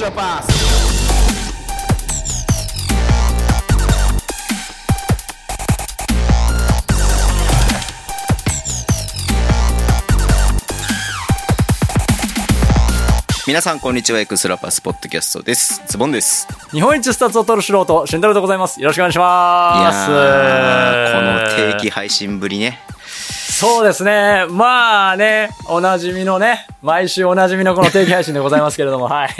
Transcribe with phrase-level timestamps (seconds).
[0.00, 0.46] Extra Pass.
[13.46, 22.78] 皆さんこんにちは Extra Pass ポッドキャストですズボンです日本一スタッツを取る素人慎太郎でございますよろしくお願いしますいやこの定期配信ぶりね
[23.30, 29.30] そうですねまあねおなじみのね毎週おなじみのこの定期配信でございますけれども はい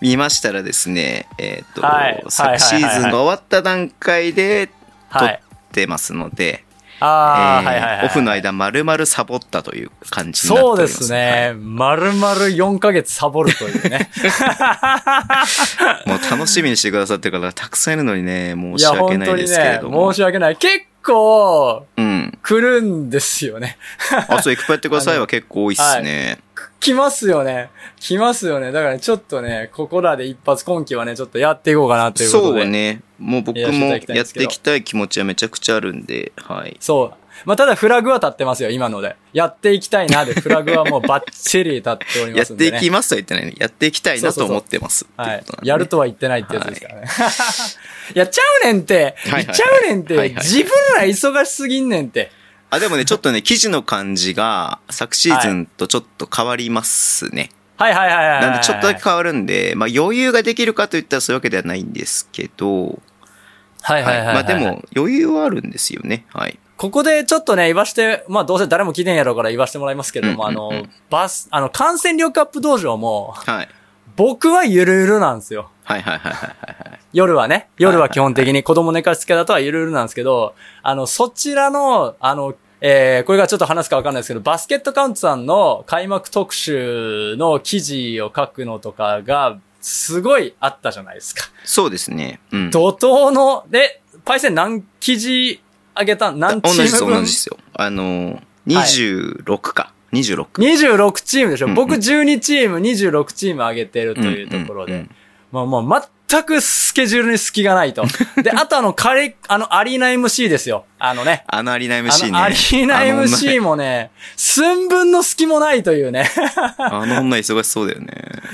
[0.00, 4.68] 見ましたらですねえっ、ー、と、はい、昨シーズンが終わった段階で
[5.12, 5.38] 撮っ
[5.72, 6.64] てますので。
[7.04, 10.94] オフの間、まるまるサボったという感じになっております。
[10.94, 11.52] そうですね。
[11.56, 14.08] まるまる4ヶ月サボるというね。
[16.06, 20.06] もう楽しみにしてくださってる方がたくさんいるのにね、申し訳ないですけれども。
[20.06, 20.56] ね、申し訳ない。
[20.56, 22.38] 結構、うん。
[22.42, 23.78] 来るんですよね。
[24.28, 26.38] あ、そう、エクパやってくださいは結構多いっすね。
[26.80, 27.70] 来ますよね。
[28.00, 28.72] 来ますよね。
[28.72, 32.62] だからちょっとね、ここらで一発今期はね、ちょっとやっていこうかなということで。
[32.62, 33.02] そうね。
[33.18, 36.76] もう僕もやっていきたい気持ちはめちゃくちゃあるんで、はい。
[36.80, 37.21] そう。
[37.44, 39.16] まあ、ただフラグは立ってますよ、今ので。
[39.32, 43.54] やっていきたいなで、フラグはもうバッチリ立っておりますんで、ね、やっていきますとは言ってないね。
[43.58, 45.06] やっていきたいなと思ってます。
[45.16, 45.44] はい。
[45.62, 47.06] やるとは言ってないってやつですからね。
[47.06, 47.30] は
[48.14, 49.16] い、 やっちゃうねんって。
[49.26, 50.28] やっちゃうねんって。
[50.36, 52.30] 自分ら忙しすぎんねんって。
[52.70, 57.50] あ、でもね、ちょっとね、記事の感じが、昨シーズンとちょっと変わりますね。
[57.76, 58.40] はいはいはいはい。
[58.40, 63.02] なんでちょっとだけ変わるんで、まあ余裕ができるかといったらそういうわけではないんですけど、
[63.82, 66.24] はいはいはい、はい、まあでも余裕はあるんですよね。
[66.32, 66.58] はい。
[66.82, 73.68] ここでちょっとね、言わして、まあどうせ誰も聞いてんやろうから言わしてもらいますけれども、うんうんうん、あの、バス、あの、感染力アップ道場も、はい。
[74.16, 75.70] 僕はゆるゆるなんですよ。
[75.84, 76.50] はいはいはいはい、
[76.90, 77.00] はい。
[77.12, 91.44] 夜はね、夜は基本的に子供寝かしつけだとはゆるゆるなんですけど、あの、そちらの、あの、えー、これがちょっと話すかわかんないですけど、バスケットカウントさんの開幕特集の記事を書くのとかが、すごいあったじゃないですか。
[91.62, 92.40] そうですね。
[92.50, 92.70] うん。
[92.72, 95.62] 怒涛の、で、パイセン何記事
[95.94, 96.72] あげた何チーム？
[96.72, 97.58] 分同じです、同じですよ。
[97.74, 99.82] あの、26か。
[99.82, 100.46] はい、26。
[100.52, 104.92] 26チームでしょ、うんうん、僕12チーム、26チーム上げてるというところで。
[104.92, 108.04] うんうんうん、まあまあ、全くスケジュールに隙がないと。
[108.42, 110.86] で、 あとあの、カレ、あの、アリーナ MC ですよ。
[110.98, 111.44] あのね。
[111.46, 112.38] あのアリーナ MC ね。
[112.38, 116.30] アリーナ MC もね、寸分の隙もないというね。
[116.78, 118.08] あの女忙しそうだよね。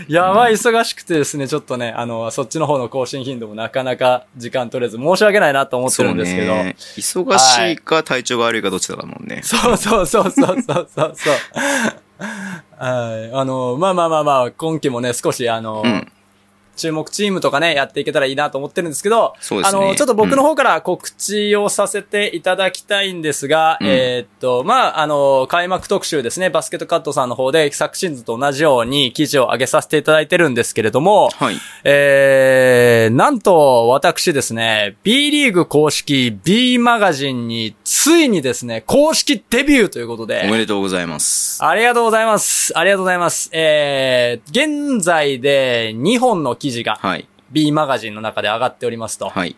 [0.09, 6.55] やばい忙しくてですね、ちょっとね、あの、そっちの方の更新頻度もなかなか時間取れず、申し訳ないなと思ってるんですけど。
[6.55, 9.43] ね、忙しいか体調が悪いかどっちだもんね。
[9.45, 11.35] そうそうそうそうそうそうそう。
[12.77, 13.33] はい。
[13.33, 16.13] あの、まあまあまあまあ、今期もね、少しあの、うん
[16.79, 19.63] 注目チームとかね、やっていけたらいいなと思ってるんですけど、ね。
[19.65, 31.57] あの、ちょっと僕の方から告知をさせていただきたいんですが、うん、えー、っと、まあ、あの、開幕特集ですね、バスケットカットさんの方で昨シーズンと同じように記事を上げさせていただいてるんですけれども、はい。
[31.85, 40.43] えー、なんと私ですね、B リーグ公式 B マガジンについにですね、公式デビューということで。
[40.47, 41.65] おめでとうございます。
[41.65, 42.77] ありがとうございます。
[42.79, 43.51] ありがとうございます。
[43.53, 47.27] えー、現在で2本の記記事が、はい。
[47.51, 49.31] B マガジンの中で上がっておりますと。
[49.31, 49.57] はい。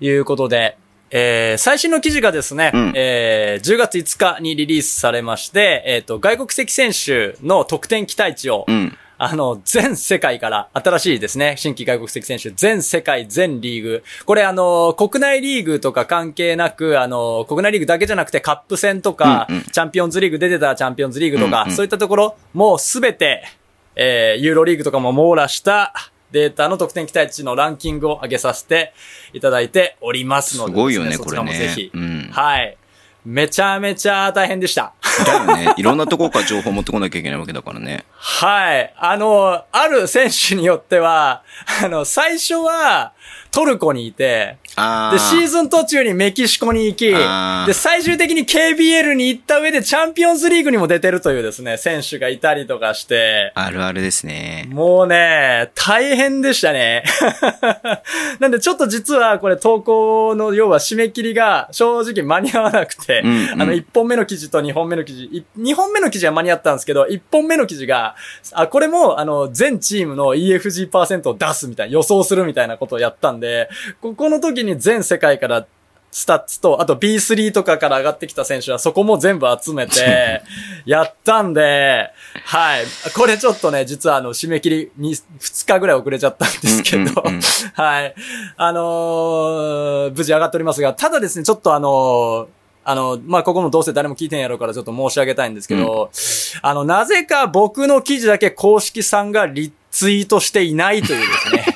[0.00, 0.78] いうことで、
[1.10, 14.04] えー、最新の記事がですね、うん、えー、10月5日にリリースされまして、えっ、ー、と、外国籍選手の得点期待値を、うん、あの、全世界から、新しいですね、新規外国籍選手、全世界、全リーグ。
[14.26, 23.42] これあの、国内リーグとか関係なく、あの、国内リーグだけじゃなくてカップ戦とか、うんうん、チャンピオンズリーグ出てたチャンピオンズリーグとか、うんうん、そういったところ、もうすべて、
[23.96, 25.92] えー、ユーロリーグとかも網羅した、
[26.30, 28.92] データの得点期待値のランキングを上げさせて
[29.32, 31.52] いただいておりますので、すごいよね、これね。
[31.56, 32.76] ぜひ、うん、はい。
[33.24, 34.94] めちゃめちゃ大変でした。
[35.24, 35.74] だよね。
[35.76, 38.04] いろんなところから情報を持ってこなきゃいけないわけだからね。
[38.14, 38.94] はい。
[38.96, 41.42] あの、ある選手によっては、
[41.82, 43.12] あの、最初は、
[43.50, 44.56] トルコにいて、
[45.12, 47.06] で、シーズン途中にメキシコに行き、
[47.66, 53.52] で、最終的に KBL に行った上でチャンピオンズリーグにも出てるというですね、選手がいたりとかして。
[53.54, 54.66] あるあるですね。
[54.70, 57.04] もうね、大変でしたね。
[58.40, 68.16] なんでちょっと実はこれ投稿の要は締め切りが正直間に合わなくて、うんうん、あの、1本目の記事と2本目の記事、2本目の記事は間に合ったんですけど、1本目の記事が、
[68.52, 73.68] あ、これも、あの、全チームの EFG% を出すみたいな、予想するみたいなことをやったんで、
[74.00, 75.66] ここの時に全世界から
[76.10, 80.42] スタッツと、あと B3 とかから上がってきた選手はそこも全部集めて、
[80.86, 82.10] やったんで、
[82.44, 82.84] はい。
[83.14, 87.22] これちょっとね、実はあの、締め切りに2日ぐらい遅れちゃったんですけど、
[87.74, 88.14] はい。
[88.56, 92.46] あのー、無事上がっておりますが、ただですね、ちょっとあのー、
[92.84, 101.67] あの、まあ、ここもどうせ誰も聞いてんやろうからちょっと申し上げたいんですけど、うん、あの、なぜか僕の記事だけ公式さんがリッツイートしていないというですね。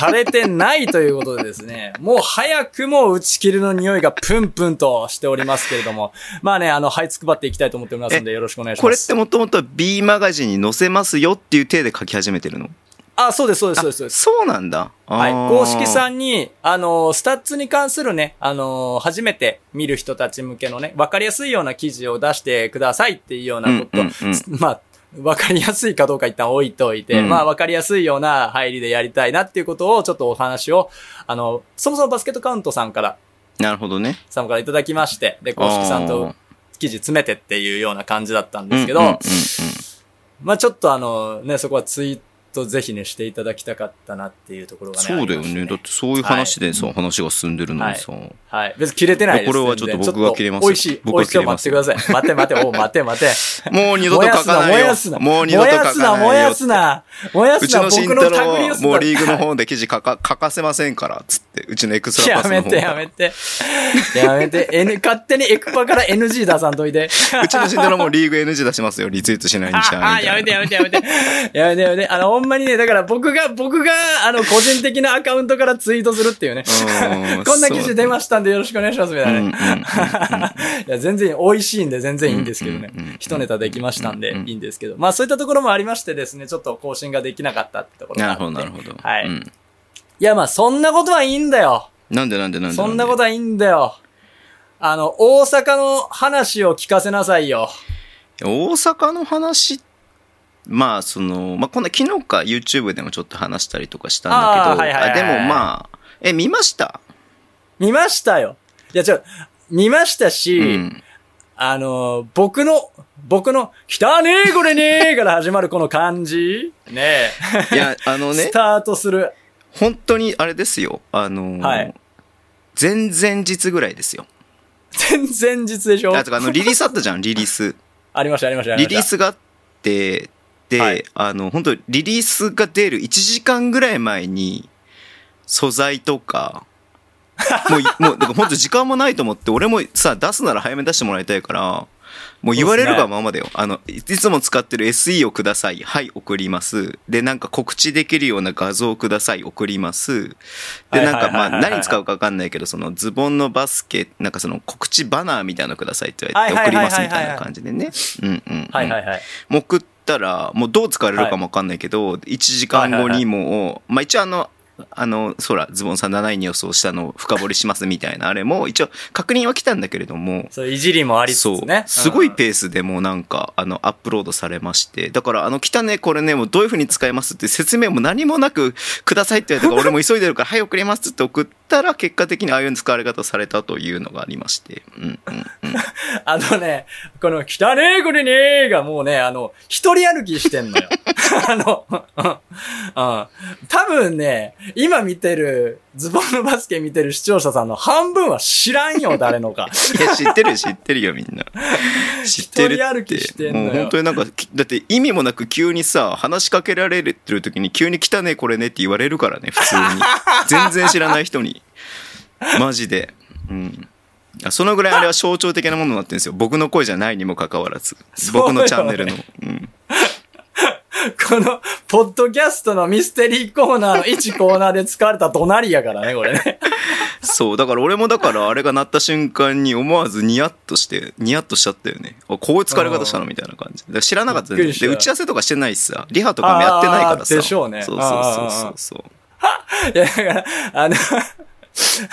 [0.00, 6.12] されてないということでですね、 もう早くも打ち切りの匂いがプンプンとしておりますけれども、
[6.42, 8.82] まあね、あの、はいつくばっていきたいと思っておりますので、よろしくお願いします。
[8.82, 12.68] これってもともと B マガジンに載せますよっていう体で書き始めてるの？
[13.16, 14.22] あ、そうです、そうです、そうです。
[14.22, 14.92] そうなんだ。
[15.06, 15.32] はい。
[15.32, 24.80] 公式さんに、あの、スタッツに関するね、あの、初めて見る人たち向けのね、わかりやすいような記事を出してくださいっていうようなこと、うんうんうん、まあ、
[25.18, 30.90] わかりやすいかどうか一旦置いといて、うん、まあわかりやすいような入りでやりたいなっていうことをちょっとお話を、
[31.26, 33.16] あの、そもそもバスケットカウントさんから、
[33.58, 34.16] なるほどね。
[34.30, 36.34] さんからいただきまして、で、公式さんと
[36.78, 39.18] 記事詰めてっていうような感じだったんですけど、
[40.42, 42.22] まあちょっとあの、ね、そこはツイート
[42.52, 45.06] とぜひね、していただきたかったなっていうところがね。
[45.06, 45.66] そうだよね。
[45.66, 48.12] だってそういう話でさ、はい、話が進んでるのにさ。
[48.12, 48.34] はい。
[48.48, 49.52] はい、別に切れてないです。
[49.52, 51.00] これはちょっと僕が切れます美味しい。
[51.04, 51.44] 美味しい。
[51.44, 51.96] 待ってください。
[52.12, 53.70] 待て待て、お待て待て。
[53.70, 54.76] もう二度と書かないよ。
[54.78, 56.16] 燃やすな、もう二度と書かな。
[56.16, 57.66] 燃やすな、燃やすな。
[57.66, 61.64] うちの慎太郎はもうリーグの方で記事書か、書かせませんから、つって。
[61.68, 63.32] うちのエクストラパスの方やめて、や
[64.14, 64.18] めて。
[64.18, 64.68] やめて。
[64.72, 67.08] N、勝手にエクパから NG 出さんといて。
[67.44, 69.08] うちの慎太郎もリーグ NG 出しますよ。
[69.08, 70.02] リツイートしないにしちゃう。
[70.02, 70.96] あ、やめてやめてやめて。
[71.52, 72.08] やめてやめて。
[72.08, 73.92] あの、ほんまにね、だから僕僕が、僕が、
[74.26, 76.64] あの、個人的なアカウントからツイートするっていうね。
[77.44, 80.54] こんな記事出ましたんでよろしくお願いします、みたいな。
[80.86, 82.90] いや、全然美味しいんで全然いいんですけどね。
[83.18, 84.94] 一ネタできましたんでいいんですけど。
[84.96, 88.96] まあそういったところもありましてですね、ちょっと更新ができなかったってところなるほど、なるほど。
[89.02, 89.28] はい。
[89.28, 91.90] いや、まあそんなことはいいんだよ。
[92.08, 92.76] なんでなんでなんで？
[92.76, 93.98] そんなことはいいんだよ。
[94.78, 97.68] あの、大阪の話を聞かせなさいよ。
[98.42, 99.89] 大阪の話って
[100.70, 107.00] まあその、まあ、こんな昨日か YouTube でもちょっと話したりとかしたんだけど、はいはいはいはい、でもまあ、え、見ました？
[107.80, 108.56] 見ましたよ。
[108.94, 109.20] いや、ちょ、
[109.68, 111.02] 見ましたし、うん、
[111.56, 112.90] あの、僕の、
[113.26, 117.30] 僕の、汚ねえこれねえ から始まるこの感じね
[117.72, 117.74] え。
[117.74, 118.44] いや、あのね。
[118.48, 119.32] スタートする。
[119.72, 121.00] 本当にあれですよ。
[121.12, 121.94] あのはい、
[122.80, 124.26] 前々日ぐらいですよ。
[125.10, 126.16] 前々日でしょ？
[126.16, 127.74] あ、とかあの、リリースあったじゃん、リリース。
[128.12, 128.76] ありました、ありました。
[128.76, 129.36] リリースがあっ
[129.82, 130.28] て、、
[130.78, 134.68] はい、あの、本当リリースが出る1時間ぐらい前に、
[135.46, 136.64] 素材とか、
[137.68, 141.86] もう、 もう、だから本当時間もないと思って、俺もさ、出すなら早め出してもらいたいから、
[142.42, 143.46] もう言われるがままだよ。
[143.46, 145.82] ね、あの、いつも使ってる SE をください。
[145.84, 146.98] はい、送ります。
[147.08, 149.44] で、なんか告知できるような画像をください。
[149.44, 150.36] 送ります。
[150.90, 157.90] で、なんかまあ、何使うかわかんないけど、そのズボンのバスケ、なんかその告知バナーみたいなのくださいって言われて送りますみたいな感じでね。
[158.22, 158.68] うんうん。
[158.72, 159.20] はいはいはい。
[159.48, 164.50] もう送ったら、もうどう使われるかもわかんないけど、1時間後にもう、まあ一応あの、
[164.90, 170.46] あの、そら、ズボンさん7位に予想したのを深掘りしますみたいな、あれも、一応、確認は来たんだけれども。
[170.50, 171.84] そう、いじりもありつつね。
[171.86, 172.04] そう。
[172.04, 175.10] すごいペースでもうなんか、あの、アップロードされまして。
[175.10, 178.74] だから、あの、来たね、これね、もうどういうふうに使えますって説明も何もなく、
[179.04, 184.82] くださいって言われたから、俺も急いでるから、はい、送りますって送ったら、結果的にああいう使われ方されたというのがありまして。
[184.96, 185.74] うん、うん、うん。
[186.24, 186.86] あのね、
[187.20, 190.88] この、来たねこれねがもうね、あの、一人歩きしてんのよ。
[191.48, 193.66] あの、 うん。
[193.68, 199.68] 多分ね、今見てる、ズボンのバスケ見てる視聴者さんの半分は知らんよ、誰のか。
[199.98, 201.44] いや、知ってる、知ってるよ、みんな。
[202.24, 203.20] 知ってるって。
[203.20, 204.24] してんのもう本当になんか、
[204.54, 209.82] だって意味もなく急にさ、話しかけられてる時に急に来たね、これねって言われるからね、普通に。
[210.48, 211.62] 全然知らない人に。
[212.58, 213.14] マジで。
[213.48, 213.88] うん。
[214.50, 216.32] そのぐらいあれは象徴的なものになってるんですよ。
[216.32, 217.96] 僕の声じゃないにもかかわらず。
[218.32, 219.14] 僕のチャンネルの。
[219.42, 219.68] うん
[221.28, 226.58] この、ポッドキャストのミステリーコーナーの1コーナーで使われた隣やからね、これね。
[227.22, 232.16] そう、だから俺もだからあれが鳴った瞬間に思わずニヤッとして、ニヤッとしちゃったよね。
[232.28, 233.84] こういう使われ方したのみたいな感じ。
[234.00, 234.64] 知らなかったね。
[234.64, 237.34] で、打ち合わせとかしてないしさ、リハとかもやってないからさ。
[237.34, 237.82] でしょうね。
[237.82, 239.02] そうそうそうそうそう。
[239.94, 240.96] いや、だから、あの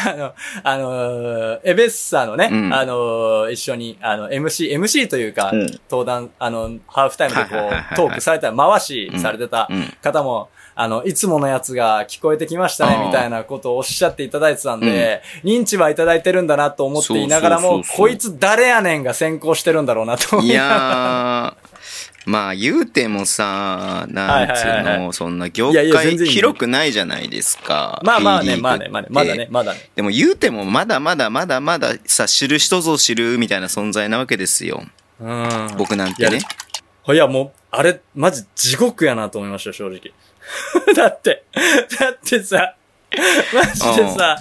[0.06, 0.34] あの、
[0.64, 7.50] あの、エベッサのね、うん、あの、一緒に、あの、MC、MC というか、うん、登壇、あの、ハーフタイムでこ
[7.92, 9.70] う、トークされた、回しされてた
[10.02, 21.67] 方も、あの、いつものやつが聞こえてきましたね、みたいなことをおっしゃっていただいてたんで、うん、認知はいただいてるんだなと思っていながらも、こいつ誰やねんが先行してるんだろうなと思いやー、
[22.28, 28.02] まあ言うてもさ、なんつうの、そんな業界広くないじゃないですか。
[28.04, 29.90] まあまあね、まあね、まあね、まだね、まだね。
[29.96, 34.84] でも言うてもまだまだまだまださ、知る人ぞ知るみたいな存在なわけですよ。
[35.22, 35.70] うん。
[35.78, 36.40] 僕なんてね。
[37.08, 40.12] いや、もう、あれ、マジ地獄やなと思いました、正直。
[40.96, 41.46] だって、
[41.98, 42.76] だってさ、
[43.54, 44.38] マジでさ、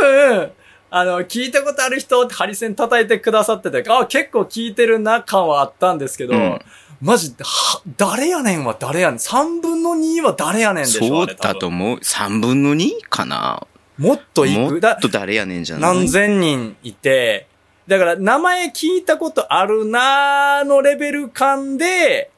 [0.00, 0.52] 多分、
[0.88, 6.60] あの、聞いたことある人ってハリセン叩いてくださってて、あ、結構聞いてるな感はあったんですけど、うん
[7.00, 9.18] マジ、は、誰やねんは誰やねん。
[9.18, 11.98] 3分の2は誰やねんでしょそうだと思う。
[11.98, 12.90] 3分の 2?
[13.08, 13.66] かな
[13.98, 14.80] もっといもく。
[14.80, 15.96] だっと誰やねんじゃない？
[15.96, 17.48] 何千人いて、
[17.86, 22.30] だから名前聞いたことあるなーのレベル感で、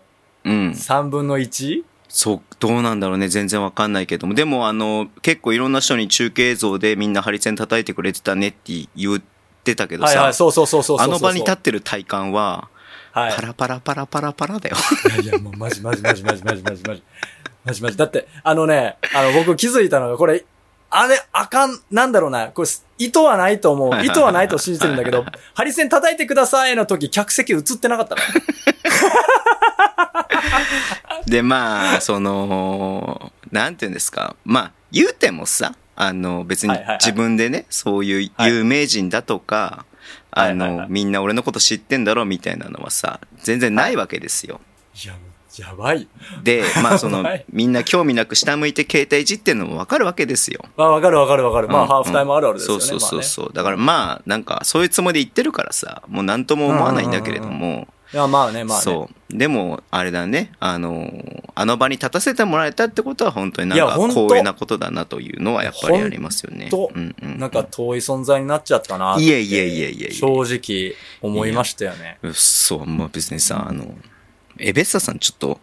[0.45, 0.71] うん。
[0.71, 1.83] 3分の 1?
[2.09, 3.29] そう、どうなんだろうね。
[3.29, 4.35] 全然わかんないけども。
[4.35, 9.23] でも、あの、結構いろんな人に中継映像でみんなハリセン叩いてくれてたねって言っ
[9.65, 11.07] てたけどさ、はいはい、そうそうそうそうそうそう。
[11.07, 12.69] あの場に立ってる体感は、
[13.23, 14.77] はいパラパラパラパラパラだよ。
[15.15, 17.03] いやいや、もうマジマジマジマジマジマジマジ。
[17.65, 17.97] マジマジ。
[17.97, 20.45] だって、あのね、あの、僕気づいたのが、これ、
[20.91, 24.05] あれ、あかん、なんだろうな、これ、意図はないと思う。
[24.05, 28.21] 意図はないと信じてるんだけど、ハリセン叩いてくださいの時、客席映ってなかったの。
[31.27, 34.35] で、まあ、その、なんていうんですか。
[34.45, 39.85] まあ、言うてもさ、あの、別に自分でね、そういう有名人だとか、
[40.31, 44.61] あはいはいはい、のみんな俺のこと知ってんだろみたいなのはさ、全然ないわけですよ。
[45.03, 45.15] いや、
[45.59, 46.07] やばい。
[46.43, 50.65] で、まあそのはい、みんな興味なく下向いて携帯いじってんのもわかるわけですよ。
[50.77, 51.69] あ、わかるわかるわかる。
[51.69, 52.85] まあ、うんハーフタイムあるあるですよね。
[52.85, 53.53] そうそうそうまそう。
[53.53, 57.89] だからまあ、なんか、そういうつもりで言ってるからさ、もう何とも思わないんだけれども。
[58.13, 58.83] いや、まあね、まあね。
[58.83, 59.37] そう。
[59.37, 61.13] でも、あれだね、あの、
[61.55, 66.69] あの場に立たせてもらえたってことは本当になんか光栄なことだなというのはやっぱりありますよね。
[66.71, 69.25] と、うんうんうんなんか遠い存在になっちゃったなって。
[69.25, 72.19] いえいえいえいえ正直、思いましたよね。
[72.23, 73.95] うっそう、まあ別にさ、あの、
[74.59, 75.61] エベッサさんちょっと、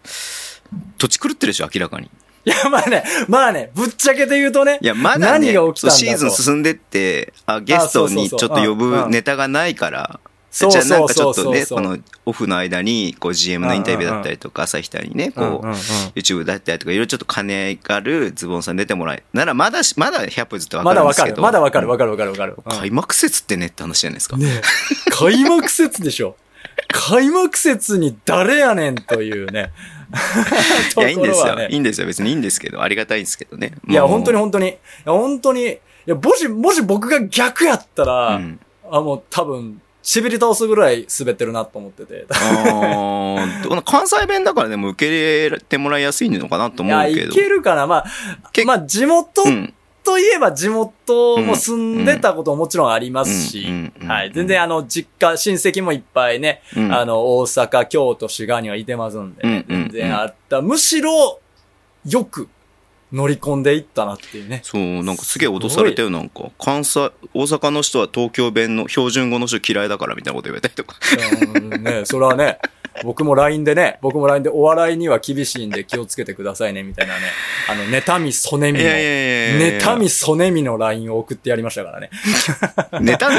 [0.98, 2.10] 土地狂ってるでしょ、明らかに。
[2.46, 4.78] いや、まあね、まあね、ぶっちゃけて言うとね。
[4.82, 10.20] いや、まだね、何が起きたんだシーズン進んでって、あ、ゲストにちょっと呼ぶんネタがないから、
[10.56, 15.68] そうじゃあなんかちょっとね、そうそうそうこのオフの間に、こう GM のインタビューだったりとか、朝日隊にね、こう、
[16.18, 21.28] YouTube だったりとか、いろいろちょっと金があるズボンさん出てもらえ、ならまだし、まだ100歩ずってわかまだわかる。
[21.28, 21.42] るんですけど。
[21.42, 22.56] まだわかるわかかるわかるわかる。
[22.80, 24.38] 開幕節ってねって話じゃないですか。
[24.38, 24.62] ねえ
[25.12, 26.38] 開幕節でしょ。
[26.88, 29.74] 開幕節に誰やねんというね。
[30.98, 31.58] いや、いいんですよ。
[31.68, 32.08] いいんですよ。
[32.08, 33.74] 別にいいんですけど、ありがたいんですけどね。
[33.90, 34.70] いや、本当に本当に。
[34.70, 35.64] いや、本当に。
[35.64, 38.60] いや、もし、もし僕が逆やったら、うん
[38.92, 42.28] あ、もう多分、しびり倒すぐらい滑ってるなと思ってて。
[43.86, 47.32] 関西弁だからでも受け入れてもらいやすいのかなといや、思うけど。
[47.32, 47.88] いけるかな。
[47.88, 48.06] まあ
[48.54, 49.74] け、まあ、地元うん。
[50.04, 54.32] といえば地元も住んでたことももちろんありますしはい。
[54.32, 60.62] 全然あの、実家、親戚もいっぱいね、うんあの、大阪、京都、滋賀にはいてますんで、全然あった。
[60.62, 61.40] むしろ、
[62.08, 62.48] よく
[63.14, 64.62] 乗り込んでいったなっていうね。
[64.64, 66.50] そう、なんかすげえ脅されたよ、なんか。
[66.60, 70.98] 関西、大阪の人は東京弁の標準語の人嫌いだからみたいなこと言われたりとか。
[71.56, 72.60] うんね、それはね、
[73.04, 77.22] 僕も LINE でね、僕も LINE でお笑いには厳しいんで気をつけてくださいね、みたいなね。
[77.70, 82.10] あの、妬み、そねみの、妬み、そねみの LINE を送ってやりましたからね。
[82.92, 83.36] 妬んでたの？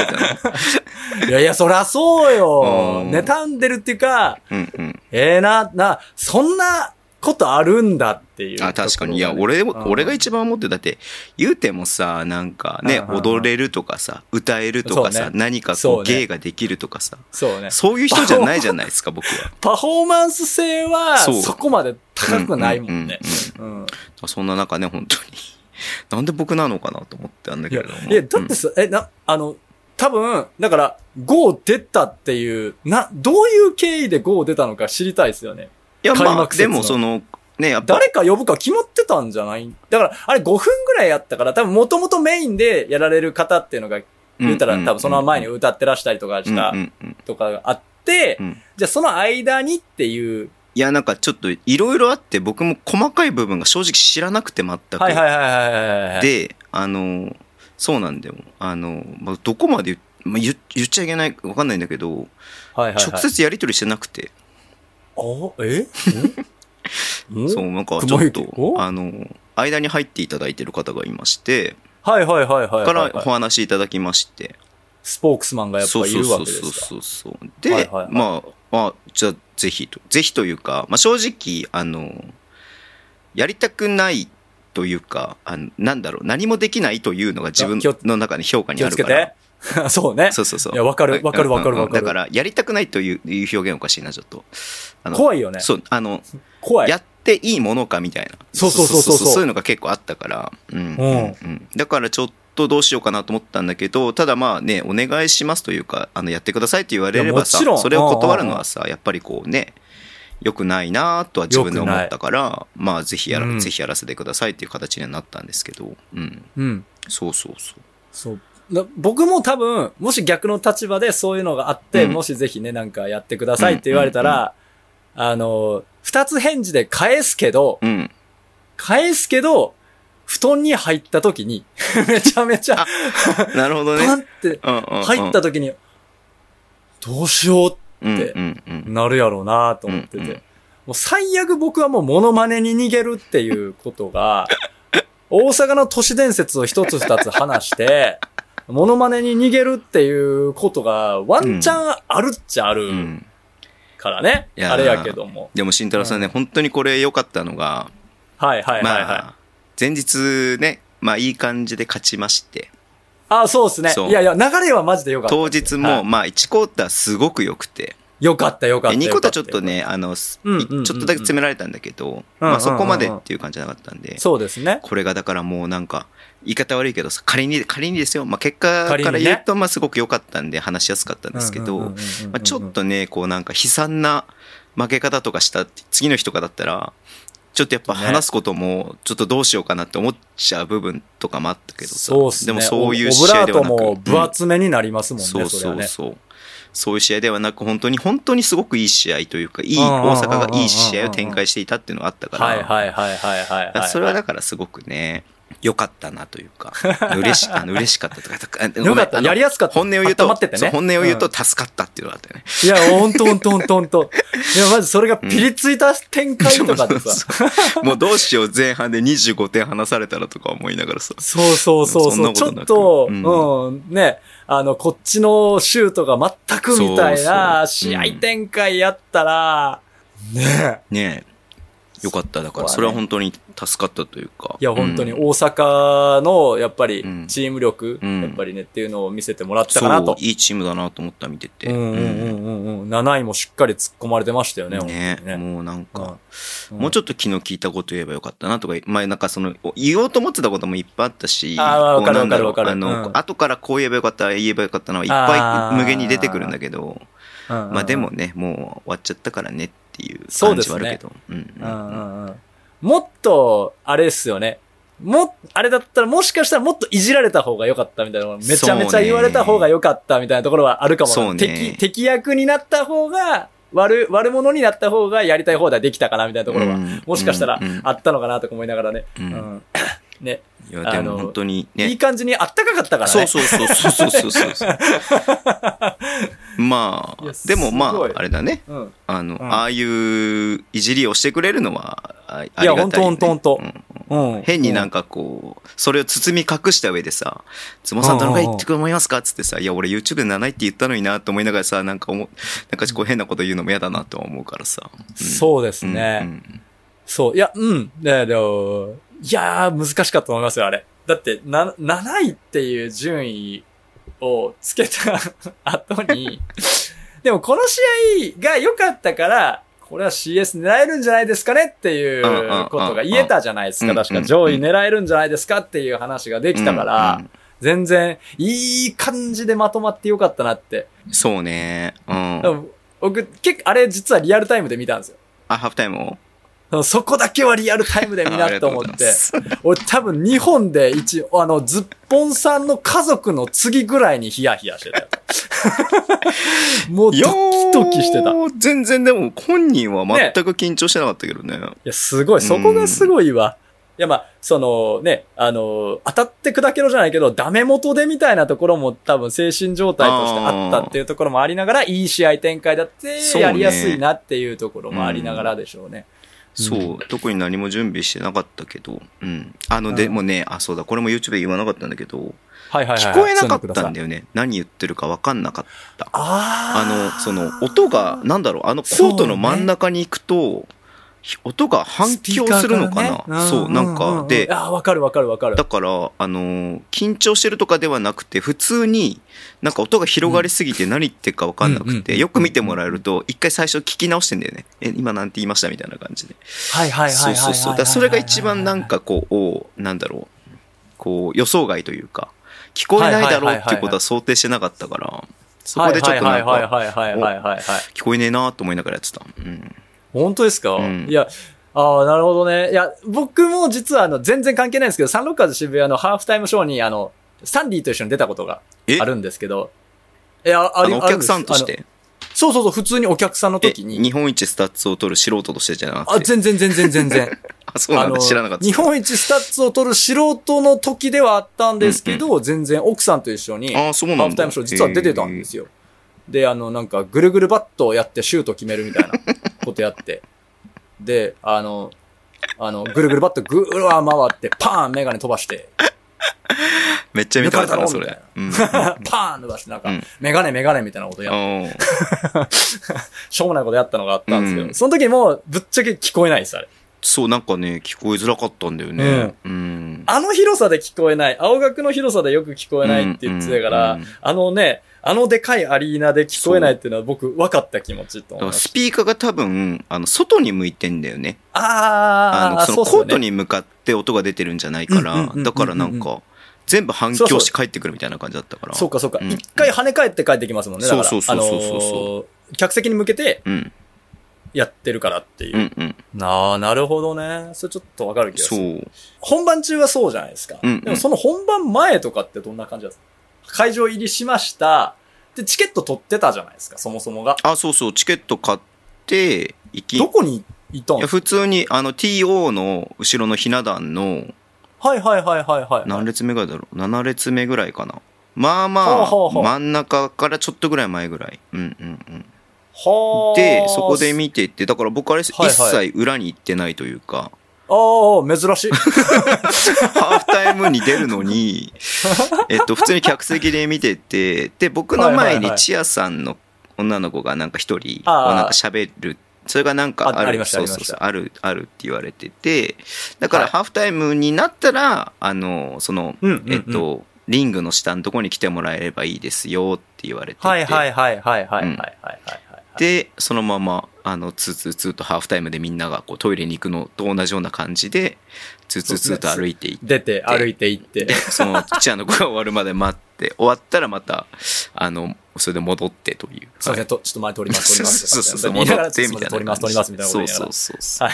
[1.27, 3.03] いやいや、そりゃそうよ。
[3.03, 4.99] うん妬んでるっていうか、うんうん。
[5.11, 6.93] ええな、な、そんな
[7.27, 9.17] ことあるんだっていう、あ、確かに。
[9.17, 10.97] いや、俺も、俺が一番思ってるだって、
[11.35, 17.71] 言うてもさ、なんかね、うんうんうん踊れるとかさ、歌えるとかさ、ね何かそうねこう芸ができるとかさ、そうね。
[17.71, 19.51] そういう人じゃないじゃないですか、僕は。
[19.59, 23.19] パフォーマンス性は、そこまで高くないもんね。
[23.59, 23.85] うんうんうん。
[24.25, 25.31] そんな中ね、本当に。
[26.09, 29.55] なんで僕なのかなと思ってあんだけれども。、いや、だってさ、え、な、あの、
[29.95, 35.69] 多分、だから、GO 出たっていう、な、どういう経緯で GO 出たのか知りたいですよね。
[36.13, 37.21] いや、まあ、でもその、
[37.59, 39.73] ね、やっぱ、誰か呼ぶか決まってたんじゃない？
[39.89, 43.99] だから、あれ5分ぐらいやったから、多分もともとメインでやられる方っていうのが、
[44.39, 46.73] 言ったら多分その前に歌ってらしたりとかした
[47.25, 48.61] とかがあってう、ん。
[48.77, 54.97] じゃあその間にっていう、いや、なんかちょっといろいろあって、僕も細かい部分が正直知らなくて全く。
[54.97, 57.35] はいはいはいはいはいはい。、で、あの、
[57.79, 58.35] そうなんだよ。
[58.59, 62.27] あの、まあ、どこまで言,、まあ、言言っちゃいけない、わかんないんだけど、はい
[62.75, 64.29] はいはい、直接やり取りしてなくて、
[65.17, 65.87] おえ？
[67.35, 69.11] んそう、なんかちょ雲っとあの、
[69.55, 72.85] 間に入っていただいてる方がいまして、はいはいはいはいはいはい。
[72.85, 74.55] からお話いただきまして、
[75.03, 76.67] スポークスマンがやっぱいるわけですか？
[76.67, 77.49] そうそうそう。
[77.61, 82.23] で、はいはいはいまあ、まあ、じゃあぜひと、ぜひというか、まあ正直、あの、
[83.35, 84.27] やりたくない
[84.73, 89.33] というか、あのなんだろう、何もできないというのが自分の中で評価にあるから。
[89.61, 89.89] て。
[89.89, 90.31] そうね。
[90.31, 90.73] そうそうそう。
[90.73, 94.45] いやわかるわかるわかるわかるだから、やりたくないといういう表現おかしいな、ちょっと。
[95.13, 95.59] 怖いよね。
[95.59, 96.21] そう、あの、
[96.61, 96.89] 怖い。
[96.89, 98.37] やっていいものかみたいな。
[98.53, 100.51] そうそうそうそうそうそういうのが結構あったから。
[100.71, 100.79] うん。
[100.79, 109.73] うんうんだからちょっとどうしようかなと思ったんだけど、ただまあね、お願いしますというか、あの、やってくださいって言われればさそれを断るのはさ、やっぱりこうね、
[110.41, 116.43] 良くないなとは自分で思ったから、まあぜひやら、うんぜひやらせてくださいっていう形にはなったんですけど、うん。
[116.57, 116.85] うん。
[117.07, 117.81] そうそうそう。
[118.11, 118.41] そう。
[118.69, 124.53] な僕も多分、もし逆の立場でそういうのがあって、うんもしぜひね、なんかやってくださいって言われたら、
[125.15, 128.11] あの、二つ返事で返すけど、うん。
[128.75, 129.73] 返すけど、
[130.25, 131.63] 布団に入った時に、
[132.07, 132.85] めちゃめちゃ、
[133.55, 134.05] なるほどね。
[134.05, 135.71] パンってうんうんうん入った時に、
[137.05, 138.93] どうしようってうんうんうん。
[138.93, 140.17] なるやろうなと思ってて。
[140.17, 140.41] うんうん
[140.87, 144.47] もう最悪僕はもうモノマネに逃げるっていうことが、
[145.29, 148.19] 大阪の都市伝説を一つ二つ話して、
[148.67, 153.25] モノマネに逃げるっていうことがワンチャンあるっちゃあるうん
[153.97, 154.49] からね。
[154.61, 155.49] あれやけども。
[155.53, 157.89] でも慎太郎さんね、本当にこれ良かったのが、
[158.37, 158.83] はいはいはいはい。
[158.83, 159.35] まあ、
[159.79, 162.69] 前日ね、まあいい感じで勝ちまして、
[163.29, 163.93] あそうですね。
[164.09, 165.35] いやいや、流れはマジでよかった。
[165.35, 168.97] 当日も、はいまあ1クォーターすごく良くて、よかったよかった。
[168.97, 174.79] 2クォーターよかちょっとね、あの、ちょっとだけ詰められたんだけど、うんうんうんまあそこまでっていう感じじゃなかったんで、そうですね。
[174.81, 176.07] これがだからもうなんか、
[176.43, 181.93] 言い方悪いけどさ、仮に、仮にですよ、まあ結果から言うと、まあすごく良かったんで話しやすかったんですけど、
[182.43, 184.25] ちょっとね、こうなんか悲惨な
[184.75, 186.93] 負け方とかした次の日とかだったら、
[187.53, 191.97] ちょっとやっぱね話すことも、ちょっとどうしようかなって思っちゃう部分とかもあったけどさ。
[191.97, 192.47] そうっすね。
[192.47, 193.95] でもそういうオ試合ではなく。
[193.99, 195.87] 分厚めになりますもんね、そうそれはね。
[195.87, 196.17] そうそう。
[196.71, 203.89] そういう試合ではなく、本当に、本当にすごくいい試合というか、いい、うんうんうんうん大阪がいい試合を展開していたっていうのがあったから、はいはいはいはいはいだからはい。
[203.89, 205.23] それはだからすごくね、
[205.61, 206.71] 良かったなというか、
[207.17, 209.21] 嬉しあの嬉しかったとか、よかった。
[209.21, 209.73] やりやすかった。
[209.73, 210.69] 本音を言うと、っててね。
[210.69, 211.31] 本音を言うとうん。
[211.31, 212.43] 助かったっていうのがあったよね。
[212.63, 214.11] いや、ほんとほんとほんとほんと。
[214.55, 217.09] いや、まずそれがピリついた展開とかでさ。
[217.81, 221.15] もうどうしよう前半で25点離されたらとか思いながらさ。
[221.17, 222.33] そうそうそうそう。
[222.33, 223.67] ちょっと、うん。
[223.67, 227.65] うん、ね、あの、こっちのシュートが全くみたいな。
[227.67, 229.79] 試合展開やったら、
[230.33, 230.81] ね。
[230.91, 231.36] ねえ。
[232.03, 232.41] よかった。
[232.41, 234.57] だから、それは本当に助かったというか。
[234.59, 240.15] いや、本当にうん大阪の、やっぱりうん、チーム力、うんやっぱりね、っていうのを見せてもらったかなと。
[240.19, 241.67] いいチームだなと思った、見てて。
[241.67, 242.89] うんうんうんうんうん。
[242.89, 245.37] 7位もしっかり突っ込まれてましたよね、ねね。
[245.37, 246.17] もうなんか、
[246.71, 257.01] うんもうちょっと昨日聞いたこと言えばよかったなとか、まあなんかその、言おうと思ってたこともいっぱいあったし、あーわかるわかるわかるあの、うん後からこう言えばよかった、言えばよかったのはいっあぱーい無限に出てくるんだけど、
[257.49, 262.37] まあでもね、もう終わっちゃったからねっていう感そうですねじはあるけど。
[262.81, 264.59] もっと、あれっすよね。
[265.01, 279.05] も、あれだったらもしかしたらもっといじられた方が良かったみたいなのめちゃめちゃ言われた方が良かったみたいなところはあるかもね敵、敵役になった方が、悪、悪者になった方がやりたい放題できたかなみたいなところは、うんもしかしたらあったのかなとか思いながらね。
[279.19, 279.63] ううんん。
[280.21, 280.41] ね。
[280.69, 281.95] いや、であのも本当にいいね。
[281.95, 283.27] 感じにあったかかったからね。
[283.27, 284.77] そうそうそうそうそうそうそう。
[286.57, 288.63] まあいや、でもまあ、あれだね。
[288.67, 288.93] うん。
[289.07, 292.81] あの、うんああいういじりをしてくれるのはあありがいやたいよ、ね。
[292.81, 294.41] ほんとほんとほんうんうん。
[294.43, 297.43] 変になんかこう、それを包み隠した上でさ、
[297.83, 299.17] つもさんどのくらい言ってく思いますか？
[299.17, 302.29] っつってさ、いや、俺 YouTube で7位って言ったのになと思いながらさ、なんか思う、
[302.71, 304.89] なんかこう変なこと言うのも嫌だなとは思うからさ。
[305.15, 306.21] そうですうんね。
[306.23, 306.61] うん
[307.05, 307.35] そう。
[307.35, 307.91] いや、うん。
[308.01, 310.85] で、でも、いやー、難しかったと思いますよ、あれ。
[311.05, 313.63] だって、な、7位っていう順位
[314.21, 315.19] をつけた
[315.63, 316.41] 後に、
[317.23, 317.79] でもこの試
[318.37, 322.23] 合が良かったから、これは CS 狙えるんじゃないですかねっていう
[322.69, 323.91] ことが言えたじゃないですか。
[323.91, 327.21] うん確か上位狙えるんじゃないですかっていう話ができたから、
[327.61, 330.87] 全然いい感じでまとまって良かったなって。
[331.07, 331.93] うんそうね。
[332.07, 332.69] うん。
[332.99, 335.17] 僕、結構、あれ実はリアルタイムで見たんですよ。
[335.47, 336.17] あ、ハーフタイムを？
[336.83, 339.13] そこだけはリアルタイムで見なと思って
[339.63, 345.07] 俺多分日本で一、あの、ズッポンさんの家族の次ぐらいにヒヤヒヤしてたよ。
[346.91, 348.33] もうドいやキドキしてた。
[348.57, 351.57] 全然でも本人は全く緊張してなかったけどね。
[351.85, 352.41] や、すごい。
[352.41, 353.55] そこがすごいわ。
[353.97, 366.05] いや、まあ、そのね、あの、当たって砕けろじゃないけど、ダメ元でみたいなところも多分精神状態としてあったっていうところもありながら、いい試合展開だって、やりやすいなっていうところもありながらでしょうね。
[366.57, 369.53] そう、特に何も準備してなかったけど、うん。
[369.69, 372.33] あの、うんでもね、あ、そうだ、これも YouTube で言わなかったんだけど、
[372.71, 373.13] はいはいはい。
[373.13, 374.05] 聞こえなかったんだよ。
[374.05, 374.25] よね。
[374.33, 375.65] 何言ってるか分かんなかっ
[375.97, 376.09] た。
[376.11, 380.76] ああの、その、音が、なんだろう、あのコートの真ん中に行くと、ひ
[381.43, 383.47] 音が反響するのかな？
[383.47, 385.65] そう、なんか、で、ああ、わかるわかるわかるだ。
[385.65, 389.19] から、あの、緊張してるとかではなくて、普通に、
[389.61, 394.65] なんか音が広がりすぎて何言ってるか分かんなくて、よく見てもらえると、一回最初聞き直してんだよね。
[394.81, 396.35] え、今なんて言いましたみたいな感じで。
[396.73, 397.11] はいはいはい。
[397.11, 397.75] そうそうそう。
[397.75, 400.51] だそれが一番なんかこう、おなんだろう、
[400.97, 402.29] こう予想外というか、
[402.73, 405.23] 聞こえないだろうっていうことは想定してなかったから、
[405.65, 407.59] そこでちょっとなんか、はいはいはいはいはいはいはい。
[407.93, 409.25] 聞こえねえなと思いながらやってた。
[409.37, 409.75] うん。
[410.13, 411.27] 本当ですか、うんいや、
[411.73, 412.71] ああ、なるほどね。
[412.71, 417.11] いや、僕も実はあの、全然関係ないんですけど、サンロッカーズ渋谷のハーフタイムショーに、あの、
[417.43, 418.99] スタンディと一緒に出たことがえ？
[418.99, 419.69] あるんですけど、
[420.43, 421.65] いや、あの、お客さんとし。
[421.65, 421.85] て？
[422.33, 423.99] そうそうそう、普通にお客さんのえ時に。
[424.01, 426.13] 日本一スタッツを取る素人としてじゃなくて？
[426.15, 427.39] あ、全然全然全然。
[427.65, 428.19] あそうなんだ。
[428.19, 428.65] 知らなかった。
[428.65, 435.67] 日本一スタッツを取る素人の時ではあったんですけど、全然奥さんと一緒に、あそうなんだハーフタイムショー実は出てたんですよ。
[436.27, 439.11] で、あの、なんか、ぐるぐるバットをやってシュート決めるみたいな
[439.67, 440.21] ことやって。
[440.99, 441.91] で、あの、
[442.57, 445.69] あの、ぐるぐるバットぐーわー回って、パーンメガネ飛ばして、
[447.13, 452.47] めっちゃ見たかったな、それ パーン伸ばして、なんかうん、メガネメガネみたいなことやって、うん。
[453.29, 456.67] しょうもないことやったのがあったんですけど、うんその時も、ぶっちゃけ聞こえないです、あれ。
[457.01, 459.35] そう、なんかね、聞こえづらかったんだよね。
[459.45, 460.03] うん。
[460.07, 468.67] あの広さで聞こえない、青学の広さでよく聞こえないって言ってたから、うんうんあのね、あのでかいアリーナで聞こえないっていうのは僕分かった気持ちと思います。
[468.67, 471.37] スピーカーが多分、あの、外に向いてんだよね。
[471.53, 476.21] あー、あの、そのコートに向かって音が出てるんじゃないからだからなんか、
[476.65, 478.75] 全部反響して帰ってくるみたいな感じだったから。
[478.75, 479.19] そうかそうか。
[479.21, 480.85] うん一、回跳ね返って帰ってきますもんね。
[480.85, 482.25] だからそうそうそうそうそうあのー
[482.57, 483.71] 客席に向けてうん。
[484.53, 485.57] やってるからっていう。
[485.57, 485.95] うんうん。
[486.13, 487.49] なあ、なるほどね。
[487.53, 488.79] それちょっとわかる気がすそる。
[488.79, 488.87] う。
[489.19, 490.59] 本番中はそうじゃないですか。
[490.61, 493.03] うんうんでもその本番前とかってどんな感じですか
[493.47, 494.95] 会場入りしました。
[495.35, 497.35] で、チケット取ってたじゃないですか、そもそもが。
[497.43, 498.59] あ、そうそう、チケット買っ
[499.05, 504.25] て、行き、どこにいたんいや普通に、あの、TO の後ろのひな壇の、
[504.79, 505.83] はいはいはいはいはい。
[505.87, 508.01] 何列目ぐらいだろう ?7 列目ぐらいかな。
[508.35, 511.39] まあまあ、真ん中からちょっとぐらい前ぐらい。
[511.53, 512.25] うんうんうん。
[512.73, 513.39] はあ。
[513.39, 517.31] で、そこで見てて、だから僕あれ、一はいはい切裏に行ってないというか、
[517.69, 518.71] ああ、珍しい。
[518.71, 521.73] ハーフタイムに出るのに、
[522.49, 526.37] えっと、普通に客席で見てて、で、僕の前はいはいはいにチアさんの
[526.77, 529.17] 女の子がなんか一人、なんか喋る。
[529.47, 530.39] それがなんかある。
[530.39, 530.97] ああそうそうそう。
[530.99, 532.75] あある、あるって言われてて、
[533.19, 540.47] だからはいハーフタイムになったら、あの、その、うんうんうんえっと、リングの下のところに来てもらえればいいですよって言われてて。
[540.47, 542.39] はいはいはいはいはいはいうんはいはいはい。
[542.77, 548.17] で、そのまま、あの、ツーツーツーとハーフタイムでみんながこうトイレに行くのと同じような感じで、
[548.67, 551.13] ツーツーツーと歩いていって、出て、歩いて行ってで。
[551.13, 554.25] そのチアの子が終わるまで待って、終わったらまた、
[554.73, 556.47] あの、それで戻ってという。
[556.59, 558.07] すいません、とちょっと前取ります、取ります。
[558.07, 559.29] そうそうそう、戻ってみたいな。
[559.29, 561.09] 取ります、取ります、みたいなそうそらうそうそう。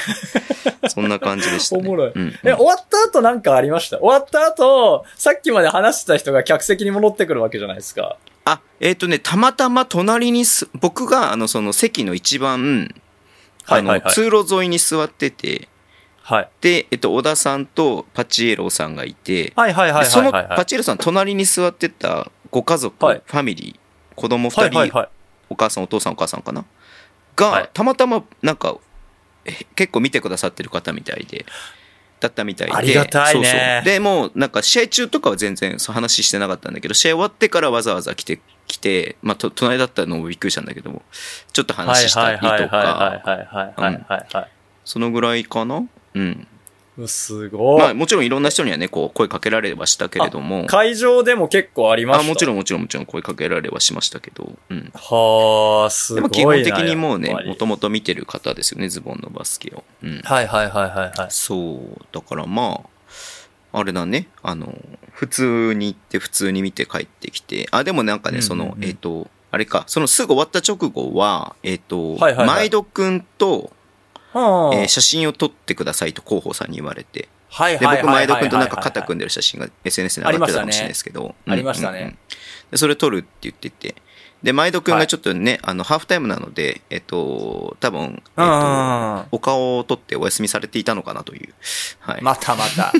[0.90, 1.82] そんな感じでした、ね。
[1.82, 3.98] おもろいうんえ、終わった後なんかありました？
[4.00, 8.18] 終わった後、さっきまで話してた人が客席に戻ってくるわけじゃないですか。
[8.46, 12.94] あ、えっ、とね、たまたま隣にす、僕が、あの、その席の一番、
[13.66, 15.70] あの、はいはいはい通路沿いに座ってて、
[16.26, 16.50] はい。
[16.62, 20.32] で、えっと、小田さんとパチエロさんがいて、はいはいはいはいでその。
[20.32, 23.22] パチエロさん隣に座ってたご家族、はい。
[23.26, 25.10] ファミリー、子供二人、はいはいはい。
[25.50, 26.64] お母さんお父さんお母さんかな？
[27.36, 27.70] が、はい。
[27.74, 28.78] たまたまなんか
[29.44, 31.46] え結構見てくださってる方みたいで
[32.22, 32.74] だったみたいで。
[32.74, 33.42] ありがたいね。
[33.42, 33.84] そうそう。
[33.84, 41.02] でもうなんか試合中とかは全然そう話してなかったんだけど試合終わってからわざわざ来て来て、まあ、と隣だったのもびっくりしたんだけども
[41.52, 42.54] ちょっとはい話したりとか。
[42.54, 44.52] はいはいはいはいはいはい。
[44.86, 45.84] そのぐらいかな？
[46.14, 46.48] うん。
[47.08, 47.82] すごい。
[47.82, 48.26] まあもちろん。
[48.26, 48.44] いろん。
[48.44, 52.26] な人にはねこう声かけられはしたけれども会場でも結構ありました。
[52.26, 52.56] あもちろん。
[52.56, 52.84] もちろん。
[52.84, 53.06] もちろん。
[53.08, 56.28] 声かけられはしましたけど、うん、はあ、すごいな。
[56.28, 61.28] も基本的にもうねもともと見てる方ですよねズボンのバスケを、うん、はいはいはいはいはい。
[61.32, 62.82] そうだからま
[63.74, 64.76] ああれだねあの
[65.12, 68.20] 普通に行って普通に見て帰ってきてあでもなん。
[68.20, 68.62] かね、そうん。
[68.62, 68.68] うん。
[68.68, 68.80] うん。
[68.82, 73.22] のえっ、とあれかそのすぐ終わった直後はえっ、と、はいはいはい毎度くん。
[73.22, 73.72] と、
[74.34, 74.76] はあ。
[74.76, 77.30] えー写真を撮ってくださいと広報さんに言われて。
[77.50, 78.28] はいで僕はいはいはいはい。
[78.28, 81.36] 毎度くんとなんか肩組んでる写真が SNS に上がってたかもしれないですけど。
[81.48, 82.04] ありましたねうん。
[82.06, 82.18] うんうん
[82.72, 83.96] でそれ撮るって言ってて。
[84.42, 91.54] で毎度くんがちょっとね、あのハーフタイムなのでえっ、と多分えっ、とうんお顔を取ってお休みされていたのかなという。
[92.00, 92.22] はい。
[92.22, 92.92] またまた。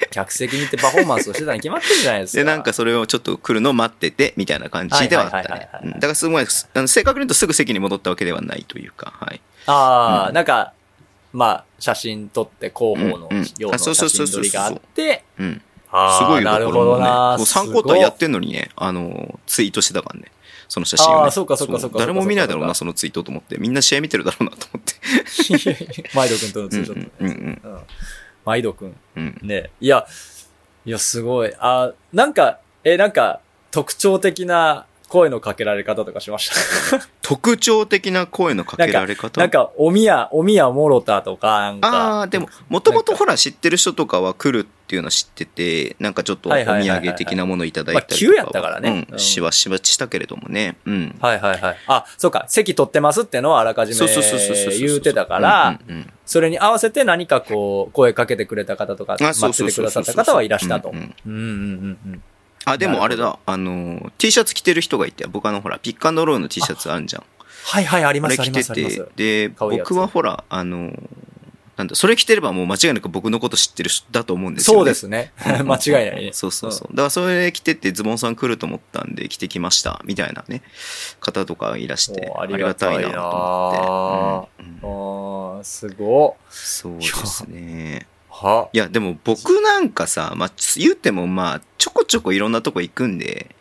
[0.10, 2.38] 客席に行ってパフォーマンスをしてたに決まってるじゃないですか。
[2.38, 9.40] で、なんかそれをちょっと来るのを待ってて、みたいな感じではあったねだからすごい、あの正確に言うとすぐ席に戻ったわけではないというか、はい。
[9.66, 10.72] ああ、うんなんか、
[11.32, 15.62] まあ、写真撮って広報のような写真撮りがあって、うん。
[15.90, 17.34] すごいよ、なるほどな。
[17.36, 20.30] こう3クォーターやってんのにね、あの、ツイートしてたからね。
[20.68, 21.30] その写真を、ね。
[21.32, 23.58] そうかそうかそうか誰も見ないだろうな、そのツイートと思って。
[23.58, 25.74] みんな試合見てるだろうなと思って。
[25.74, 26.10] て。
[26.14, 27.10] マイド君とのツーショット。
[27.20, 27.80] うんうんうん
[28.44, 28.96] うんマイド君。
[29.16, 29.38] うん。
[29.42, 29.70] ね。
[29.80, 30.06] いや、
[30.86, 31.52] いや、すごい。
[31.58, 36.48] あ、なんか、え、なんか、特徴的な声のかけられ方とかしまし
[36.90, 37.00] た？
[37.22, 39.40] 特徴的な声のかけられ方？
[39.40, 41.88] なんか、おみや、おみやもろたとか、なんか。
[41.88, 48.32] ああ、でも、もともとほら知ってる人とかは来るっていうのは知ってて、なんかちょっとお土産的なものいただいたりとかは。
[48.32, 50.76] まあ急やったからねう、うんんしばしばしたけれどもね。
[50.86, 51.16] うん。
[51.20, 51.76] はいはいはい。
[51.86, 54.08] あ、そうか、席取ってますってのはあらかじめ。
[54.78, 60.94] 言うてたから、うんうんうんそれに合わせて何かこう、声かけてくれた方とか、待っててくださった方はいらしたと。
[62.64, 63.40] あでもあれだ。
[63.44, 67.24] あの T シャツ着てる人がいて僕あのほらピックアンドロールの T シャツあるじゃん。
[67.64, 69.02] はいはい、あります、ああれ着てて。
[69.16, 70.92] で僕はほらあの
[71.78, 75.32] なんだそれ着てればもう間違いなく僕のこと知ってる人だと思うんですよ、ね、そうですね。
[75.64, 76.30] 間違いないね。
[76.32, 76.88] そうそうそう。
[76.94, 80.62] だからそれ着ててズボンさん来ると思ったんで着てきましたみたいなね
[81.18, 84.86] 方とかいらしておありがたいなと思って、う
[85.64, 86.34] すごっ。
[86.50, 88.06] そうですね。
[88.30, 93.54] はいやでも僕なんかさ、まあ、言ってもまあちょこちょこいろんなとこ行くんで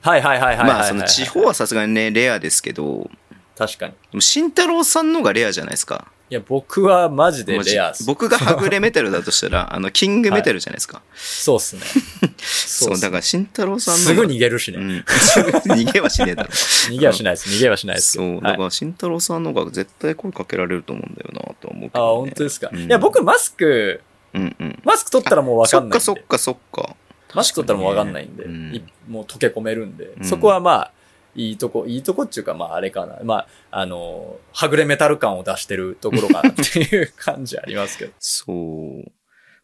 [0.00, 0.76] はいはいはいはいはいはい。
[0.78, 3.08] まあその地方はさすがにねレアですけど
[3.56, 3.92] 確かに。
[3.92, 6.10] でも慎太郎さんのがレアじゃないですか。
[6.32, 7.92] いや、僕はマジでレア。
[8.06, 11.02] 僕がはぐれメタルだとしたらあの キングメタルじゃないですか。
[11.14, 11.82] そうっすね。
[12.40, 14.78] そうだから慎太郎さんのすぐ逃げるしね。
[14.78, 16.48] うん、 逃げはしねえだろ。
[16.48, 17.50] 逃げはしないです。
[17.50, 18.12] 逃げはしないです。
[18.12, 22.30] そう、だはいから慎太郎さんの方が絶対声かけられると思うんだよなとは思うけあ、ど、ね。
[22.30, 22.70] 本当ですか。
[22.72, 24.00] うんいや、僕マスク、
[24.32, 24.78] うんうん。
[24.84, 26.00] マスク取ったらもうわかんない。
[26.00, 26.96] そっかそっかそっか。
[27.34, 30.92] マスク取ったらもうわかんないんで、うんいもう溶け込めるんで、うんそこはまあ、
[31.34, 33.18] いいとこ、いいとこっていうか、まああれかな。
[33.24, 38.12] まあ、あの、はぐれメタル感を出してるところかな っていう感じありますけど。
[38.18, 39.12] そう。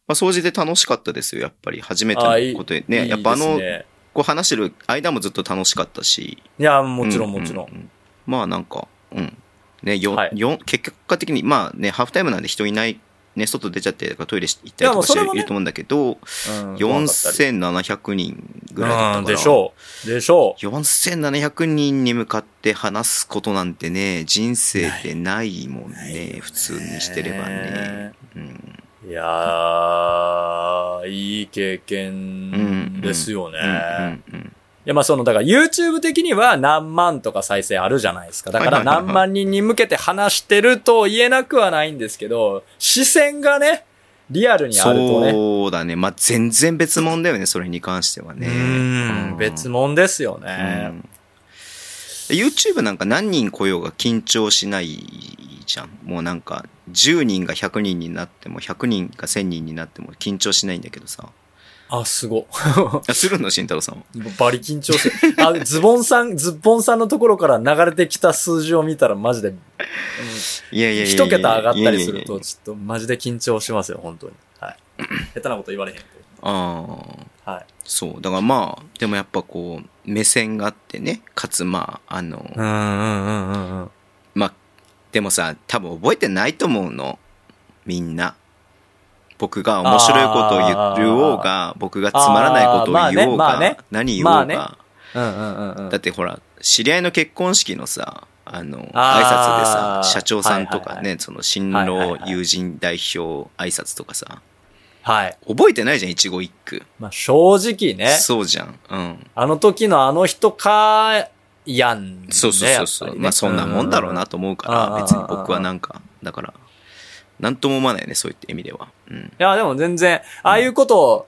[0.07, 1.81] まあ、掃除で楽しかったですよ、やっぱり。
[1.81, 3.03] 初めてのことでね。
[3.03, 6.41] いいやっぱあの、ねこう話してる間もずっと楽しかったし。
[6.57, 7.65] いや、もちろんうもちろん。
[7.65, 7.89] うう
[8.25, 9.37] まあなんか、うん。
[9.83, 12.99] ね、よ、はいよ結果的に、まあね、ハーフタイムなんで人いない、
[13.35, 19.73] ね、外出ちゃって、トイレ行ったりとかしてもうそれもねると思うんだけど、うん4700人ぐらいだったかでしょ
[20.05, 20.07] う。
[20.07, 20.65] でしょう。
[20.65, 28.13] 4700人に向かって話すことなんてね、人生でないもんね、普通にしてればね。
[28.35, 28.75] うん
[29.07, 34.19] いやー、いい経うん験ですよね。
[34.85, 38.51] や、まあその、だから YouTube 的には何万とか再生あるじゃないですか。
[38.51, 43.85] だから何万人に向けて話してると言えなくはないんですけど、視線がね、
[44.29, 45.31] リアルにあるとね。
[45.31, 45.95] そうだね。
[45.95, 48.47] まあ、全然別物だよね、それに関してはね。
[48.47, 48.51] う
[49.33, 50.91] ん、別物ですよね。
[50.91, 51.09] うん
[52.29, 55.03] YouTube なんか何人来ようが緊張しない
[55.65, 55.89] じゃん。
[56.03, 61.29] もうなんか、10人が100人になっても、100人が1000人になっても緊張しないんだけどさ。
[61.89, 62.47] あ、すご。
[62.51, 64.03] あ するの慎太郎さんは？
[64.37, 65.13] バリ緊張する。
[65.43, 69.59] あ、ズボンさん、 ズボンさんのところから流れてきた数字を見たらマジで、うん
[70.71, 74.33] いやいや一桁上がったりすると、ちょっとマジで緊張しますよ、本当に。
[74.59, 74.77] はい。
[75.33, 76.03] 下手なこと言われへんと。
[76.43, 77.51] ああ。
[77.53, 77.65] はい。
[77.83, 78.21] そう。
[78.21, 83.89] だからまあ、でもやっぱこう、目線があってね、かつまあ、あの、うんうんうんうんうん。
[84.35, 84.53] まあ、
[85.11, 87.17] でもさ、多分覚えてないと思うの。
[87.85, 88.35] みんな。
[89.39, 94.77] 僕が面白いことを言おうが、僕がつまらないことを言おうが何言おうが。
[95.89, 104.41] だってほら、知り合いの結婚式のさ、あの、挨拶でさ、社長さんとかね、その新郎友人代表挨拶とかさ、
[105.01, 105.37] はい。
[105.47, 106.83] 覚えてないじゃん、一語一句。
[106.99, 108.79] まあ正直ね、そうじゃん。
[108.89, 109.27] うん。
[109.33, 111.29] あの時のあの人か、
[111.65, 112.27] やん、ね。
[112.31, 116.53] そうそうそうそう、ねまあそんなもんだろうなと思うから、うん別に僕はなんか、だから、
[117.39, 118.89] なんとも思わないよね、そういった意味では。
[119.09, 119.17] うん。
[119.17, 121.27] いや、でも全然、ああいうことを、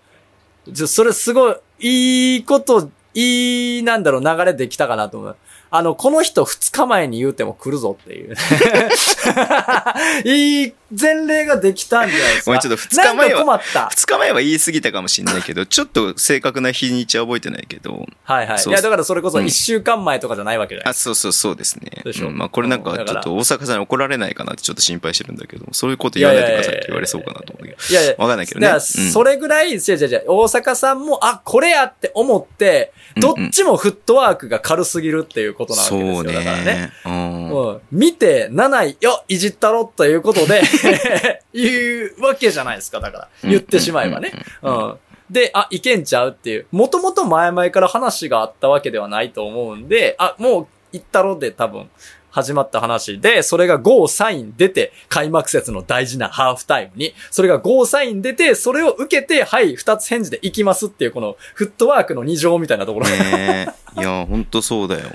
[0.68, 5.36] じゃそれすごい、いいこと、いい、なんだろう、流れできたかなと思う。
[5.74, 8.36] あの、この人二日前に言うても来るぞっていう。
[10.28, 12.60] いい前例ができたんじゃないですか。
[12.60, 13.90] ちょっと二日前は困った？
[13.90, 18.64] 二日前は言い過ぎたかもしれないけど、ちょっと正確な日にちは覚えてないけど、はいはい。
[18.64, 21.90] いや、だからそれこそうん一週間前とかじゃないわけじゃないあ、そうそうそうですね。
[22.04, 27.78] でしょうんまあこれなんかちょっと大阪さんに怒られないかなってちょっと心配してるんだけど、そういうこと言わないでくださいって言われそうかなと思うけど。
[27.90, 28.68] いやいや、わかんないけどね。
[28.68, 36.16] だから、それぐらい、違う違う違う、大阪さんも、あ、これやって思って、どっちもフットワークが軽すぎるっていうことなわけですよ。
[36.16, 36.92] そうだからね。
[37.06, 40.62] うん、見て、7位、よ、いじったろということで、
[41.54, 43.30] 言うわけじゃないですか、だから。
[43.44, 44.32] 言ってしまえばね。
[44.62, 44.96] うん。
[45.30, 46.68] で、あ、いけんちゃうっていう。
[46.72, 51.90] もともと前々から話があったわけではないと思うんで、あ、もう、行ったろで多分、
[52.32, 63.08] 始まった話で、それがゴーサイン出て、開幕節の大事なハーフタイムに、それがゴーサイン出て、それを受けて、はい、二つ返事で行きますっていう、このフットワークの二乗みたいなところ。
[63.08, 63.68] ね
[63.98, 65.10] いや、ほんとそうだよ。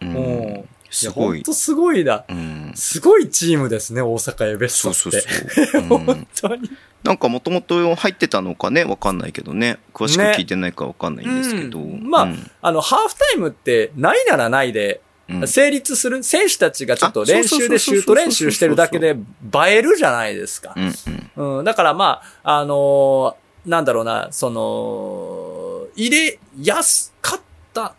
[0.00, 0.68] ううんん。
[0.92, 1.38] すごい。
[1.38, 2.24] ほんとすごいな。
[2.28, 2.72] うん。
[2.74, 4.98] すごいチームですね、大阪エベッソって。
[4.98, 5.82] そうそうそう。
[5.82, 6.70] うん本当に。
[7.02, 9.78] なんかもともと入ってたのかね、わかんないけどね。
[9.92, 11.80] 詳しく聞いてないかわかんないんですけど。
[11.80, 19.16] うんまあうんあの、ハーフタイムって、ないならないで、うん成立する、選手たちがちょっとあ練習でシュート練習してるだけで映
[19.70, 20.80] えるじゃないですかう。
[20.80, 20.94] ん
[21.36, 27.42] うんうん、だからまあ、あのーなんだろうな、その、入れやすかった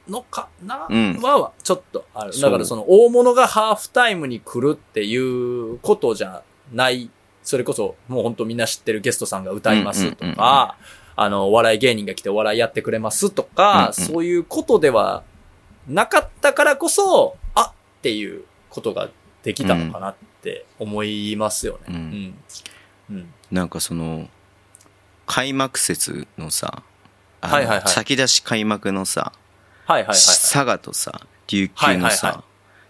[0.08, 2.40] のかな、うんは、ちょっとある。
[2.40, 7.10] だからその大物がハーフタイムに来るっていうことじゃない。
[7.44, 10.78] それこそ、もう本当みんな知ってるゲストさんが歌いますとか、
[11.16, 15.24] あの、お笑い芸人が来てお笑いやってくれますとか、うんうんそういうことでは
[15.88, 19.10] なかったからこそ、あっていうことが
[19.44, 21.80] できたのかなって思いますよね。
[21.90, 23.18] うんうん。
[23.18, 23.34] うん。
[23.52, 24.30] なんかその
[25.26, 26.84] 開幕節のさ
[27.42, 29.34] あのはいはいはい先出し開幕のさ、
[29.86, 32.44] はいはいはい佐賀とさ琉球のさ、はいはい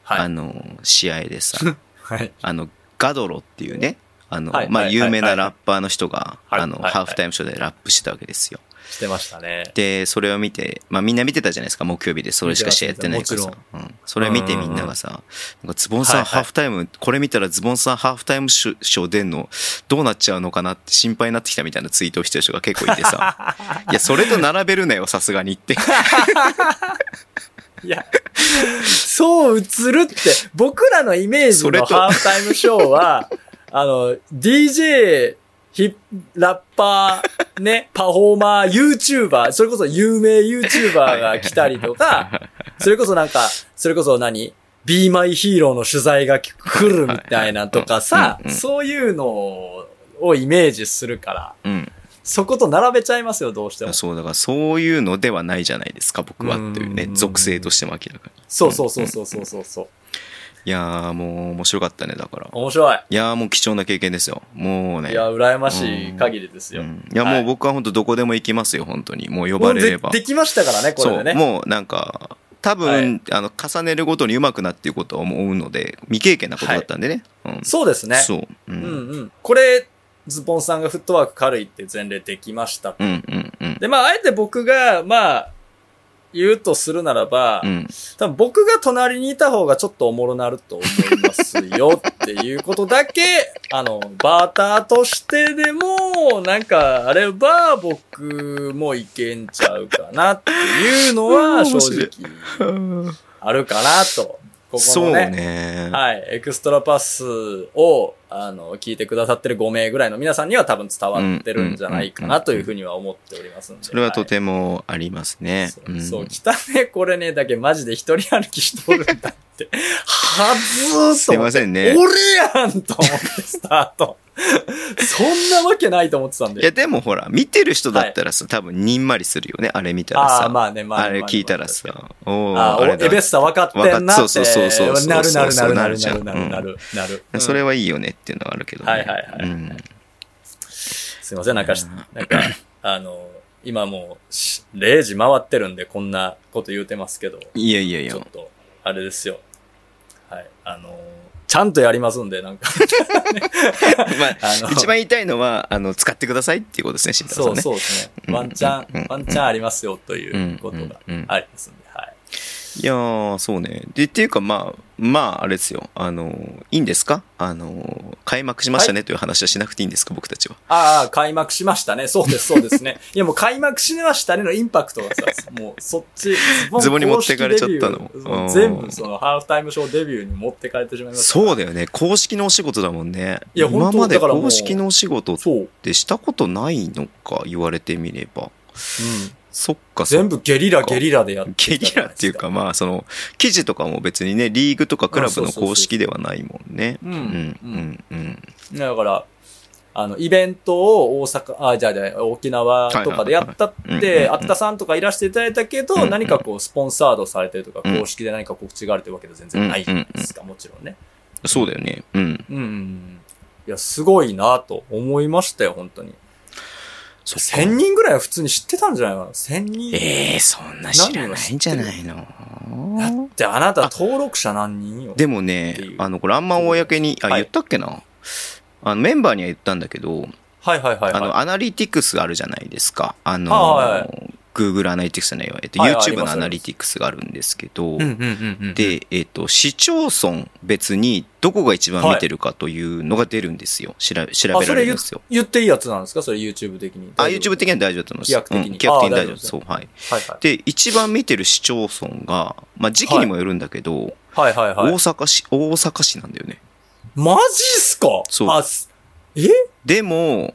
[0.03, 0.19] はい。
[0.25, 1.57] あの試合でさ
[2.01, 2.31] はい。
[2.41, 3.97] あの ガドロっていうね
[4.29, 8.59] あの、はいまあはいはい有名なラッパーの人が、はいあの、はいはいハーフタイムショーでラップしてたわけですよ。
[8.89, 9.71] してましたね。
[9.73, 13.51] で、それを見て、まあみんな見てたじゃないですか、木曜日でそれしか試合やってないからさ。
[13.73, 13.95] うん。
[14.05, 15.23] それ見てみんながさ、
[15.63, 19.49] なんかズボンさんはいはいハーフタイム、これ見たらズボンさんハーフタイムショー出んの
[19.87, 23.55] どうなっちゃうのかなって心配になってきたみたいなツイートをしてる人が結構いてさ、
[23.89, 25.75] いや、それと並べるなよ、さすがにって。
[27.83, 28.05] いや、
[28.85, 30.15] そう映るって、
[30.53, 33.29] 僕らのイメージのハーフタイムショーは、
[33.71, 35.35] あの、DJ、
[35.73, 35.95] ヒッ
[36.35, 44.53] ラッパー、ね、 パフォーマー、YouTuber、それこそ有名 YouTuber が来たりとか、 それこそなんか、それこそ何
[44.85, 46.53] ?Be My Hero の取材が来
[46.87, 49.25] るみたいなとかさそういうの
[50.21, 51.91] をイメージするから、うん。
[52.23, 53.93] そこと並べちゃいますよ、どうしても。
[53.93, 58.43] そう、だからそういうのではないじゃないですか、僕はっていうねう、ん属性としても明らかに。
[58.47, 59.87] そうそうそうそうそうそうそう。
[60.65, 62.47] いやー、もう面白かったね、だから。
[62.51, 62.99] 面白い。
[63.09, 64.41] いやー、もう貴重な経験ですよ。
[64.53, 65.11] もうね。
[65.11, 66.81] いや、羨ましい限りですよ。
[66.81, 69.29] うんいや、はいもう僕は本当どこでも行きますよ、本当に。
[69.29, 70.13] もう呼ばれればもう。
[70.13, 71.33] でできましたからね、これそう、でね。
[71.33, 77.23] もうなんか、多分、はいあの、重ねるごとに上手くなっていくことは思うので、未経験なことだったんでね。
[77.43, 77.59] うん。
[77.63, 78.15] そうですね。
[78.15, 78.39] そう。
[78.39, 78.47] う。
[78.69, 79.31] うんんうん。
[79.41, 79.87] これ、
[80.27, 82.95] ズボンさんがフットワーク軽いって前例できました。
[82.97, 83.77] うんうんうん。
[83.79, 85.49] で、まあ、あえて僕が、まあ、
[86.33, 87.87] 言うとするならば、うん。
[88.17, 93.21] 多分僕が隣にいた方がちょっとおもろなると思いますよ っていうことだけ、
[93.71, 104.39] あの、バーターとしてでも、なんか、あれば僕もいけんちゃうかなっていうのは正直あるかなと。
[104.73, 105.29] ここそうのね。
[105.29, 105.89] ね。
[105.91, 106.23] はい。
[106.31, 107.23] エクストラパス
[107.75, 113.83] を、あの、聞いてくださってる5名ぐらいの皆さんには多分伝わってるんじゃないかなというふうには思っておりますんで。
[113.83, 115.71] それはといてもありますね。
[115.71, 119.17] そう、そう、来たね、これね、だけマジで一人歩きしとるんだっ
[119.57, 119.69] て。
[120.05, 121.15] はずーと。
[121.15, 124.17] すいませんね俺やんと思って、スタート。
[124.35, 126.61] そんなわけないと思ってたんで。
[126.61, 130.45] いや、でもほら、見てる人だったらさ、多分にんまりするよね、あれ見たらさ。
[130.45, 134.21] あーまあねまあねあれ聞いたらさ、おーああエベッサ分かってんなって。
[134.21, 138.91] そうそうそうそうなるなるなるなるなるなるなるそれはいいよねっていうのはあるけどね。
[138.91, 139.77] はいはいはいうん
[140.63, 142.39] すいません、なんかし、なんか、
[142.81, 143.29] あの、
[143.63, 148.27] 今もうし、0時回ってるんでこんなこと言うてますけど、いやいやいやちょっ。
[148.27, 148.51] と、
[148.83, 149.39] あれですよ。
[150.29, 150.47] はい。
[150.65, 150.99] あの、
[151.47, 152.69] ちゃんとやりますんで、なんか。
[154.19, 157.61] まああの一番言いたいのは、あの、使ってくださいっていうことですね、慎太郎さんね。
[157.61, 158.11] そうそうですね。
[158.27, 161.82] うんワンチャうんン、ワンチャンありますよということがありますんで、は
[162.77, 162.81] い。
[162.81, 163.83] いやー、そうね。
[163.93, 165.89] で、っていうか、まあ、まあ、あれですよ。
[165.95, 166.37] あの、
[166.71, 167.23] いいんですか？
[167.39, 170.55] あの、開幕しましたねという話はしなくていいんですか、僕たちは。
[170.69, 172.07] ああ、開幕しましたね。
[172.07, 172.99] そうです、そうですね。
[173.13, 176.35] いや、もう開幕しましたねのインパクトがさ、もうそっち、
[176.79, 181.33] ズボンに持ってかれちゃったの全部そのハーフタイムショーデビューに持ってかれてしまいました。
[181.33, 181.87] そうだよね。
[181.91, 183.39] 公式のお仕事だもんね。
[183.55, 185.37] いや今まで公式のお仕事っ。
[185.81, 188.43] てしたことないのか、言われてみれば。
[188.43, 189.31] うん。
[189.53, 193.05] そっか、全部ゲリラゲリラでやってゲリラっていうか、まあ、その、
[193.37, 196.97] 記事とかも別にね、リーグとかクラブの公式ではないもんね。
[197.03, 198.39] うんうん、うん、うん。
[198.79, 199.25] だから、
[199.93, 210.95] あの、イベントを大阪、あ、じゃあじゃあ沖縄とかでやったって、あったさんとかいらしていただいたけど、うんうん何かこう、スポンサードされてるとか、うん公式で何か告知があるというわけでは全然ないじゃないですか、もちろんね。
[211.45, 212.03] そうだよね。
[212.13, 212.21] うん。
[212.23, 213.19] うんうんうん。
[213.67, 216.15] いや、すごいなと思いましたよ、本当に。
[217.25, 219.95] そっか1000人ぐらいは普通に知ってたんじゃないかな ?1000 人。
[219.95, 222.27] ええそんな知らないんじゃないの？
[222.97, 225.13] だってあなた登録者何人よ？
[225.15, 228.01] でもねあの、これあんま公に、あ、はい言ったっけな？
[228.83, 230.27] あの、メンバーには言ったんだけど、
[230.61, 231.13] はいはいはい、はい。
[231.13, 233.15] あの、アナリティクスあるじゃないですか。
[233.23, 235.59] あの、はいはい Google アナリティクスじゃないわ。
[235.63, 237.97] えっと、YouTube のアナリティクスがあるんですけど。
[237.97, 243.95] で、えっと、市町村別にどこが一番見てるかというのが出るんですよ。
[243.97, 245.21] 調べ、調あ、べられるんですよ。
[245.29, 246.21] 言っていいやつなんですか？
[246.21, 247.11] それ YouTube 的に。
[247.17, 248.31] あ、YouTube 的には大丈夫だと思います。
[248.31, 249.87] 規約的にうん規約的に大丈夫あそう、はい。
[250.09, 250.43] はいはい。
[250.43, 254.91] で、一番見てる市町村が、まあ、時期にもよるんだけど、はいはいはい。
[254.91, 256.61] 大阪市、大阪市なんだよね。
[257.15, 257.39] マジ
[257.77, 258.07] っすか？
[258.29, 258.49] そう
[259.35, 259.49] え？
[259.85, 260.53] でも、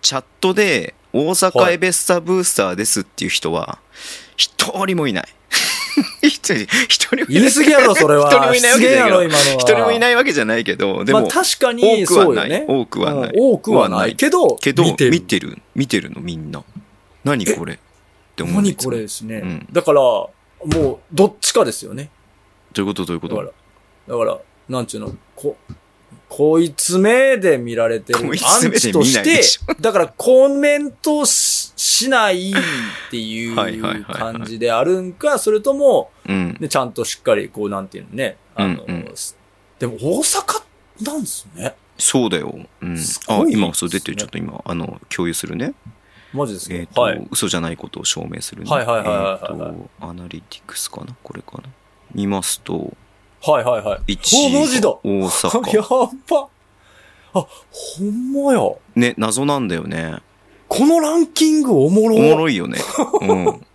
[0.00, 3.78] チャットで、大阪エベッサブースターですっていう人は、
[4.36, 5.24] 一人もいない。
[6.22, 7.26] 一人、もいない。
[7.28, 8.30] 言い過ぎやろ、それは。
[8.30, 9.58] 一人もいないわけじゃないけど。
[9.58, 12.64] 一人もいないわけじゃないけど、でまあも、確かに、多くはないね。
[12.68, 15.04] 多くはないうん多くはないけど、けど、見て
[15.40, 15.58] る。
[15.74, 16.62] 見てる、のみんな。
[17.24, 17.74] 何これ？
[17.74, 17.78] っ
[18.36, 19.36] て思う何これですね。
[19.36, 20.30] うんだから、も
[20.64, 22.10] う、どっちかですよね。
[22.72, 23.54] どういうことどういうこだからと、
[24.08, 24.38] だから、
[24.68, 25.56] なんちゅうの、こ、
[26.28, 28.20] こいつ目で見られてる。
[28.20, 28.22] ア
[28.66, 29.42] ンチとして、
[29.80, 32.54] だからコメントししないっ
[33.10, 36.56] ていうはい感じであるんか、それとも、うん。
[36.60, 39.14] ね、ちゃんとしっかり、こう、なんていうのね、あの、うんうん
[39.78, 40.62] でも大阪
[41.02, 41.76] なんですね。
[41.96, 42.58] そうだよ。
[42.82, 42.98] うん
[43.28, 44.16] あ今、そう出てる。
[44.16, 45.72] ちょっと今、あの、共有するね。
[46.32, 47.28] マジですか、えっ、と、はい。
[47.30, 48.70] 嘘じゃないことを証明するね。
[48.70, 51.14] はいはいはいはいはいえっ、と、アナリティクスかな？
[51.22, 51.70] これかな？
[52.12, 52.92] 見ますと、
[53.40, 54.14] はいはいはい。
[54.14, 56.08] 1位おマジだが大や阪。
[56.28, 56.48] ば。
[57.34, 58.60] あ、ほんまや。
[58.96, 60.16] ね、謎なんだよね。
[60.68, 62.16] このランキングおもろ。
[62.16, 62.78] おもろいよね。
[63.22, 63.66] うん。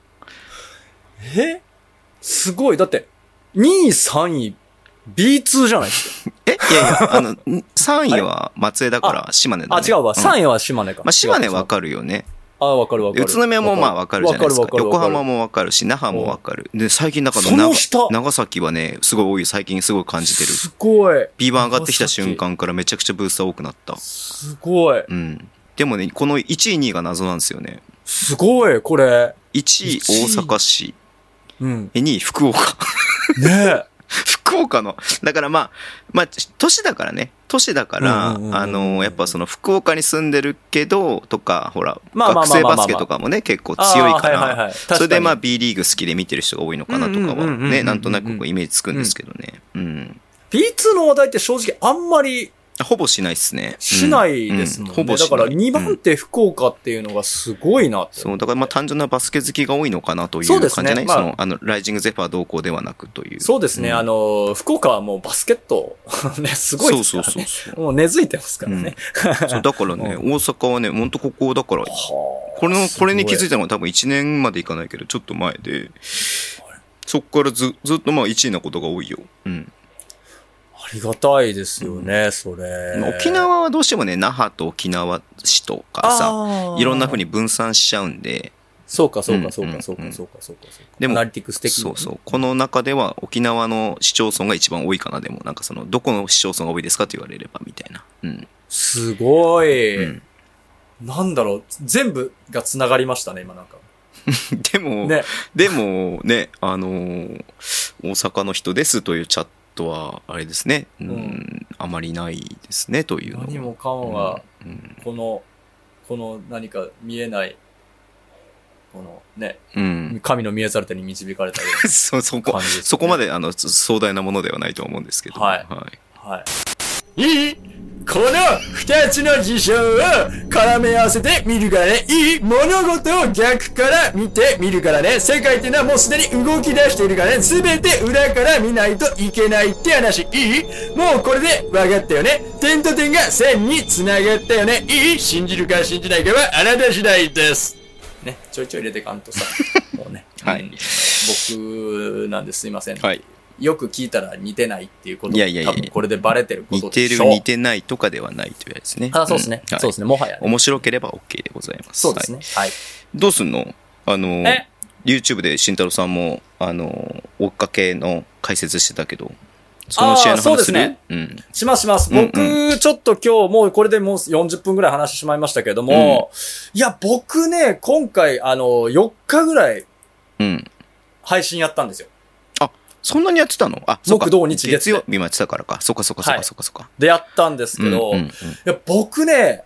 [1.38, 1.62] え？
[2.22, 2.78] すごい。
[2.78, 3.08] だって、
[3.56, 4.56] 2位、3位、
[5.16, 5.90] B2 じゃない？
[5.90, 6.36] ですか。
[6.46, 6.52] え？
[6.52, 7.36] いやいや、あの、
[7.76, 9.88] 3位は松江だから島根だあ、ね。
[9.88, 10.14] 違うわ。
[10.14, 11.04] ん3位は島根か。
[11.04, 12.26] まあ、島根わかるよね。
[12.60, 13.24] あ、わかるわかる。
[13.24, 14.62] 宇都宮もまあわかるじゃないですか。
[14.62, 16.70] わかか横浜もわかるし、那覇もわかる。
[16.74, 19.46] で、最近だから長崎はね、すごい多い。
[19.46, 20.50] 最近すごい感じてる。
[20.52, 21.28] すごい。
[21.38, 23.98] B 版上がってきた瞬間からめちゃくちゃブースター多くなった。
[23.98, 25.04] すごい。
[25.08, 25.48] うん。
[25.76, 27.82] でもね、この1位、2位が謎なんですよね。
[28.06, 29.34] すごい、これ。
[29.54, 30.94] 1位、1位大阪市。
[31.60, 31.92] うん。
[31.94, 32.78] 2位、福岡。
[33.40, 33.84] ね
[34.26, 35.72] 福岡の、だからまあ、
[36.12, 37.32] まあ、都市だからね。
[37.48, 44.72] 都市だから、あの、やっぱその福岡に住んでるけど、とか、ほら、学生バスケとかもね、結構強いから。
[44.74, 49.62] それでまあ B リーグ好きで見てる人が多いのかなとかはね、なんとなくこうイメージつくんですけどね。
[49.76, 50.20] うん。
[50.50, 52.52] B2 の話題って正直あんまり
[52.82, 53.76] ほぼしないっすね。
[53.78, 54.92] しないですもんね。
[54.92, 58.22] うんほぼしないだから2うん番手福岡っていうのがすごいなって。
[58.22, 63.42] そう、だからまあ単純なバスケ好きが多いのかなという感じじゃないねまあその、あの、ライジングゼファー同行ではなくという。
[63.42, 63.90] そうですね。
[63.90, 65.98] うんあの、福岡はもうバスケット、
[66.42, 67.32] ね、すごいですからね。
[67.32, 67.84] そうそうそう。
[67.86, 68.96] もう根付いてますからね。
[69.48, 75.92] そうだからね、 大阪はね、ほんとここだから、はあこれの、これに気づいすたのは多分1年までいかないけど、ちょっと前で、
[77.06, 79.20] そっからずずっとまあ1位なことが多いよ。
[79.46, 79.72] うん。
[80.94, 82.98] りがたいですよね、それ。
[83.00, 88.52] まあ沖縄はどうしてもね、那覇と沖縄市とかさ、いろんな風に分散しちゃうんで、
[88.86, 90.62] そうか、そうか、うんそうか、うんそうか、そうか、そうか。
[91.00, 92.20] でもアナリティクス的にねそうそう。
[92.24, 98.04] この中では沖縄の市町村が一番多いかな、でも、なんかその、どこの市町村が多いですかと言われれば、みたいな。
[98.24, 98.48] うん。
[98.70, 100.22] すごい、うん
[101.02, 103.78] なんだろう、全部が繋がりましたね、今なんか。
[104.72, 105.24] でも、ね。
[105.56, 107.44] でもね、あのー
[108.04, 109.50] 大阪の人ですというチャット
[109.88, 114.96] は、あれですね、うん、うんあまりないですね、という何もかんは、うん。
[115.04, 115.44] この、
[116.08, 117.58] この何か見えない、
[118.92, 120.20] このね、うん。
[120.22, 122.84] 神の見えざる手に導かれたよ そ、そうこ、な感じです、ね。
[122.84, 125.40] そこまで、あの、壮大なものではないとは思うんですけど。
[125.40, 126.00] はいはい。
[126.28, 126.44] は
[127.18, 127.22] い。
[127.22, 127.58] いい
[128.06, 128.26] この
[128.74, 129.78] 二つの事象を
[130.50, 132.06] 絡め合わせてみるからね。
[132.10, 132.66] いい物
[133.00, 135.20] 事を逆から見てみるからね。
[135.20, 137.42] 世界っていうのはもうすでに動き出しているからね。
[137.42, 140.28] すべて裏から見ないといけないって話。
[140.32, 140.64] いい
[140.98, 142.42] もうこれで分かったよね。
[142.60, 144.86] 点と点が線に繋がったよね。
[144.88, 147.78] いい信じるか信じないかはあなた次第です。
[148.24, 149.44] ね、ちょいちょい入れてかんとさ。
[149.98, 150.26] もうね。
[150.44, 150.72] はいうん
[151.48, 152.98] 僕なんですいません。
[152.98, 153.22] はい。
[153.60, 157.20] よく聞いたら似てないっていうこといやいやいや多分これでバレてるこ似とでしょう。
[157.20, 159.12] てる似てないとかではないというやつね。
[159.14, 159.58] あ、そうですね。
[159.58, 160.06] んはいそうですね。
[160.06, 162.02] もはやね、面白ければ OK でございます。
[162.02, 162.40] そうですね。
[162.56, 162.68] はい。
[162.70, 162.74] はい。
[163.16, 163.74] どうすんの？
[164.06, 164.68] あのえ、
[165.06, 169.32] YouTube で慎太郎さんも、あの、追っかけの解説してたけど、
[169.90, 171.44] その試合のあーそうですすねうん。
[171.52, 172.12] しますします。
[172.12, 176.32] うんう僕、ちょっと今日もうこれでもう40分ぐらい話してしまいましたけども、
[176.74, 179.86] いや、僕ね、今回、あの、4日ぐらい
[180.40, 180.72] うん。
[181.22, 182.08] 配信やったんですよ。
[183.04, 183.82] そんなにやってたの？
[183.86, 184.26] あ、そうか。
[184.28, 185.80] 木土日月月曜日もやってたからか。
[185.82, 186.90] そっかそっかそっはいかそっかそっか。
[186.98, 188.30] でやったんですけど、うんうんうんい
[188.66, 189.64] や、僕ね、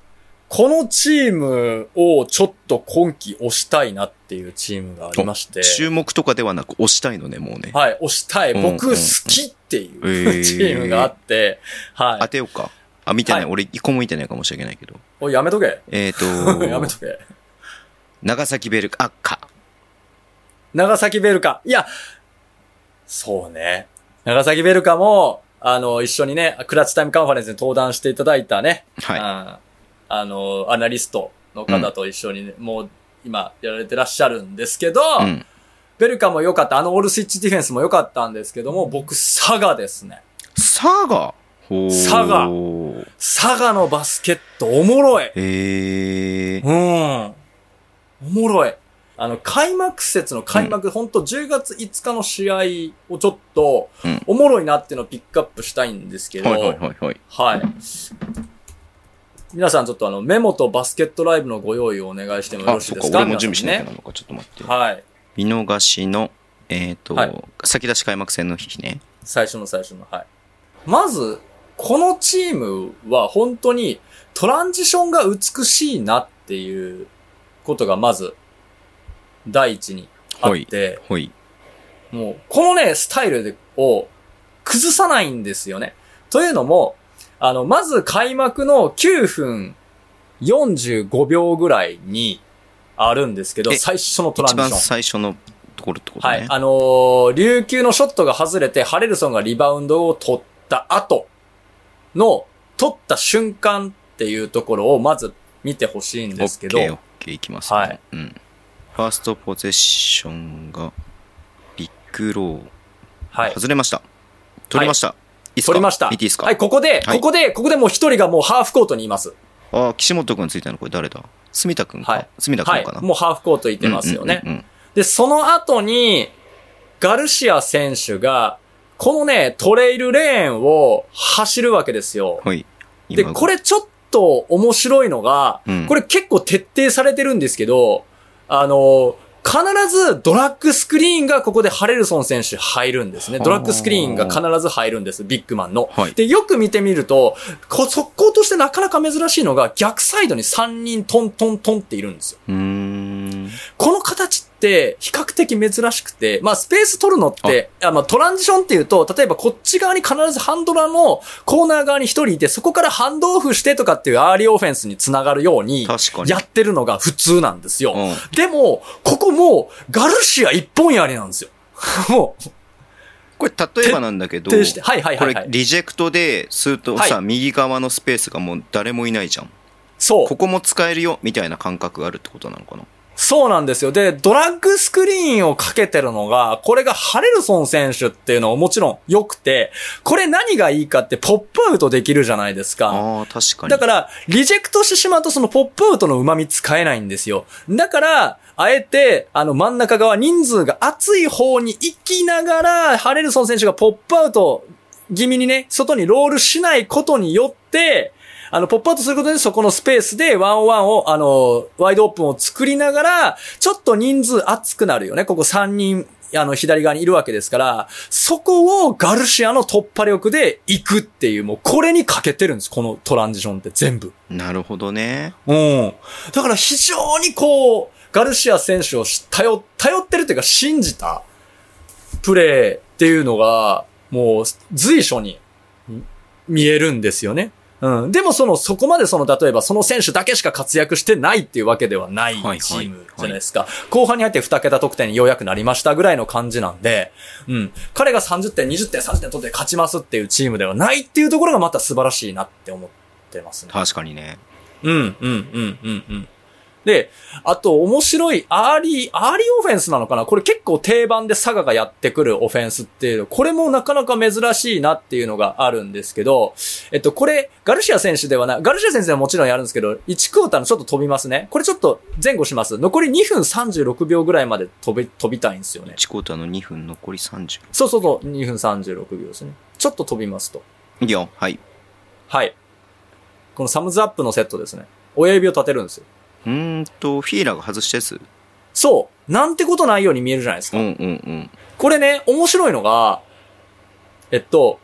[0.50, 5.62] このチームをちょっと今季押したいなっていうチームがありまして。
[5.64, 7.72] 注目とかではなく押したいのね、もうね。
[7.74, 8.54] はい、押したい。
[8.54, 11.60] うん僕好きっていう、えーチームがあって、
[11.94, 12.28] はい当。
[12.30, 12.72] てようか。
[13.06, 13.42] あ、見てない。
[13.42, 14.96] はい俺一個も見てないかもしれないけど。
[15.20, 15.80] おい、やめとけ。
[15.92, 16.26] えっと、
[16.66, 17.20] やめとけ。
[18.24, 19.40] 長崎ベルカ、あ、か。
[20.74, 21.62] 長崎ベルカ。
[21.66, 21.86] いや、
[23.08, 23.88] そうね。
[24.26, 29.20] 長崎ベルカも、あの、一緒にね、クラッチタイムカンファレンスに登壇していただいたね、はい。
[29.20, 29.58] うん
[30.10, 32.90] あの、アナリストの方と一緒にね、もう
[33.26, 35.46] 今やられてらっしゃるんですけど、うん。
[35.98, 36.78] ベルカも良かった。
[36.78, 40.22] あのオールスイッチディフェンスも良かったんですけども、僕、佐賀ですね。
[40.56, 41.34] 佐賀？
[41.68, 42.48] ほー佐賀
[43.18, 45.26] 佐賀のバスケットおもろい。
[45.26, 46.62] へえ。
[46.64, 47.34] うん。
[48.26, 48.74] おもろい。
[49.20, 52.56] あの、開幕節の開幕、ほんと10月5日の試合
[53.10, 57.22] をちょっとうん、おもろいなっていうのをピックアップしたいんですけど、はいはいはいはい。
[57.28, 57.62] はい。
[59.54, 63.18] 皆さんちょっとあの、メモとバスケットライブのご用意をお願いしてもよろしいですか？
[63.18, 64.64] 俺も準備しなきゃねなのか、ちょっと待って。
[64.64, 65.04] はい。
[65.36, 66.30] 見逃しの、
[66.70, 69.02] えっ、と、はい先出し開幕戦の日ね。
[69.24, 70.26] 最初の最初の、はい。
[70.86, 71.40] まず、
[71.76, 74.00] このチームは本当に
[74.34, 77.08] トランジションが美しいなっていう
[77.64, 78.36] ことがまず、
[79.48, 80.08] 第一に
[80.42, 81.32] あって、ほい。
[82.12, 84.08] もう、このね、スタイルでを
[84.64, 85.94] 崩さないんですよね。
[86.30, 86.96] というのも、
[87.40, 89.76] あの、まず開幕の9分
[90.42, 92.42] 45秒ぐらいに
[92.96, 94.82] あるんですけど、え最初のトラン一番ジション。
[94.82, 95.36] 最初の
[95.76, 96.38] ところってことね。
[96.38, 96.46] はい。
[96.50, 101.28] あのー琉球のショットが外れて、ハレルソンがリバウンドを取った後
[102.16, 102.46] の、
[102.78, 105.34] 取った瞬間っていうところをまず
[105.64, 107.80] 見てほしいんですけど、オッケーオッケーいきますね。
[107.80, 108.36] はいうん。
[108.98, 110.92] ファーストポゼッションが、
[111.76, 112.62] ヴィック・ロー。
[113.30, 113.54] はい。
[113.54, 114.02] 外れました。
[114.70, 115.10] 取りました。
[115.10, 115.12] い
[115.58, 115.74] いっすか？
[115.74, 116.10] 取りました。
[116.10, 116.48] 見ていいですか？
[116.48, 119.36] はい、ここで、はいここで、ここでもう一人がもうハーフコートにいます。
[119.72, 121.24] あ、岸本君ついたのこれ誰だ？
[121.52, 122.12] 角田君か？
[122.12, 123.08] はい角田はい君かな？。
[123.08, 124.42] もうハーフコートいてますよね。
[124.44, 126.30] うんうんうんうんで、その後に、
[127.00, 128.58] ガルシア選手が、
[128.98, 132.42] このね、トレイルレーンを走るわけですよ。
[132.44, 132.66] はい。
[133.08, 138.06] で、今これちょっと面白いのが、うんこれ結構徹底されてるんですけど、
[138.48, 139.16] あの、
[139.48, 139.56] 必
[139.90, 143.40] ずドラッグスクリーンがここでハレルソン選手入るんですね。
[143.40, 145.24] ドラッグスクリーンが必ず入るんです。
[145.24, 145.90] ビッグマンの。
[145.94, 147.38] はいで、よく見てみると、
[147.70, 152.40] こ速攻としてなかなか珍しいのが逆サイドに3人トントントンっているんですよ。
[153.78, 165.88] この形って比較的珍しくて、まあスペース取るのって、あまあトランジションっていうと、例えばこっち側に必ずハンドラーのコーナー側に一人いて、そこからハンドオフしてとかっていうアーリーオフェンスにつながるように、
[166.26, 167.94] やってるのが普通なんですよ。
[167.96, 171.50] うんでも、ここもうガルシア一本やりなんですよ。
[172.10, 172.50] もう、
[173.38, 173.52] これ
[173.84, 179.50] 例えばなんだけど、はいはいはいはいこれリジェクトでするとさ、はい右側のスペースがもう誰もいないじゃん。
[180.00, 180.38] そうこ。
[180.38, 182.84] こも使えるよみたいな感覚があるってことなのかな？
[183.18, 183.92] そうなんですよ。
[183.92, 189.72] で、ドラッグスクリーンをかけてるのが、これがハレルソン選手っていうのはもちろん良くて、
[190.04, 192.92] これ何がいいかってポップアウトできるじゃないですか。
[192.92, 193.72] ああ、確かに。
[193.72, 197.46] だから、リジェクトしてしまうとそのポップアウトの旨味使えないんですよ。
[197.68, 204.64] だから、あえて、あの真ん中側人数が厚い方に行きながら、ハレルソン選手がポップアウト
[205.16, 208.14] 気味にね、外にロールしないことによって、
[208.50, 215.26] あの、ポップアウトすることでそこのスペースでワンワンを、あの、ワイドオープンを作りながら、ちょっと人数厚くなるよね。
[215.26, 222.70] ここ3人、あの、左側にいるわけですから、そこをガルシアの突破力で行くっていう、もうこれに欠けてるんです。
[222.70, 224.14] このトランジションって全部。
[224.30, 225.34] なるほどね。
[225.46, 225.94] うん。
[226.34, 231.24] だから非常にこう、ガルシア選手をし頼、頼ってるっていうか信じた
[232.22, 235.40] プレーっていうのが、もう随所に
[236.48, 237.52] 見えるんですよね。
[237.82, 238.12] うん。
[238.12, 243.68] でもその、そこまでその、例えばその選手だけしか活躍してないっていうわけではないチームじゃないですか。
[243.90, 247.12] 後半に入って2桁得点にようやくなりましたぐらいの感じなんで、
[247.48, 247.72] うん。
[247.94, 252.90] 彼が30点、20点、30点取って勝ちますっていうチームではないっていうところがまた素晴らしいなって思っ
[253.32, 253.72] てますね。
[253.72, 254.40] 確かにね。
[254.84, 256.28] うん、うん、うん、うん、うん。
[256.88, 257.12] で、
[257.44, 260.26] あと面白いアーリー、アーリーオフェンスなのかな？
[260.26, 266.56] これ結構定番で佐賀がやってくるオフェンスっていうの、これもなかなか珍しいなっていうのがあるんですけど、
[266.92, 271.48] えっと、これ、ガルシア選手ではない、ガルシア選手はもちろんやるんですけど、1クォーターのちょっと飛びますね。
[271.52, 272.78] これちょっと前後します。
[272.78, 275.96] 残り2分36秒ぐらいまで飛び、飛びたいんですよね。
[275.98, 277.60] 1クォーターの2分残り30。
[277.72, 279.52] そうそうそう、2分36秒ですね。
[279.78, 280.64] ちょっと飛びますと。
[281.02, 281.30] いいよ。
[281.36, 281.60] はい。
[282.30, 282.56] はい。
[283.56, 284.86] このサムズアップのセットですね。
[285.16, 286.06] 親指を立てるんですよ。
[286.48, 288.20] うーんと、フィーラーが外したやつ？
[288.74, 289.32] そう。
[289.32, 290.78] なんてことないように見えるじゃないですか。
[290.78, 291.50] うんうんうん。
[291.78, 293.22] これね、面白いのが、
[294.32, 294.80] えっと、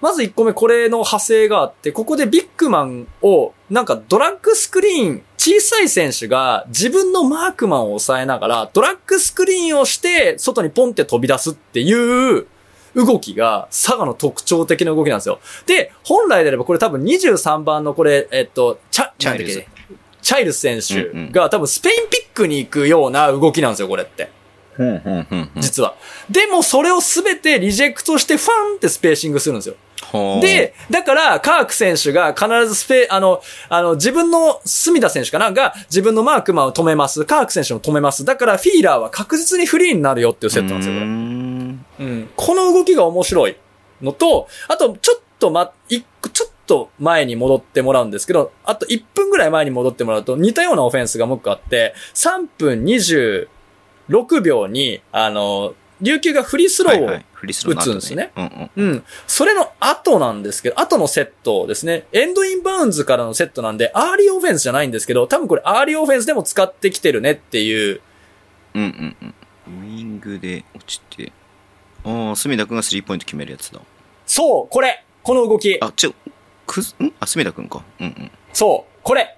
[0.00, 12.46] まず1個目これの派生があって、ここでビッグマンを、なんかドラッグスクリーン、小さい選手が自分のマークマンを抑えながら、ドラッグスクリーンをして、外にポンって飛び出すっていう
[12.94, 15.38] 動きが、佐賀の特徴的な動きなんですよ。
[15.66, 19.64] で、本来であればこれ多分23番のこれ、えっと、チャ、チャイルズ
[20.26, 24.28] チャイルズ選手が多分スペインピックに行くような動きなんですよ、これって。
[25.56, 25.94] 実は。
[26.28, 29.76] でもそれをすべてリジェクトしてファンってスペーシングするんですよ。
[30.02, 35.52] はあ、で、だから、カーク選手が必ずスペ、あの、あの、自分の、角田選手かな？
[35.52, 37.24] が、自分のマークマンを止めます。
[37.24, 38.24] カーク選手も止めます。
[38.24, 41.12] だから、フィーラーは確実にフリーになるよっていうセットなんですよ、これうー。
[41.12, 42.30] んうん。
[42.34, 43.56] この動きが面白い
[44.02, 58.30] のと、あと、ちょっとま、一個、ちょっと前に戻ってもらうんですけど、あと1分ぐらい前に戻ってもらうと似たようなオフェンスがもう一個あって、3分26秒に、あの、琉球がフリースローを打つんですね。
[58.36, 58.88] うんうん。
[58.90, 59.04] うん。
[59.26, 62.06] それの後なんですけど、後のセットですね。
[62.12, 68.00] エンドインバウンズからのセットなんで、アーリーオフェンスじゃないんですけど、多分これアーリーオフェンスでも使ってきてるねっていう。
[68.74, 69.34] うんうんうん。
[69.82, 71.32] ウイングで落ちて。
[72.04, 73.80] ああ、隅田くんがスリーポイント決めるやつだ。
[74.26, 75.78] そう、これこの動き。
[75.80, 76.14] あ、ちょ、
[76.66, 77.12] くず、ん？
[77.20, 77.82] あ、隅田くんか。
[78.00, 78.30] うんうん。
[78.52, 79.36] そう、これ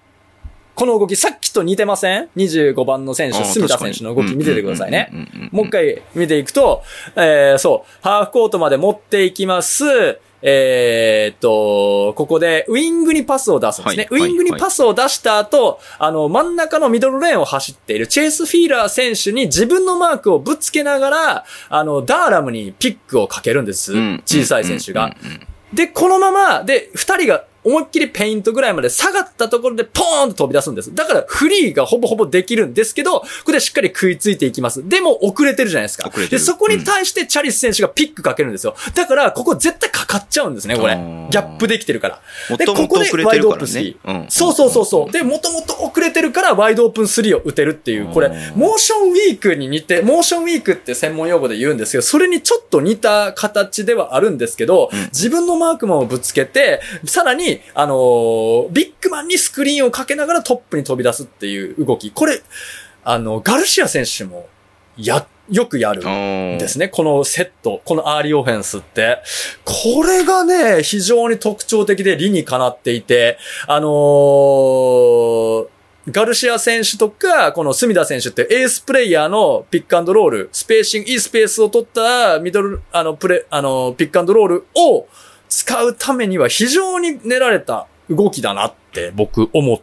[0.79, 5.11] この動き、さっきと似てません ?25 番の選手、隅田選手の動き見ててくださいね
[5.51, 6.85] もう一回見ていくと、
[7.17, 10.21] えー、そう、ハーフコートまで持っていきます。
[10.41, 14.07] えーっと、ここでウイングにパスを出すんですね。
[14.09, 23.95] はいウイングにパスを出した後、あの、真ん中のミドルレーンを走っているチェイス・フィーラー選手に自分のマークをぶつけながら、あの、ダーラムにピックをかけるんです。
[23.95, 25.13] うん小さい選手が。
[25.73, 30.95] で、このまま、で、二人が思いっきりペイントぐらいまで下がったところでポーンと飛び出すんです。
[30.95, 34.89] だからフリーがほぼほぼできるんですけど、ここでしっかり食いついていきます。
[34.89, 36.09] でも遅れてるじゃないですか。
[36.09, 38.75] 遅れてるで、そこに対してチャリス選手がピックかけるんですよ。
[38.95, 40.97] だから、ここ絶対かかっちゃうんですね、これ。
[40.97, 42.09] ギャップできてるか
[42.49, 42.57] ら。
[42.57, 43.79] で、ことこでワイドオープンス
[44.29, 45.13] そうそうそうそう。
[45.13, 62.11] で、もともと遅れてるからワイドオープンスリーを打てるっていう、これモーションウィークに似て、モーションウィークって専門用語で言うんですけど、それにちょっと似た形ではあるんですけど、うん自分のマークマンをぶつけて、さらに、あのービッグマンにスクリーンをかけながらトップに飛び出すっていう動き。
[62.11, 62.41] これ、
[63.05, 64.49] あの、ガルシア選手も、
[64.97, 66.03] や、よくやる。
[66.03, 66.87] ですね。
[66.87, 66.89] ね。
[66.91, 69.19] このセット、このアーリーオフェンスって。
[69.65, 75.67] これがね、非常に特徴的で理にかなっていて、あのー
[76.11, 85.07] ガルシア選手とか、この角田選手ってエースプレイヤーのピックアンドロール、スペーシング、いいスペースを取ったミドル、あの、プレ、あの、ピックアンドロールを
[85.49, 89.81] 使うためには非常に練られた動きだなって僕思っ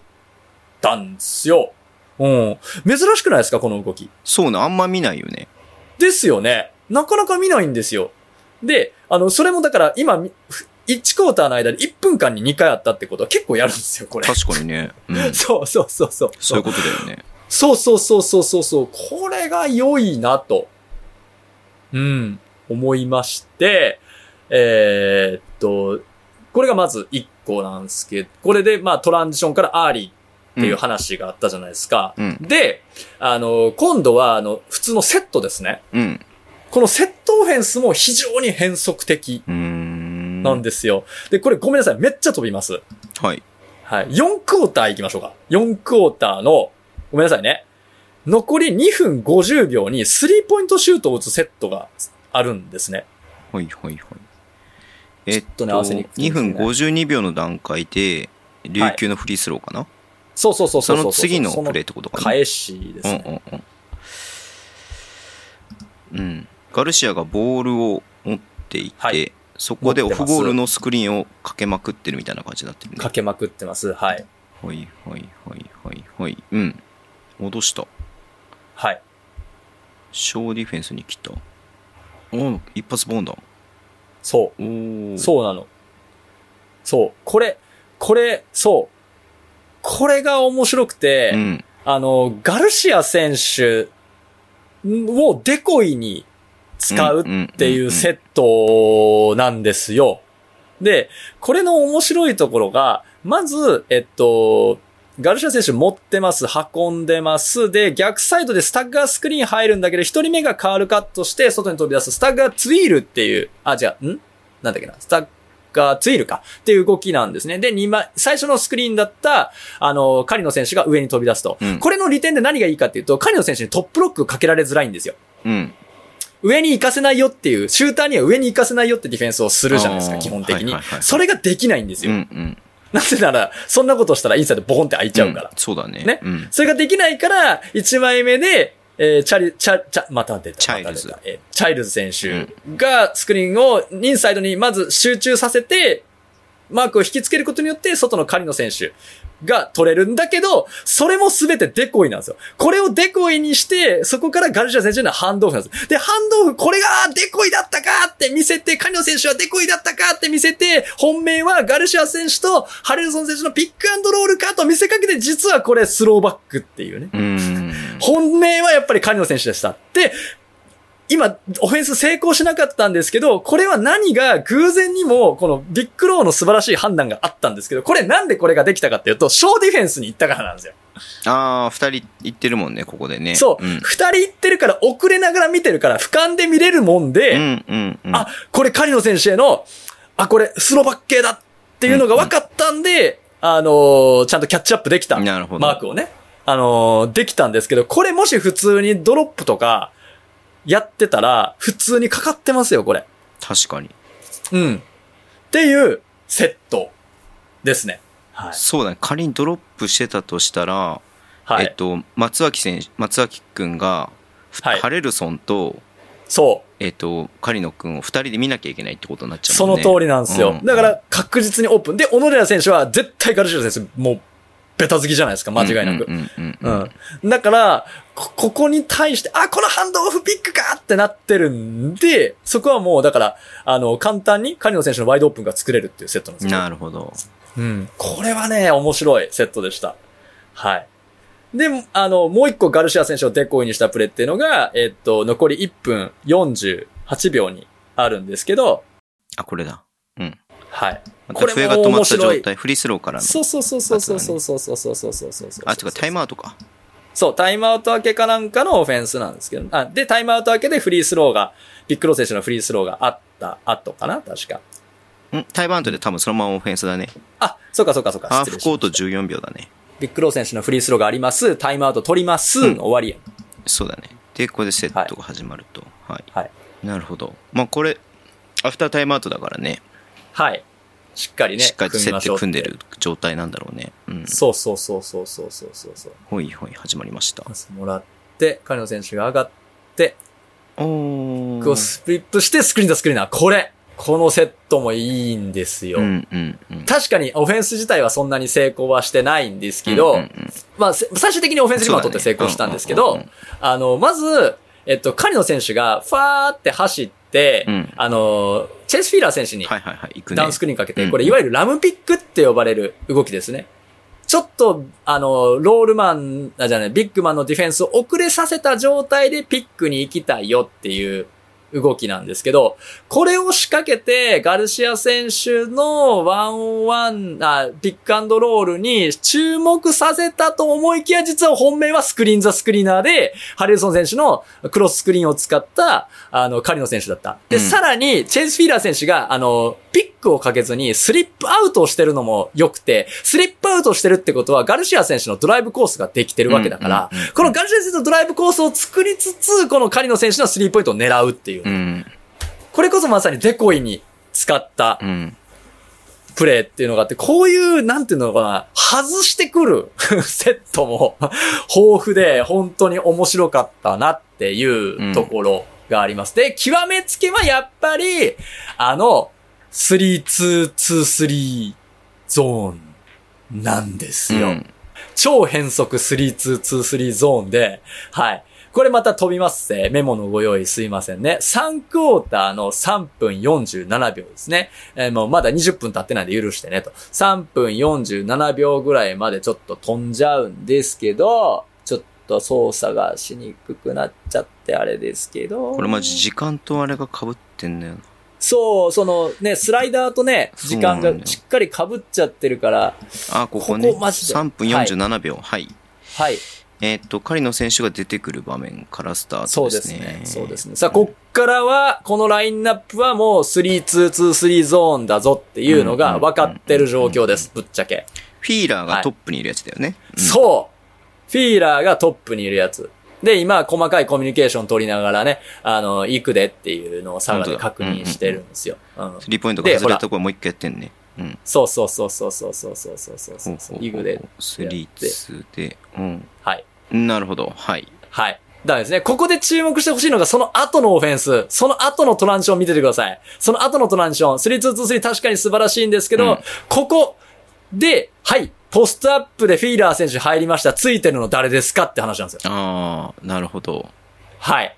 [0.81, 1.73] たんですよ。
[2.19, 2.57] うん。
[2.85, 4.09] 珍しくないですかこの動き。
[4.23, 5.47] そうね、あんま見ないよね。
[5.97, 6.71] ですよね。
[6.89, 8.11] なかなか見ないんですよ。
[8.63, 10.31] で、あの、それもだから今、み
[10.87, 14.27] 1クォーターの間で1分間に2回あったってことは結構やるんですよ、これ。
[14.27, 14.91] 確かにね。
[15.07, 15.15] うん。
[15.33, 16.31] そうそうそうそう。
[16.39, 17.23] そういうことだよね。
[17.49, 18.87] そうそうそうそうそうそう。
[18.91, 20.67] これが良いなと。
[21.91, 22.39] うん。
[22.69, 23.99] 思いまして、
[24.49, 25.99] えーっと、
[26.53, 30.11] これがまず1個なんですけど、これでまあトランジションからアーリーっ
[30.55, 32.13] ていう話があったじゃないですか。
[32.17, 32.37] うん。
[32.41, 32.81] で、
[33.19, 35.81] あの、今度はあの、普通のセットですね。
[35.91, 36.19] うん。
[36.71, 39.43] このセットオフェンスも非常に変則的。
[39.47, 41.03] なんですよ。
[41.31, 41.97] で、これごめんなさい。
[41.97, 42.81] めっちゃ飛びます。
[43.19, 43.43] はい。
[43.83, 44.07] はい。
[44.07, 45.33] 4クォーター行きましょうか。
[45.49, 46.71] 4クォーターの、
[47.11, 47.65] ごめんなさいね。
[48.25, 51.87] 残り2分50秒にスリーポイントシュートを打つセットが
[52.31, 53.05] あるんですね。
[53.51, 53.97] はいはいはい。
[55.25, 58.29] えっとね合わせにくくて2分ですね52秒の段階で、
[58.63, 59.87] 琉球のフリースローかな、
[60.35, 62.23] そうそうそうそうそうの次のそプレーってことかな？
[62.23, 63.23] 返しですね。
[63.25, 63.61] うんうん
[66.13, 66.25] うん。
[66.25, 66.47] うん。
[66.73, 72.97] ガルシアがボールを持っていて、はいそこでオフボールのスクリーンをかけまくってるみたいな感じになってるね。
[72.97, 73.93] かけまくってます。
[73.93, 74.25] はい。
[74.61, 76.43] はいはいはいはいはい。
[76.51, 76.83] うん。
[77.39, 77.87] 戻した。
[78.75, 79.01] はい。
[80.11, 81.31] 小ディフェンスに来た。
[82.33, 83.37] お一発ボーンだ。
[84.25, 85.19] そう。
[85.19, 85.67] そうなの。
[86.83, 87.11] そう。
[87.23, 87.59] これ、
[87.99, 88.95] これ、そう。
[89.83, 91.65] これが面白くて、うん。
[91.85, 93.87] あの、ガルシア選手
[94.83, 96.25] をデコイに
[96.79, 100.21] 使うっていうセットなんですよ。
[100.81, 104.79] で、これの面白いところが、まず、えっと、
[105.21, 107.71] ガルシア選手持ってます、運んでます。
[107.71, 114.19] で、逆サイドでスタッガースクリーン入るんだけど、一人目がカールカットして外に飛び出すスタッガーツイールっていう、あ、違う、ん？
[114.61, 115.27] なんだっけな、スタッ
[115.71, 117.59] ガーツイールかっていう動きなんですね。
[117.59, 121.57] で、二枚、最初のスクリーンだった、あの、カリノ選手が上に飛び出すと。
[121.61, 125.15] うんこれの利点で何がいいかっていうと、カリノ選手にトップロックかけられづらいんですよ。
[125.45, 125.73] うん。
[126.43, 131.03] 上に行かせないよっていう、シューターには上に行かせないよってディフェンスをするじゃないですか、基本的にはいはいはい。
[131.03, 132.27] それができないんですうんよ。
[132.31, 132.57] うん。
[132.95, 135.49] なぜなら、そんなことしたらインサイドボコンって開いちゃうから。
[135.49, 136.03] んそうだね。
[136.03, 136.47] ねうん。
[136.49, 140.57] それができないから、1枚目で、えーチャリ、チャ、チャ、また出た。
[140.57, 146.03] チャイルズまえーチャイルズ選手がスクリーンをインサイドにまず集中させて、
[146.69, 148.93] マークを引きつけることによって、外の狩野選手
[149.45, 152.37] が取れるんだけど、それもすべてデコイなんですよ。
[152.57, 155.87] これをデコイにして、そこからガルシア選手のハンドオフなんです。
[155.87, 167.09] で、ハンドオフ、これがデコイだったかって見せて、狩野選手はデコイだったかって見せて、本命はガルシア選手とハレルソン選手のピックアンドロールかと見せかけて、実はこれスローバックっていうね。
[167.13, 167.73] うん。
[167.99, 169.75] 本命はやっぱり狩野選手でした。
[169.93, 170.11] で、
[171.07, 180.73] 今、オフェンス成功しなかったんですけど、これは何が偶然にも、このヴィック・ローの素晴らしい判断があったんですけど、これなんでこれができたかっていうと、ショーディフェンスに行ったからなんですよ。
[181.25, 183.35] ああ、二人行ってるもんね、ここでね。
[183.35, 183.63] そう。
[183.63, 189.65] 二、ん、人行ってるから遅れながら見てるから俯瞰で見れるもんで、うんうんうん、あ、これカリノ選手への、
[190.17, 191.39] あ、これスロバッ系だっ
[191.79, 195.19] ていうのが分かったんで、うんうん、あのー、ちゃんとキャッチアップできた。
[195.19, 195.59] なるほど。
[195.59, 196.11] マークをね。
[196.47, 199.91] あのー、できたんですけど、これもし普通にドロップとか、
[200.65, 203.05] やってたら、普通にかかってますよ、これ。
[203.39, 203.89] 確かに。
[204.51, 204.75] うん。
[204.77, 206.91] っていうセット
[207.63, 207.99] ですね。
[208.33, 208.53] はい。
[208.53, 208.97] そうだね。
[208.99, 211.01] 仮にドロップしてたとしたら、
[211.45, 214.09] はい、えっと、松脇選手、松脇くんが、
[214.61, 215.81] はい、ハレルソンと、
[216.27, 216.83] そう。
[216.83, 220.57] えっと、カリノ君を二人で見なきゃいけないってことになっちゃうその通りなんですよ。
[220.59, 221.97] うん、だから、確実にオープン。
[221.97, 224.21] で、小野寺選手は絶対ガルシア選手、もう、
[224.77, 226.05] ベタ好きじゃないですか、間違いなく。
[226.07, 226.11] う
[227.25, 227.29] ん。
[227.29, 236.59] だから、ここに対して、あ、このハンドオフピックかってなってるんで、そこはもう、だから、あの、簡単にカリノ選手のワイドオープンが作れるっていうセットなんですよ。
[236.59, 237.13] なるほど。
[237.57, 237.89] うん。
[237.97, 239.95] これはね、面白いセットでした。
[240.53, 240.87] はい。
[241.53, 247.65] で、あの、もう一個ガルシア選手をデコイにしたプレーっていうのが、えっと、残り1分48秒に
[247.95, 248.83] あるんですけど。
[249.37, 249.84] あ、これだ。
[250.81, 250.87] うん。
[250.87, 251.01] はい。
[251.33, 256.55] これ笛が止まった状態、フリースローからの、そうそうそうそうそうそうそうそうそうそうそうそうあ、違う、タイムアウトか。
[257.15, 261.53] そう、タイムアウト明けかなんかのオフェンスなんですけど、あ、で、タイムアウト明けでフリースローが、
[261.87, 264.59] ヴィック・ロー選手のフリースローがあった後かな確か。
[265.35, 267.07] んタイムアウトで多分そのままオフェンスだね。
[267.39, 268.27] あ、そうかそうかそうか。
[268.27, 269.69] ハーフコート14秒だね。
[269.99, 271.55] ヴィック・ロー選手のフリースローがあります。
[271.55, 272.59] タイムアウト取ります。
[272.59, 273.17] うん、終わりや。
[273.65, 274.09] そうだね。
[274.35, 275.83] で、ここでセットが始まると。
[276.07, 276.23] はい。
[276.33, 276.51] はい、
[276.83, 277.33] なるほど。
[277.53, 277.97] まあこれ、
[278.63, 279.81] アフタータイムアウトだからね。
[280.35, 280.63] はい。
[281.15, 281.63] しっかりね。
[281.63, 283.93] しっかりとセット組んでる状態なんだろうね。
[284.07, 284.27] うん。
[284.27, 287.43] そうそうそうそうそうそうそうほいほい、始まりました。
[287.43, 288.03] パスもらっ
[288.37, 289.49] て、彼の選手が上がっ
[289.95, 290.17] て、
[290.75, 293.29] おこうスプリットしてスクリーンとスクリーンー。
[293.31, 296.85] これこのセットもいいんですよ、うんうんうん。
[296.85, 303.29] 確かにオフェンス自体はそんなに成功はしてないんですけど、うんうんうん、まあ、最終的にオフェンスリバウンド取って成功したんですけど、ねうんうんうん、
[303.61, 304.55] あの、まず、
[304.85, 307.09] えっと、カリノ選手がファーって走っ
[307.67, 309.67] うん、あの、チェイス・フィーラー選手に
[310.35, 313.65] ダウンスクリーンかけて、これいわゆるラムピックって呼ばれる動きですね。
[314.27, 321.27] ちょっと、あの、ロールマン、あ、じゃない、ビッグマンのディフェンスを遅れさせた状態でピックに行きたいよっていう
[321.73, 337.37] 動きなんですけど、これを仕掛けて、ガルシア選手のワンオワン、あ、ピックアンドロールに注目させたと思いきや、実は本命はスクリーンザスクリーナーで、ハレルソン選手のクロススクリーンを使った、あの、狩野選手だった。
[337.49, 351.63] で、うん、さらに、チェイス・フィーラー選手が、あの、ピックをかけずにスリップアウトをしてるのも良くて、スリップアウトしてるってことはガルシア選手のドライブコースができてるわけだから、このガルシア選手のドライブコースを作りつつ、この狩野選手のスリーポイントを狙うっていう。
[351.63, 352.05] うん、
[352.73, 354.99] これこそまさにデコイに使った、
[356.35, 359.91] プレーっていうのがあって、こういう、なんていうのかな、外してくる
[360.23, 361.15] セットも
[361.73, 366.35] 豊富で、本当に面白かったなっていうところがあります。
[366.35, 368.35] で、極めつけはやっぱり、
[368.77, 369.31] あの、
[369.75, 371.75] 3-2-2-3
[372.27, 372.79] ゾーン
[373.61, 374.47] なんですよ。
[374.47, 374.65] うん、
[375.15, 378.43] 超変則3-2-2-3ゾーンで、はい。
[378.71, 379.89] これまた飛びますね。
[379.89, 381.39] メモのご用意すいませんね。
[381.41, 384.69] 3クォーターの3分47秒ですね。
[384.95, 386.91] えー、もうまだ20分経ってないんで許してねと。
[386.91, 395.73] 3分47秒ぐらいまでちょっと飛んじゃうんですけど、ちょっと操作がしにくくなっちゃってあれですけど。
[395.73, 397.95] これマジ時間とあれが被ってんのよ
[398.39, 402.95] そう、そのね、スライダーとね、時間がしっかり被っちゃってるから。
[403.31, 403.87] あ、ここね。
[403.89, 405.39] ここマジで3分47秒。
[405.41, 405.67] はい。
[406.15, 406.37] はい。
[406.81, 409.99] えっと、狩野選手が出てくる場面からスタートですね。
[409.99, 410.21] そうですね。
[410.25, 410.75] そうですね。
[410.75, 417.51] さあ、こっからは、このラインナップはもう3-2-2-3ゾーンだぞっていうのが分かってる状況です。
[417.53, 418.05] ぶっちゃけ。
[418.41, 419.87] フィーラーがトップにいるやつだよね。
[419.87, 421.31] はいうん、そう。
[421.31, 422.89] フィーラーがトップにいるやつ。
[423.23, 428.77] で、今、細かいコミュニケーション取りながらね、あの、行くでっていうのを佐賀で確認してるんですよ。
[428.97, 430.91] うん、スリーポイントが外れたところもう一回やってんね。
[431.17, 431.37] うん。
[431.43, 433.77] そうそうそうそうそうそうそうそうそうそう。
[433.79, 434.21] 行くで。
[434.39, 436.27] スリーツで、うん。
[436.41, 436.65] はい。
[436.91, 437.51] なるほど。
[437.55, 437.87] はい。
[438.09, 438.39] はい。
[438.65, 439.01] だですね。
[439.01, 441.45] ここで注目してほしいのが、その後のオフェンス。
[441.49, 443.19] その後のトランジション見ててください。
[443.39, 444.37] その後のトランジション。
[444.37, 446.37] 3-2-2-3確かに素晴らしいんですけど、うん、
[446.67, 447.17] ここ
[447.71, 450.73] で、はい、ポストアップでフィーラー選手入りました。
[450.73, 452.51] ついてるの誰ですかって話なんですよ。
[452.53, 453.87] ああ、なるほど。
[454.37, 454.75] はい。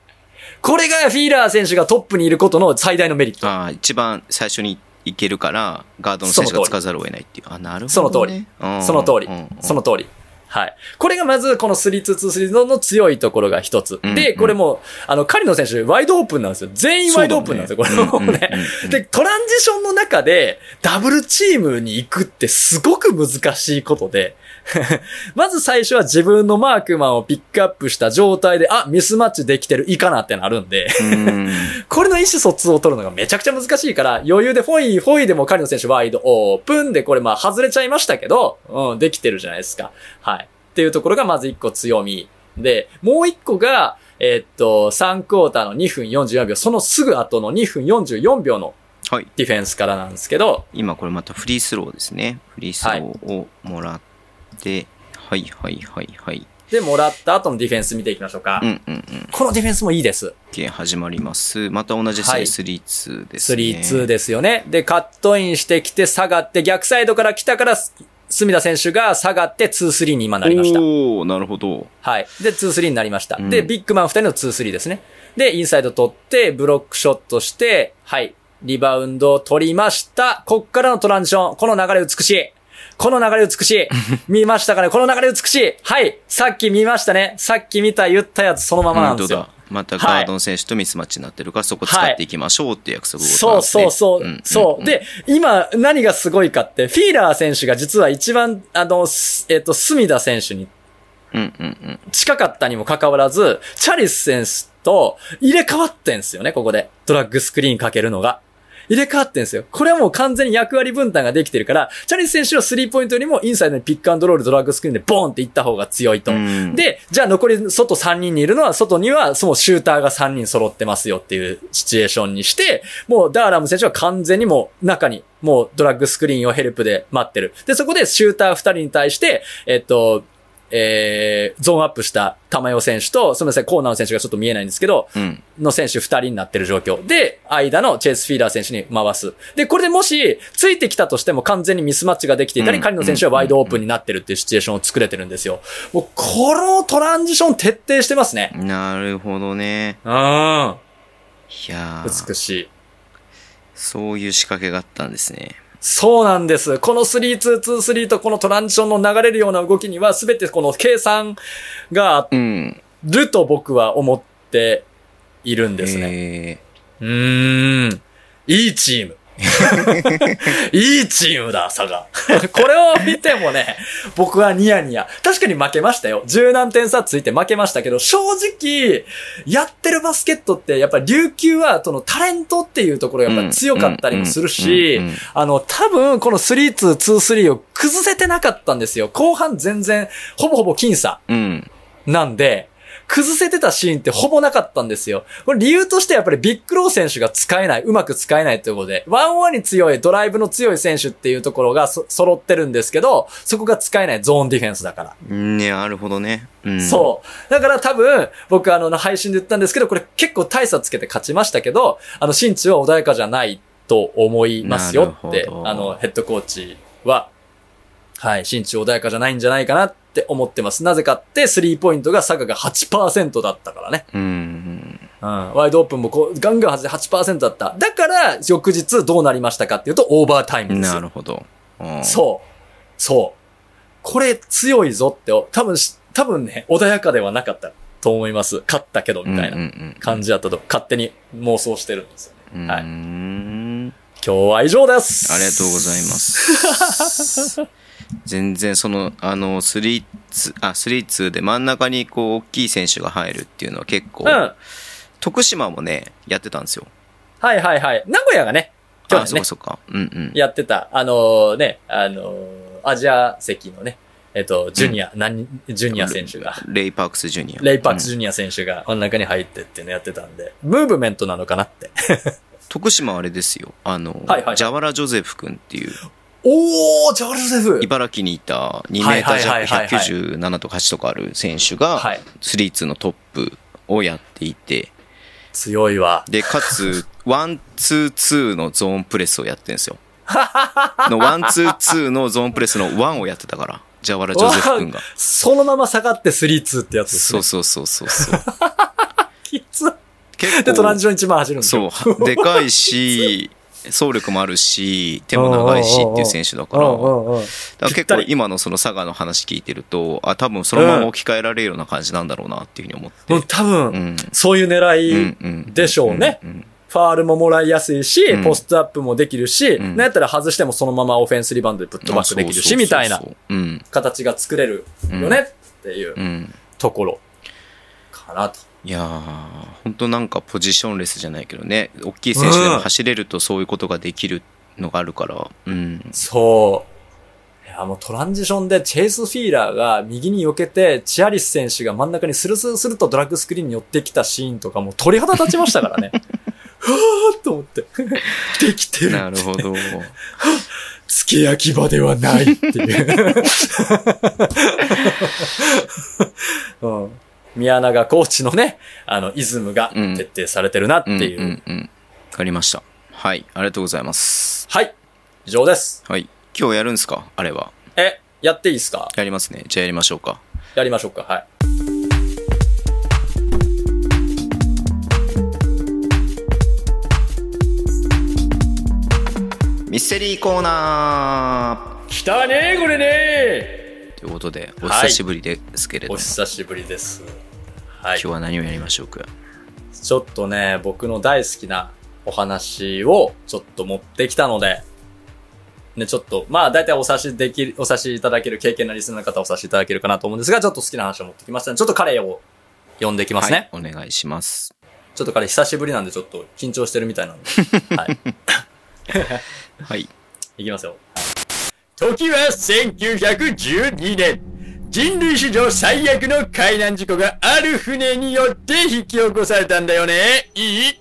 [0.62, 3.50] これがフィーラー選手がトップにいることの最大のメリット。
[3.50, 7.48] ああ、一番最初にいけるから、ガードの選手がつかざるを得ないっていう。
[7.50, 8.48] あ、なるほど、ね、その通り。
[8.86, 9.30] その通り。
[9.62, 10.08] その通り。
[10.48, 10.76] はい。
[10.98, 14.00] これがまず、この3-2-2-3の強いところが一つ。
[14.16, 16.70] で、これも、あの、カリの選手、ワイドオープンなんですよ。
[16.74, 18.50] 全員ワイドオープンなんですよ、これも ね。
[18.90, 24.36] で、トランジションの中で、ダブルチームに行くってすごく難しいことで、
[25.36, 30.88] まず最初は自分のマークマンをピックアップした状態で、あ、ミスマッチできてる、いいかなってなるんで
[31.90, 39.92] これの意思疎通を取るのがめちゃくちゃ難しいから、余裕でフォイ、フォイでもカリの選手ワイドオープンで、これまあ外れちゃいましたけど、うん、できてるじゃないですか。
[40.22, 40.48] はい。
[40.48, 42.28] っていうところがまず一個強み。
[42.58, 48.74] で、もう一個が、えー、っと、3クォーターの2分44秒、そのすぐ後の2分44秒の
[49.36, 52.40] ディフェンスからなんですけど、はい、今これまたフリースローですね。
[52.56, 54.02] フリースローをもらっ
[54.68, 58.60] て、はい、はいはいはいで、もらった後のディフェンス見ていきましょうか。
[58.62, 59.04] うんうんうん。
[59.32, 60.34] このディフェンスもいいです。
[60.70, 61.70] 始まります。
[61.70, 63.58] また同じですね、3-2ですね。
[64.02, 64.66] 3-2ですよね。
[64.68, 67.78] で、カットインしてきて下がって逆サイドから来たから
[68.28, 70.82] 隅田選手が下がって2-3に今なりました。
[70.82, 71.88] おなるほど。
[72.02, 72.28] はい。
[72.42, 73.38] で、2-3になりました。
[73.38, 75.02] うん、で、ビッグマン2人の2-3ですね。
[75.38, 78.36] で、インサイド取って、ブロックショットして、はい。
[78.64, 80.44] リバウンドを取りました。
[80.46, 81.56] こっからのトランジション。
[81.56, 82.52] この流れ美しい。
[82.98, 83.88] この流れ美しい。
[84.28, 84.90] 見ましたかね？
[84.90, 85.74] この流れ美しい。
[85.84, 86.18] はい。
[86.28, 87.36] さっき見ましたね。
[87.38, 89.48] さっき見た言ったやつそのままなんですよ。
[89.70, 94.24] またガードン選手とミスマッチになってるから、そこ使っていきましょうって約束を、そうそうそう。
[94.24, 94.86] うん、そう。
[94.86, 99.06] で、今、何がすごいかって、フィーラー選手が実は一番、あの、
[99.50, 100.70] えっ、と、隅田選手に、
[102.14, 106.90] 近かったにもかかわらず、チャリス選手と入れ替わってんすよね、ここで。
[107.06, 108.40] ドラッグスクリーンかけるのが。
[108.90, 109.66] 入れ替わってんですよ。
[109.72, 116.32] これはもう完全に役割分担ができてるから、チャリス選手はスリーポイントよりもインサイドにピックアンドロールドラッグスクリーンでボーンっていった方が強いと。
[116.76, 127.54] で、じゃあ残り外3人にいるのは、外にはそのシューターが3人揃ってますよっていうシチュエーションにして、もうダーラム選手は完全にもう中にもうドラッグスクリーンをヘルプで待ってる。
[127.66, 130.24] で、そこでシューター2人に対して、えっと、
[130.72, 137.06] えー、ゾーンアップした玉代選手と、すみません、コーナーの選手がちょっと見えないんですけど、うん、の選手二人になってる状況。
[137.06, 139.34] で、間のチェイス・フィーラー選手に回す。
[139.56, 145.62] で、これでもし、ついてきたとしても完全にミスマッチができていたり、うん、仮の選手はワイドオープンになってるっていうシチュエーションを作れてるんですよ。
[145.94, 148.52] もう、このトランジション徹底してますね。
[148.56, 150.00] なるほどね。
[150.04, 150.14] うん。
[150.14, 152.70] いや美しい。
[153.74, 155.56] そういう仕掛けがあったんですね。
[155.80, 156.80] そうなんです。
[156.80, 161.36] この3-2-2-3とこのトランジションの流れるような動きには全てこの計算
[161.92, 162.28] があ
[163.04, 164.22] ると僕は思っ
[164.52, 164.84] て
[165.44, 166.60] いるんですね。
[167.00, 168.02] うーん。
[168.48, 169.17] いいチーム。
[170.74, 172.08] いいチームだ、佐賀。
[172.52, 173.78] これを見てもね、
[174.16, 175.08] 僕はニヤニヤ。
[175.24, 176.24] 確かに負けましたよ。
[176.26, 179.06] 十何点差ついて負けましたけど、正直、
[179.46, 185.00] やってるバスケットって、やっぱり琉球は、そのタレントっていうところがやっぱ強かったりもするし、
[185.34, 189.10] あの、多分この3-2-2-3を崩せてなかったんですよ。
[189.10, 191.20] 後半全然、ほぼほぼ僅差。
[192.08, 192.70] なんで、
[193.08, 195.26] 崩せてたシーンってほぼなかったんですよ。
[195.46, 205.16] これ理由としてはやっぱりヴィック・ロー選手が使えない、うまく使えないということで、ワンワンに強い、ドライブの強い選手っていうところが揃ってるんですけど、そこが使えないゾーンディフェンスだから。
[205.30, 206.48] うん、ね、なるほどね。
[206.66, 207.52] うん、そう。
[207.52, 217.30] だから多分、僕あの、配信で言ったんですけど、これ結構大差つけて勝ちましたけど、あの、心地は穏やかじゃないと思いますよって、あの、ヘッドコーチは、
[218.18, 220.84] はい、心地穏やかじゃないんじゃないかなってって思ってます。
[220.84, 224.06] なぜかって、スリーポイントが佐賀が8%だったからね。
[224.14, 225.00] うん。
[225.22, 225.54] うん。
[225.54, 227.76] ワイドオープンもこう、ガンガン外れ8%だった。
[227.78, 231.46] だから、翌日どうなりましたかっていうと、オーバータイムですなるほど。
[232.02, 232.48] そう。
[232.98, 233.38] そう。
[234.02, 235.76] これ強いぞって、多分、
[236.14, 238.64] 多分ね、穏やかではなかったと思います。
[238.68, 242.68] 勝ったけど、みたいな感じだったと、勝手に妄想してるんですよね。
[242.68, 242.82] はい。
[242.82, 243.94] 今
[244.24, 245.32] 日は以上です。
[245.32, 247.62] ありがとうございます。
[248.26, 254.52] 全然そのあのスリーツあスリーツで真ん中にこう大きい選手が入るっていうのは結構、うん、
[255.20, 256.88] 徳島もねやってたんですよ
[257.40, 258.72] はいはいはい名古屋がね
[259.10, 262.48] ねあそうかそうかうんうんやってたあのー、ねあのー、
[262.84, 263.98] アジア席のね
[264.34, 266.54] えっと、ジュニア、うん、何、ジュニア選手が。
[266.68, 267.62] レイ・パークス・ジュニア。
[267.64, 271.90] レイ・パークス・ジュニア選手が真ん中に入ってっていうのやってたんで、ムーブメントなのかなって。
[272.70, 273.74] 徳島あれですよ。
[273.84, 275.92] あの、はいはい、ジャワラ・ジョゼフ君っていう。
[276.44, 282.02] おー、ジャワルゼフ茨城にいた2メーター弱197とか8とかある選手が、
[282.42, 283.58] 3-2のトップ
[283.88, 284.92] をやっていて、
[285.54, 286.24] 強いわ。
[286.30, 289.98] で、かつ、 one、two、twoのゾーンプレスをやってるんですよ。
[291.10, 295.00] の one、two、ツーのゾーンプレスの oneをやってたから、ジャワラ・ジョゼフ君が。
[295.16, 297.42] そのまま下がってスリー、ツーってやつですね。
[297.42, 298.40] そうそうそうそう。
[299.44, 299.92] きつ
[300.38, 300.64] 結構。
[300.64, 301.92] で、トランジション一番走るんですよ。
[301.92, 302.26] そう。
[302.26, 303.50] でかいし、
[303.88, 306.94] 走力もあるし、手も長いしっていう選手だから、か
[307.82, 313.34] ら結構今のその佐賀の話聞いてると、あ、多分そのまま置き換えられるような感じなんだろうなっていうふうに思って。
[313.34, 314.18] もう多分、うん。
[314.32, 323.82] そういう狙い、でしょうねんんファールももらいやすいし、うんポストアップもできるし、んなんやったら外してもそのままオフェンスリバウンドでプットバックできるし、みたいなうん。
[323.92, 325.48] 形が作れるよね
[325.80, 326.54] っていううん。
[326.78, 327.20] ところ
[328.12, 328.60] かなと。
[328.88, 329.22] いやー、
[329.84, 334.42] 本当なんかポジションレスじゃないけどね、大きい選手でも走れるとそういうことができる
[334.78, 336.10] のがあるから、うん。
[336.14, 336.86] そ
[337.66, 337.68] う。
[337.68, 346.12] いや、もうトランジションでチェイス・フィーラーが右に避けて、チアリス選手が真ん中にスルスルスルとドラッグスクリーンに寄ってきたシーンとかもう鳥肌立ちましたからね。
[346.80, 347.84] はぁーと思って。
[348.66, 349.12] できてる。
[349.12, 349.74] なるほど。
[351.10, 353.36] 付け焼き場ではないっていう。
[356.84, 357.12] うん。
[357.58, 361.42] 宮永コーチのね、あの、イズムがうん徹底されてるなってうんいう。
[361.42, 361.90] うんうん。
[362.32, 362.84] わかりました。
[363.12, 364.68] はい、ありがとうございます。
[364.70, 364.94] はい。
[365.46, 366.04] 以上です。
[366.08, 366.30] はい。
[366.58, 367.26] 今日やるんですか？
[367.36, 367.72] あれは。
[367.96, 369.10] え、やっていいですか？
[369.16, 369.64] やりますね。
[369.68, 370.40] じゃあやりましょうか。
[370.76, 371.24] やりましょうか。
[371.24, 371.48] はい。
[379.90, 387.24] ミステリーコーナ来たねこれねーということで、お久しぶりですけれども、お久しぶりです。
[388.08, 388.34] はい今日。
[388.36, 389.26] は何をやりましょうか？
[389.92, 391.92] ちょっとね、僕の大好きな
[392.26, 394.82] お話をちょっと持ってきたので、
[395.98, 402.40] ね、ちょっと、まあ、大体お察しできる、お察しいただける経験なリスナーの方はお察しいただけるかなと思うんですが、ちょっと好きな話を持ってきましたので、ちょっと彼を
[403.02, 403.70] 呼んできますね。
[403.74, 404.74] はい、お願いします。
[405.16, 407.50] ちょっと彼久しぶりなんでちょっと緊張してるみたいなんで。
[407.98, 408.18] はい。
[409.84, 410.08] はい。
[410.60, 410.96] いきますよ。
[411.98, 414.57] 時は1912年。
[414.90, 420.50] 人類史上最悪の海難事故がある船によって引き起こされたんだよね。
[420.56, 421.00] いい？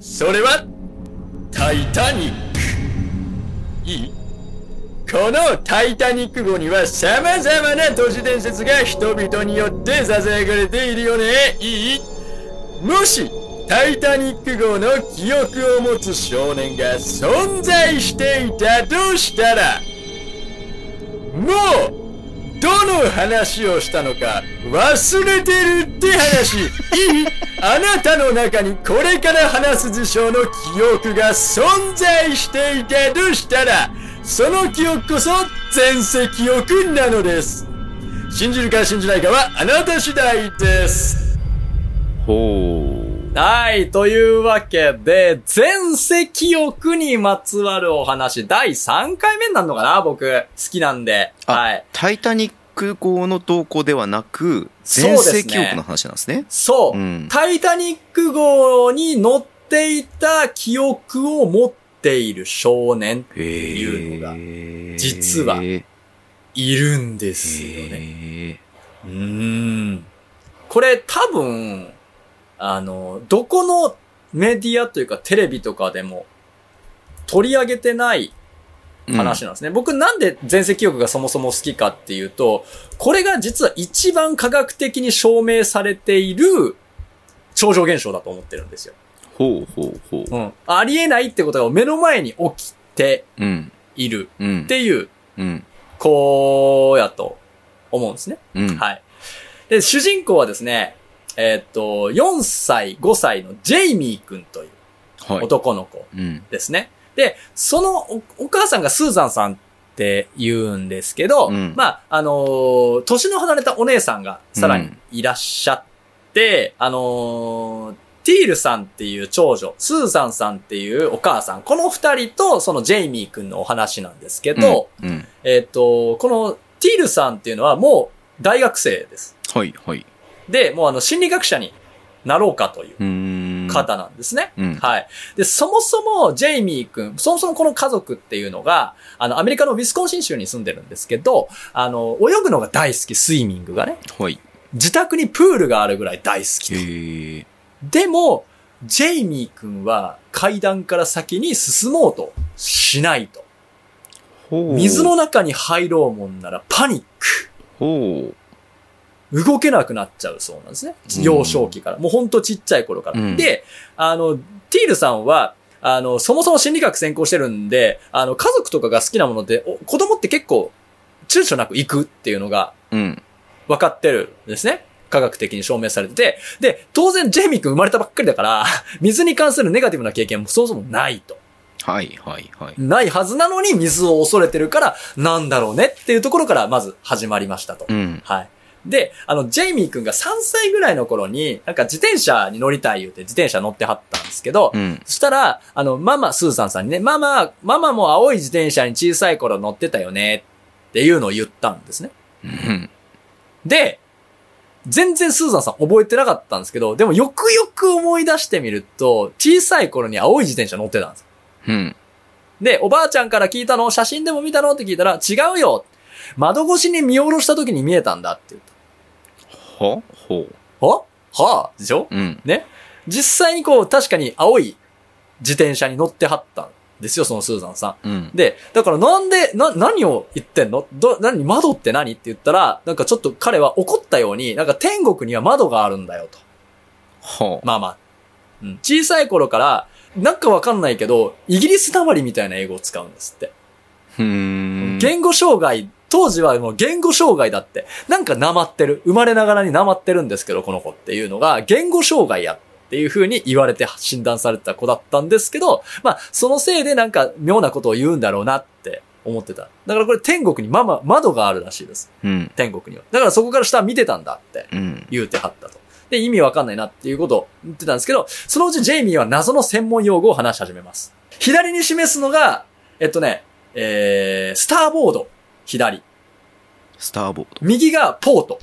[0.00, 0.64] それは、
[1.50, 3.90] タイタニック。
[3.90, 4.12] いい？
[5.10, 11.56] このタイタニック号には様々な都市伝説が人々によって囁かれているよね。
[11.60, 12.00] いい？
[12.82, 13.30] もし、
[13.68, 19.80] タイタニック号の記憶を持つ少年が存在していたとしたら、
[21.34, 21.52] も
[22.00, 22.03] う、
[22.64, 26.56] どの話をしたのか忘れてるって話。
[26.56, 26.68] いい？
[27.60, 33.90] あなたの中にこれから話す事象の記憶が存在していたとしたら、
[34.22, 35.30] その記憶こそ
[35.76, 37.66] 前世記憶なのです。
[38.30, 41.38] 信じるか信じないかはあなた次第です。
[42.26, 42.93] ほう。
[43.34, 51.32] はい、というわけで、前世記憶にまつわるお話、第3回目になるのかな僕、好きなんで。
[51.46, 51.84] あはい。
[51.92, 56.44] タイタニック号の投稿ではなく、そうですね前世記憶の話なんですね。
[56.48, 61.72] そう、うんタイタニック号に乗っていた記憶を持っ
[62.02, 64.36] ている少年っていうのが
[64.96, 65.84] 実はへ
[66.54, 68.60] いるんですよね。
[69.04, 70.06] ーうーん。
[70.68, 71.93] これ多分、
[72.58, 73.96] あの、どこの
[74.32, 76.26] メディアというかテレビとかでも
[77.26, 78.32] 取り上げてない
[79.06, 79.70] 話なんですね。
[79.70, 82.64] 僕なんで前世記憶がそもそも好きかっていうと、
[82.98, 86.76] これが実は一番科学的に証明されている
[87.54, 88.94] 超常現象だと思ってるんですよ。
[89.36, 90.36] ほうほうほう。
[90.36, 90.52] うん。
[90.66, 93.72] ありえないってことが目の前に起きてうん。
[93.96, 94.66] いるうんっ。
[94.66, 95.64] ていううん。
[95.98, 97.36] 子やと
[97.90, 98.38] 思うんですね。
[98.54, 98.76] うん。
[98.76, 99.02] はい。
[99.68, 100.96] で、主人公はですね、
[101.36, 104.70] えーっと、4歳、5歳のジェイミー君という
[105.26, 105.44] はい。
[105.44, 106.44] 男の子うん。
[106.50, 106.90] ですね。
[107.16, 109.56] で、そのおお母さんがスーザンさんっ
[109.96, 115.82] て言うんですけど、うんまあ、あのー年の離れたお姉さんがさらにいらっしゃっ
[116.32, 125.26] て、あのーティールさんっていう長女、スーザンさんっていうお母さん、この二人とそのジェイミー君のお話なんですけど、うん、うん。
[125.44, 128.10] えっ、と、このティールさんっていうのはも
[128.40, 129.36] う大学生です。
[129.52, 130.06] はい、はい。
[130.48, 131.72] で、もうあの心理学者に
[132.24, 133.44] なろうかという。
[133.68, 134.52] 方なんですね。
[134.56, 134.74] うん。
[134.76, 135.06] はい。
[135.36, 143.98] で、そもそも、ジェイミー君、そもそもこの家族っていうのが、あの、アメリカのウィスコンシン州に住んでるんですけど、あの、泳ぐのが大好き、スイミングがね。
[144.18, 144.38] はい。
[144.72, 147.46] 自宅にプールがあるぐらい大好き。
[147.82, 148.44] でも、
[148.84, 153.44] ジェイミー君は階段から先に進もうとしないと。
[154.50, 157.50] 水の中に入ろうもんならパニック。
[157.78, 158.34] ほう。
[159.34, 160.94] 動けなくなっちゃうそうなんですね。
[161.18, 161.98] うん幼少期から。
[161.98, 163.20] もうほんとちっちゃい頃から。
[163.20, 163.64] うんで、
[163.96, 164.36] あの、
[164.70, 170.70] ティールさんは、あの、そもそも心理学専攻してるんで、あの、家族とかが好きなもので、お子供って結構、
[171.28, 173.22] 躊躇なく行くっていうのがうん。
[173.66, 174.84] 分かってるんですね。
[175.10, 176.38] 科学的に証明されてて。
[176.60, 178.64] で、当然ジェイミー君生まれたばっかりだから、
[179.00, 181.36] 水に関するネガティブな経験もそもそもないと。
[181.82, 182.74] はいはいはい。
[182.78, 187.86] ないはずなのに水を恐れてるから、なんだろうねっていうところからまず始まりましたと。
[187.88, 188.22] うん。
[188.24, 188.48] はい。
[188.86, 195.00] で、あの、ジェイミー君が3歳ぐらいの頃に、なんか自転車に乗りたい言うて自転車乗ってはったんですけど、うん。
[195.04, 200.44] そしたら、あの、ママ、スーザンさんにね、ママ、ママも青い自転車に小さい頃乗ってたよね
[200.90, 202.10] っていうのを言ったんですね。
[202.44, 202.90] うん。
[203.64, 203.98] で、
[204.86, 211.26] 全然スーザンさん覚えてなかったんですけど、でもよくよく思い出してみると、小さい頃に青い自転車乗ってたんです。
[211.68, 211.96] うん。
[212.60, 215.86] で、おばあちゃんから聞いたの写真でも見たのって聞いたら、違うよ
[216.36, 218.73] 窓越しに見下ろした時に見えたんだって言っは
[219.78, 220.02] は
[220.80, 221.04] は
[221.40, 222.06] あでしょ？
[222.10, 222.16] う。
[222.16, 222.40] うん。
[222.44, 222.66] ね
[223.06, 224.76] 実際にこう、確かに青い
[225.40, 226.68] 自転車に乗ってはったん
[227.00, 228.08] ですよ、そのスーザンさん。
[228.08, 228.30] うん。
[228.34, 230.86] で、だからなんで、な、何を言ってんの？
[230.92, 232.12] ど、何、窓って何？
[232.12, 236.38] って言ったら、なんかちょっと彼は怒ったように、なんか天国には窓があるんだよと。
[237.44, 237.96] はまあまあ。
[238.62, 238.78] うん。
[238.82, 243.52] 小さい頃から、なんかわかんないけど、イギリスなまりみたいな英語を使うんですって。
[244.18, 244.24] うー
[244.94, 244.98] ん。
[244.98, 247.86] 言語障害、当時はもう言語障害だって。
[248.06, 249.02] なんかなまってる。
[249.04, 252.58] 生まれながらになまってるんですけど、この子っていうのが、言語障害やっ
[252.88, 259.62] ていう風に言われて診断されてた子だったんですけど、まあ、そのせいでなんか妙なことを言うんだろうなって思ってた。
[259.62, 262.12] だからこれ天国にママ、窓があるらしいです。
[262.22, 262.48] うん。
[262.54, 263.04] 天国には。
[263.10, 265.06] だからそこから下見てたんだってうん。
[265.10, 265.80] 言うてはったと。
[266.10, 271.12] で、意味わかんないなっていうことを言ってたんですけど、そのうちジェイミーは謎の専門用語を話し始めます。
[271.40, 272.66] 左に示すのが、
[273.00, 273.42] えっとね、
[273.74, 275.34] えー、スターボード。
[275.64, 276.02] 左。
[276.98, 277.50] スターボード。
[277.60, 278.58] 右がポート。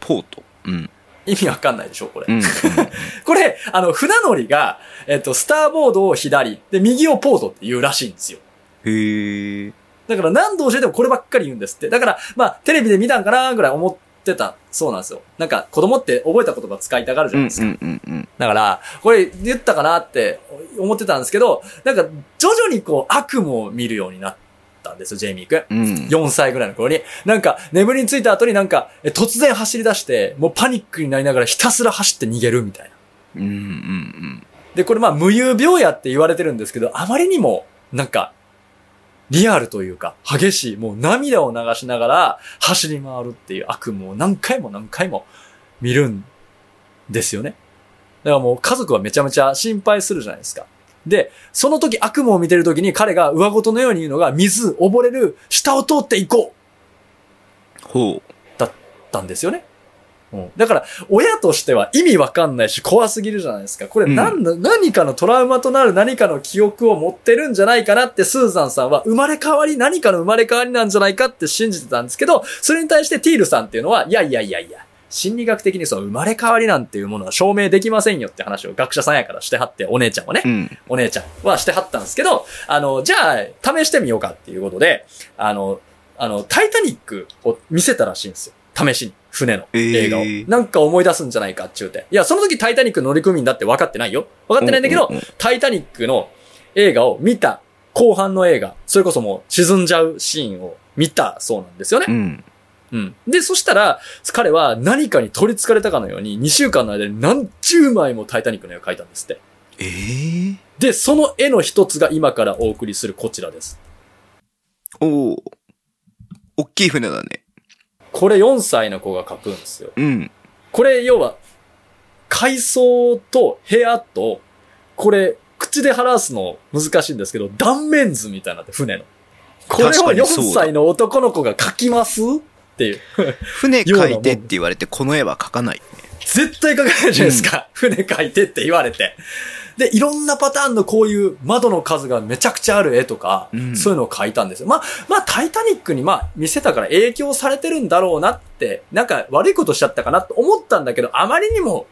[0.00, 0.42] ポート。
[0.64, 0.90] うん。
[1.26, 2.26] 意味わかんないでしょこれ。
[2.28, 2.42] うん。
[3.24, 8.38] これ、あの、船乗りが、えっと、スターボードを左、で、右をポートって言うらしいんですよ。
[8.84, 9.72] へえ。
[10.08, 11.88] だから何度教えてもこればっかり言うんですって。
[11.88, 14.56] だから、まあ、テレビで見たんかなぐらい思ってた。
[14.72, 15.20] そうなんですよ。
[15.38, 17.66] なんか、子供って覚えた言葉使いたがるじゃうなんいうですか。
[17.66, 18.28] んうんうん。
[18.38, 20.40] だから、これ言ったかなって
[20.78, 22.06] 思ってたんですけど、なんか、
[22.38, 24.36] 徐々にこう、悪夢を見るようになっ
[24.82, 25.64] たんですよ、ジェイミー君。
[25.70, 25.94] うん。
[26.08, 32.90] 4歳ぐらいの頃に、なんか、眠りについた後になんか、え突然走り出して、もうパニックになりながらひたすら走って逃げるみたい
[33.36, 33.42] な。
[33.42, 38.32] うんうんで、これまあ、無遊病やって言われてるんですけど、あまりにも、なんか、
[39.30, 45.24] リアルというか、激しい、もう涙を流しながら走り回るっていう悪夢を何回も何回も
[45.80, 46.24] 見るん
[47.08, 47.54] ですよね。
[48.24, 50.66] だからもう家族はめちゃめちゃ心配するじゃないですか。
[51.06, 56.52] で、その時悪夢を見てる時に彼が上事のように言うのが、水、溺れる、下を通っていこ
[57.84, 57.88] う。
[57.88, 58.22] ほ
[58.58, 58.72] だっ
[59.10, 59.64] たんですよね。
[60.32, 63.86] うん、だから、親としては意味わかんないし怖すぎるじゃないですか。
[63.86, 80.48] これ何の、何かのトラウマとなる何かの記憶を持ってるんじゃないかなってスーザンさんは生まれ変わり、何かの生まれ変わりなんじゃないかって信じてたんですけど、それに対してティールさんっていうのは、いやいやいやいや、心理学的にその生まれ変わりなんていうものは証明できませんよって話を学者さんやからしてはって、お姉ちゃんはねう。。
[80.48, 80.78] うん。
[80.88, 85.04] お姉ちゃんはしてはったんですけど、あの、じゃあ、試してみようかっていうことで、
[85.36, 85.80] あの、
[86.16, 88.54] あの、タイタニックを見せたらしいんですよ。
[88.74, 89.12] 試しに。
[89.30, 90.20] 船の映画を。
[90.22, 92.06] えーなんか思い出すんじゃないかって言うて。
[92.10, 94.26] いや、その時タイタニック乗組員だって分かってないよ。
[94.48, 96.28] 分かってないんだけど、うんうんうんタイタニックの
[96.74, 97.60] 映画を見た、
[97.94, 102.06] 後半の映画、それこそもう沈んじゃうシーンを見たそうなんですよね。
[102.08, 102.44] うん。
[102.92, 103.14] うん。
[103.26, 104.00] で、そしたら、
[104.32, 109.40] 彼は何かに取り憑かれたかのように、2週間の間に何十枚もタイタニックの絵を描いたんですって。
[109.78, 109.86] え
[110.52, 110.56] え。
[110.78, 113.78] で、その絵の一つが今からお送りするこちらです。
[115.00, 115.42] おお。
[116.56, 117.44] おっきい船だね。
[118.12, 119.90] これ4歳の子が描くんですよ。
[119.96, 120.30] うん。
[120.72, 121.36] これ要は、
[122.28, 124.40] 階層と部屋と、
[124.96, 129.04] これ、口で表すの難しいんですけど、断面図みたいになって、船の。
[129.68, 132.20] これを確かにそう4だ歳の男の子が描きます
[132.80, 133.00] っていう。
[133.42, 135.82] 船描いてって言われて、この絵は描かないね。
[136.20, 137.68] 絶対描かないじゃないですか。
[137.74, 139.16] 船描いてって言われて。
[139.76, 144.68] で、いろんなパターンのこういう窓の数がめちゃくちゃある絵とか、うんそういうのを描いたんですよ。
[144.68, 151.86] まあ、まあ、タイタニックにまあ、見せたから影響されてるんだろうなって、なんか悪いことしちゃったかなと思ったんだけど、あまりにも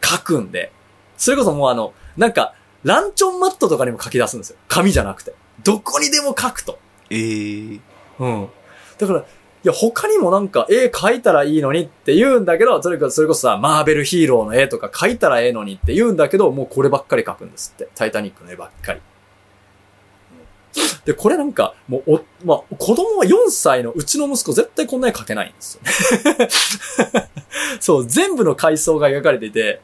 [0.00, 0.72] 描くんで、
[1.16, 2.54] それこそもうあの、なんか、
[2.84, 4.56] ランチョンマットとかにも書き出すんですよ。
[4.66, 5.34] 紙じゃなくて。
[5.62, 6.80] どこにでも書くと。
[7.10, 7.80] ええ。
[8.18, 8.48] うん。
[8.98, 9.24] だから、
[9.64, 17.88] いや、他にもなんか絵描いたらいいのにって言うんだけど、それこそ、それこそさ、マーベルヒーローの絵とか描いたらええのにって言うんだけど、もうこればっかり描くんですって。
[17.94, 19.00] タイタニックの絵ばっかり。
[21.04, 25.82] で、これなんか、もう、お、まあ、子供は4歳のうちの息子絶対こんな絵描けないんですよ。
[27.80, 29.80] そう、全部の階層が描かれていて、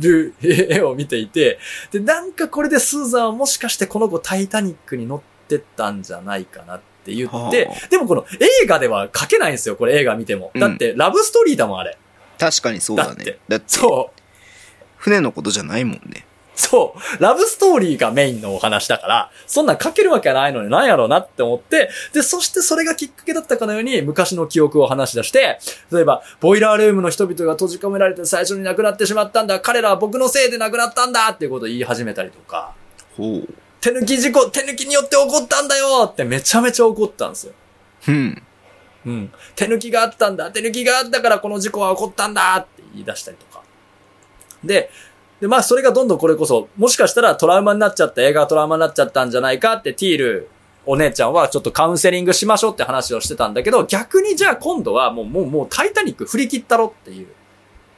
[0.00, 1.58] る絵を見ていて、
[1.90, 8.24] で、なんかこれでスーザンはもしかしてこの子タイタニックに乗ってったんじゃないかなって言って、はでもこの
[8.62, 10.50] 映画では描けないんですよ、これ映画見ても。
[10.54, 11.96] うんだって、ラブストーリーだもん、あれ。
[12.38, 13.38] 確かにそうだねだって。
[13.48, 14.22] だって、そう。
[14.96, 16.26] 船のことじゃないもんね。
[16.58, 17.22] そう。
[17.22, 25.60] ラブストーリーがメインのお話だから、そんなん書けるわけないのになんやろうなって思って、で、そしてそれがきっかけだったかのように昔の記憶を話し出して、
[25.92, 29.60] 例えば、ボイラールームの人々が閉じ込められて最初に亡くなってしまったんだ。
[29.60, 32.74] 彼らは僕のせいで亡くなったんだっていうことを言い始めたりとか。
[33.16, 33.54] ほう。
[33.80, 37.52] 手抜き事故、手抜きによって起こったんだよってめちゃめちゃ怒ったんですよ。
[38.08, 38.42] うん。
[39.06, 39.32] うん。
[39.54, 40.50] 手抜きがあったんだ。
[40.50, 43.62] 手抜きがあったからこの事故は起こったんだって言い出したりとか。
[44.64, 44.90] で、
[45.40, 49.74] で、まあそれがどんどんこれこそ、もしかしたらトラウマになっちゃった、映画トラウマになっちゃったんじゃないか？
[49.74, 50.48] ってティール、
[50.84, 57.28] お姉ちゃんはちょっとカウンセリングしましょうって話をしてたんだけど、逆にじゃあ今度はもう、もう、もうタイタニック振り切ったろっていう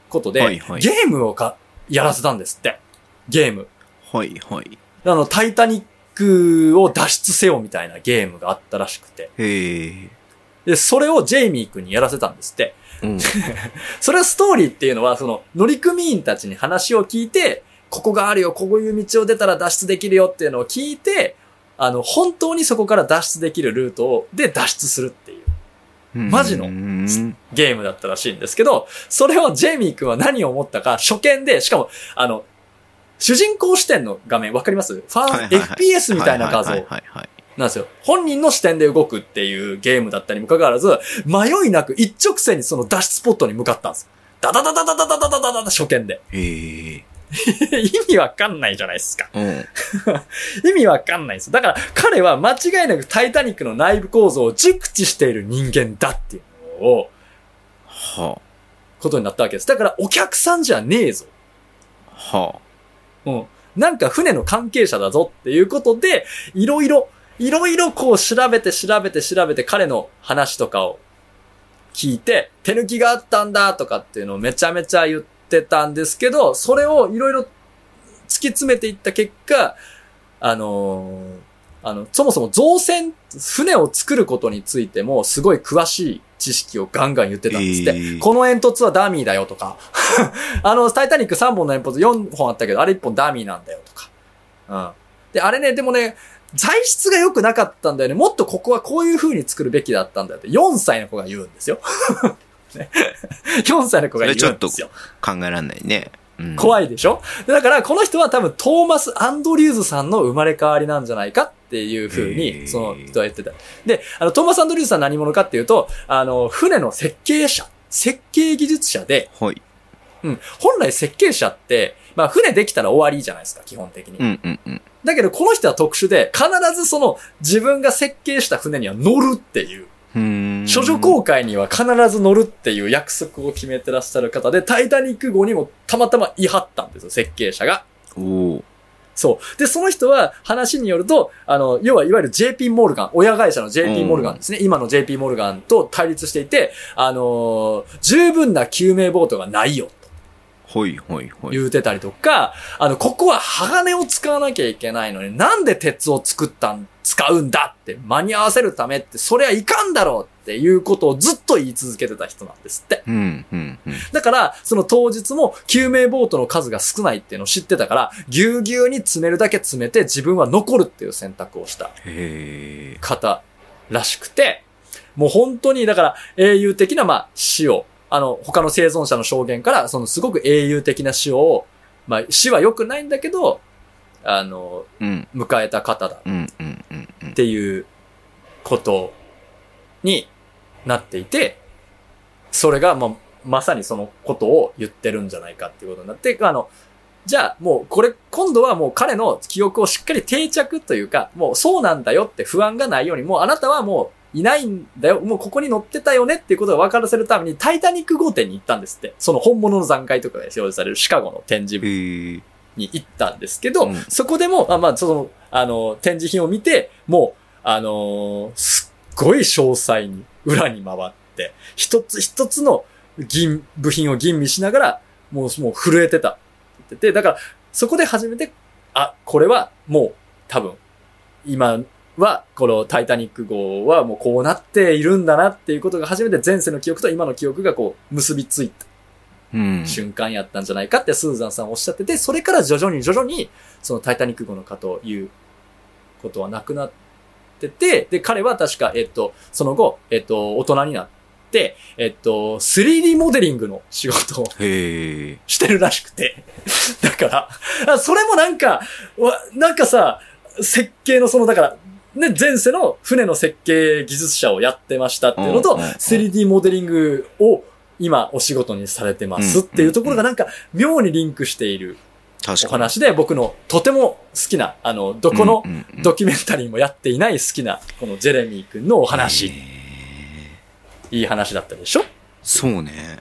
[0.09, 1.57] ことで、はいはい、ゲームをか、
[1.89, 2.79] やらせたんですって。
[3.27, 3.67] ゲーム。
[4.13, 4.77] はいはい。
[5.03, 5.83] あの、タイタニッ
[6.15, 9.29] クを脱出せよみたいなゲームがあったらしくて。
[9.37, 10.09] へえ。
[10.65, 12.75] で、それをジェイミー君にやらせたんですって。
[13.01, 13.19] うん、
[13.99, 21.35] それはストーリーっていうのは、その、乗組員たちに話を聞いて、ここがあるよ、こういう道を出たら脱出できるよっていうのを聞いて、
[21.77, 25.41] あの、本当にそこから脱出できるルートを、で脱出するっていう。
[26.13, 26.65] マジの
[27.53, 32.43] ゲームだったらしいんですけど、それをジェイミー君は何を思ったか、初見で、しかも、あの、
[33.21, 34.95] 主人公視点の画面、わかります？
[34.95, 36.71] ファン、はいはいはい、FPS みたいな画像。
[37.55, 37.85] なんですよ。
[38.01, 44.09] 本人の視点で動くっていうゲームだったにもかかわらず、迷いなく一直線にその脱出スポットに向かったんです。
[44.41, 46.19] ダダダダダダダダダダダ初見で。
[46.31, 47.03] へー。
[47.71, 49.29] 意味わかんないじゃないですか。
[49.33, 49.65] うん、
[50.69, 51.51] 意味わかんないです。
[51.51, 57.09] だから彼は間違いなくタイタニックの内部構造を熟知している人間だっていうのを、
[57.85, 58.41] はあ、
[58.99, 59.67] ことになったわけです。
[59.67, 61.25] だからお客さんじゃねえぞ。
[62.13, 62.59] はあ、
[63.25, 63.45] うん。
[63.75, 70.99] なんか船の関係者だぞっていうことで、いろいろ、いろいろこう調べて調べて調べて彼の話とかを
[71.93, 77.45] 聞いて、手抜きがあったんだとかっていうのをめちゃめちゃ言ってたんですけど、それをいろいろ突
[78.27, 79.75] き詰めていった結果、
[80.39, 81.50] あのー、
[81.83, 87.91] あの、そもそも造船、船を作ることについてもすごい詳しい知識をガンガン言ってたんですって。
[87.91, 89.77] えー、この煙突はダミーだよとか。
[90.63, 94.09] あの、タイタニック3本の煙突4本あったけど、あれ1本ダミーなんだよとか。
[94.69, 94.89] うん。
[95.33, 96.15] で、あれね、でもね、
[96.53, 98.15] 材質が良くなかったんだよね。
[98.15, 101.79] もっとここはこういう風に作るべきだったんだよって4歳の子が言うんですよ。
[102.75, 102.89] ね、
[103.63, 104.89] 4歳の子が言うんですよ。
[105.21, 106.11] 考えらんないね。
[106.41, 107.21] うん、怖いでしょ？
[107.47, 113.51] だからこの人は多分トーマス・アンドリューズさんの生まれ変わりなんじゃないかっていう風に、その人は言ってた。
[113.85, 119.61] で、あの、トーマス・アンドリューズさん何者かっていうと、あの、船の設計者、設計技術者で、はい。
[120.23, 120.39] うん。
[120.59, 124.17] 本来設計者って、まあ船できたら終わりじゃないですか、基本的に。
[124.19, 124.81] うんうんうん。
[125.03, 129.87] だけどこの人は特殊で、必ずその自分が設計した船には乗るっていう。
[130.13, 137.85] 処女公開には必ず乗るっていう約束を決めてらっしゃる方で、タイタニック号にもたまたま言い張ったんですよ、設計者が。
[138.17, 138.61] お
[139.15, 139.57] そう。
[139.57, 144.59] で、その人は話によると、あの、要はいわゆる JP モルガン、親会社の JP モルガンですね。
[144.61, 149.89] 今の JP モルガンと対立していて、あのー、十分な救命ボートがないよ。
[150.71, 151.57] ほいほいほい。
[151.57, 163.03] 言うてたりとか、あの、ここは鋼を使わなきゃいけないのに、なんで鉄を作ったん、使うんだって、間に合わせるためって、そりゃいかんだろうっていうことをずっと言い続けてた人なんですって。
[163.05, 163.95] うん、うん、うん。
[164.13, 171.89] だから、その当日も救命ボートの数が少ないっていうのを知ってたから、ぎゅうぎゅうに詰めるだけ詰めて自分は残るっていう選択をした
[173.01, 173.41] 方
[173.89, 174.63] らしくて、
[175.17, 181.65] もう本当に、だから英雄的な、まあ、死をあの、他の生存者の証言から、そのすごく英雄的な死を、
[182.07, 183.61] まあ、死は良くないんだけど、
[184.23, 186.17] あの、うん、迎えた方だ。
[186.17, 187.85] っていう
[188.65, 189.13] こと
[190.03, 190.27] に
[190.85, 191.57] なっていて、
[192.51, 193.11] それが、まあ、
[193.45, 196.69] まさにそのことを言ってるんじゃないかっていうことになって、あの、
[197.25, 205.21] じゃあもうこれ、今度はもう彼の記憶をしっかり定着というか、もうそうなんだよって不安がないように、もうあなたはもういないんだよ。
[205.21, 209.13] もうここに乗ってたよねっていうことを分からせるために、タイタニック号店に行ったんですって。
[209.19, 211.87] その本物の残骸とかが表示されるシカゴの展示部
[212.77, 222.85] に行ったんですけど、そこでも、あまあ、その、あの、展示品を見て、もう、あのー、すっごい詳細に裏に回って、一つ一つの
[223.19, 225.01] 銀、部品を吟味しながら、
[225.31, 226.29] もう、もう震えてた。
[226.29, 226.39] って
[226.77, 227.37] 言ってて、だから、
[227.73, 228.51] そこで初めて、
[228.93, 230.13] あ、これはもう
[230.47, 230.73] 多分、
[231.45, 231.79] 今
[232.21, 238.85] は、このタイタニック号はもうこうなっているんだなっていうことが初めて前世の記憶と今の記憶がこう結びついた
[239.85, 243.49] 瞬間やったんじゃないかってスーザンさんおっしゃってて、それから徐々に徐々に
[243.81, 245.29] そのタイタニック号のかという
[246.21, 246.91] ことはなくなっ
[247.59, 251.07] てて、で、彼は確か、えっと、その後、えっと、大人になっ
[251.51, 254.45] って、えっと、3D モデリングの仕事を。
[254.45, 256.43] してるらしくて。
[257.01, 257.49] だから、
[257.93, 258.81] あそれもなんか、
[259.17, 260.21] わなんかさ、
[260.61, 261.77] 設計のその、だから、
[262.15, 265.91] ね、前世の船の設計技術者をやってましたっていうのと、うんうんうん。
[265.91, 267.63] 3D モデリングを
[267.99, 271.97] 今お仕事にされてますっていうところがなんか妙にリンクしている。
[272.65, 275.63] お話で僕のとても好きな、あの、どこの
[276.01, 279.53] ドキュメンタリーもやっていない好きな、このジェレミー君のお話、
[281.11, 282.01] いい話だったでしょ？
[282.41, 283.19] そうね。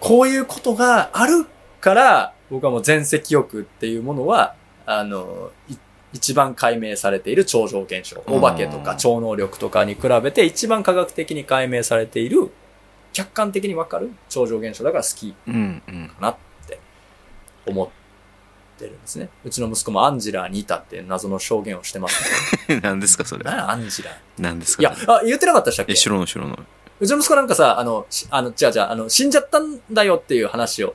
[0.00, 1.44] こういうことがある
[1.82, 4.54] から、僕はもう前世記憶っていうものは、
[4.86, 5.74] あの、い
[6.12, 8.22] 一番解明されている超常現象。
[8.26, 12.50] お化けとか超能力とかに比べて一番科学的に解明されている、
[13.12, 15.32] 客観的にわかる超常現象だから好き。
[15.32, 16.36] かなっ
[16.66, 16.78] て
[17.66, 17.88] 思っ
[18.78, 19.28] てるんですね。
[19.44, 23.50] うちの息子もアンジェラにいたって謎の証言をしてますけ 何ですかそれど。。
[23.50, 24.10] 何やアンジェラ？
[24.38, 25.92] 何ですかいや、あ、言ってなかったでしたっけ？
[25.92, 26.56] え、知らない知らない。
[27.00, 30.94] うちの息子なんかさ、あの、しあの、違う違う、あの、死んじゃったんだよっていう話を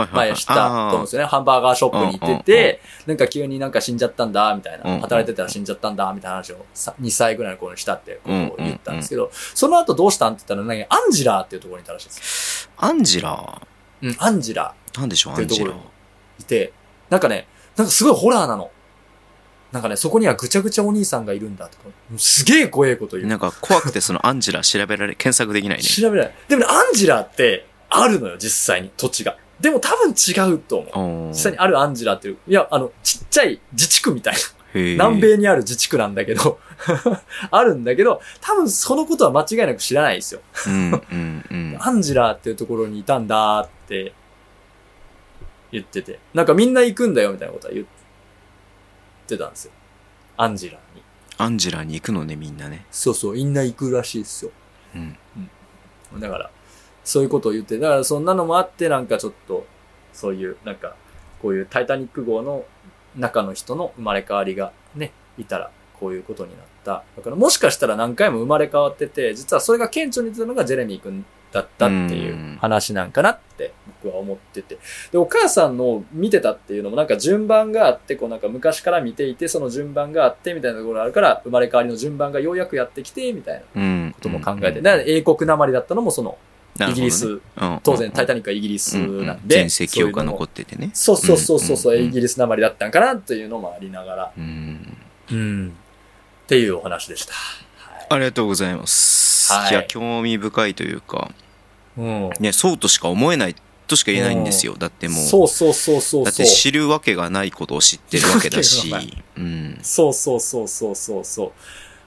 [0.00, 0.28] はいはいはい。
[0.30, 1.28] 前したと思うんですよね。
[1.28, 5.00] ハンバーガーショップに行ってて、なんか急になんか死んじゃったんだ、みたいな。
[5.00, 12.70] 働いてたら死んじゃったんだ、みたいな話をさ2歳ぐらいの頃にしたってことを言ったんですけど、その後どうしたんって言ったら、何アンジラーっていうところにいたらしいです。
[12.76, 13.60] アンジラ
[14.02, 15.84] うん、アンジラなんでしょう、アンジラっていうところ。
[16.38, 16.72] にいて、
[17.08, 17.46] なんかね、
[17.76, 18.70] なんかすごいホラーなの。
[19.72, 21.84] なんかね、そこにはぐちゃぐちゃお兄さんがいるんだとか、
[22.16, 23.28] すげえ怖いこと言う。
[23.28, 25.84] なんか怖くてそのアンジラ調べられ、検索できないね。
[25.84, 26.34] 調べない。
[26.48, 29.36] でもね、アンジラーってあるのよ、実際に、土地が。
[29.60, 31.28] でも多分違うと思う。
[31.28, 34.38] 実際にあるアンジラっていう、いや、あの、ちっちゃい自治区みたいな。
[34.74, 36.58] 南米にある自治区なんだけど、
[37.50, 40.40] あるんだけど、多分そのことは間違いなく知らないですよ。
[40.66, 41.76] うんうんうん。
[41.80, 44.12] アンジラっていうところにいたんだって
[45.72, 47.86] 言ってて、なんかみんな行くんだよみたいなことは言っ
[49.26, 49.72] てたんですよ。
[50.36, 51.02] アンジラに。
[51.38, 52.84] アンジラに行くのね、みんなね。
[52.90, 54.50] そうそう、みんな行くらしいですよ。
[54.94, 55.16] うん。
[56.20, 56.50] だから、
[57.06, 59.64] そういうことを言って、だからそんなのもあって、なんかちょっと、
[60.12, 60.96] そういう、なんか、
[61.40, 62.64] こういうタイタニック号の
[63.16, 65.70] 中の人の生まれ変わりがね、いたら、
[66.00, 67.04] こういうことになった。
[67.16, 73.72] だからもしかしたら何回も生まれ変わってて、実はそれが顕著に出たのがジェレミー君だったっていう話なんかなって
[74.02, 74.78] 僕は思ってて。
[75.12, 84.12] で、お母さんの見てたっていうのもなんか順番があって、こうなんか昔から見ていて、その順番があってみたいなところがあるから、生まれ変わりの順番がようやくやってきて、みたいなうん。
[84.14, 84.80] ことも考えて。
[84.82, 86.36] だから英国なまりだったのもその、
[86.78, 90.90] イギリス、うん当然タイタニックはイギリスなんで、全盛記憶が残っててね。
[90.92, 94.96] そうそうそうそうそう、イギリスなまりだったんかなというのもありながら、うん。
[95.30, 95.72] うん。
[96.44, 97.32] っていうお話でした。
[97.32, 98.06] はい。
[98.10, 99.52] ありがとうございます。
[99.52, 101.30] はいいや、興味深いというか、
[101.96, 102.30] うん。
[102.40, 104.74] ね、そうとしか思えないとしか言えないんですよ。
[104.76, 106.34] だってもう、そうそうそうそうだっ。
[106.34, 108.92] て知るわけがないことを知ってるわけだし
[109.36, 109.78] うん。
[109.82, 111.52] そうそうそうそうそうそう。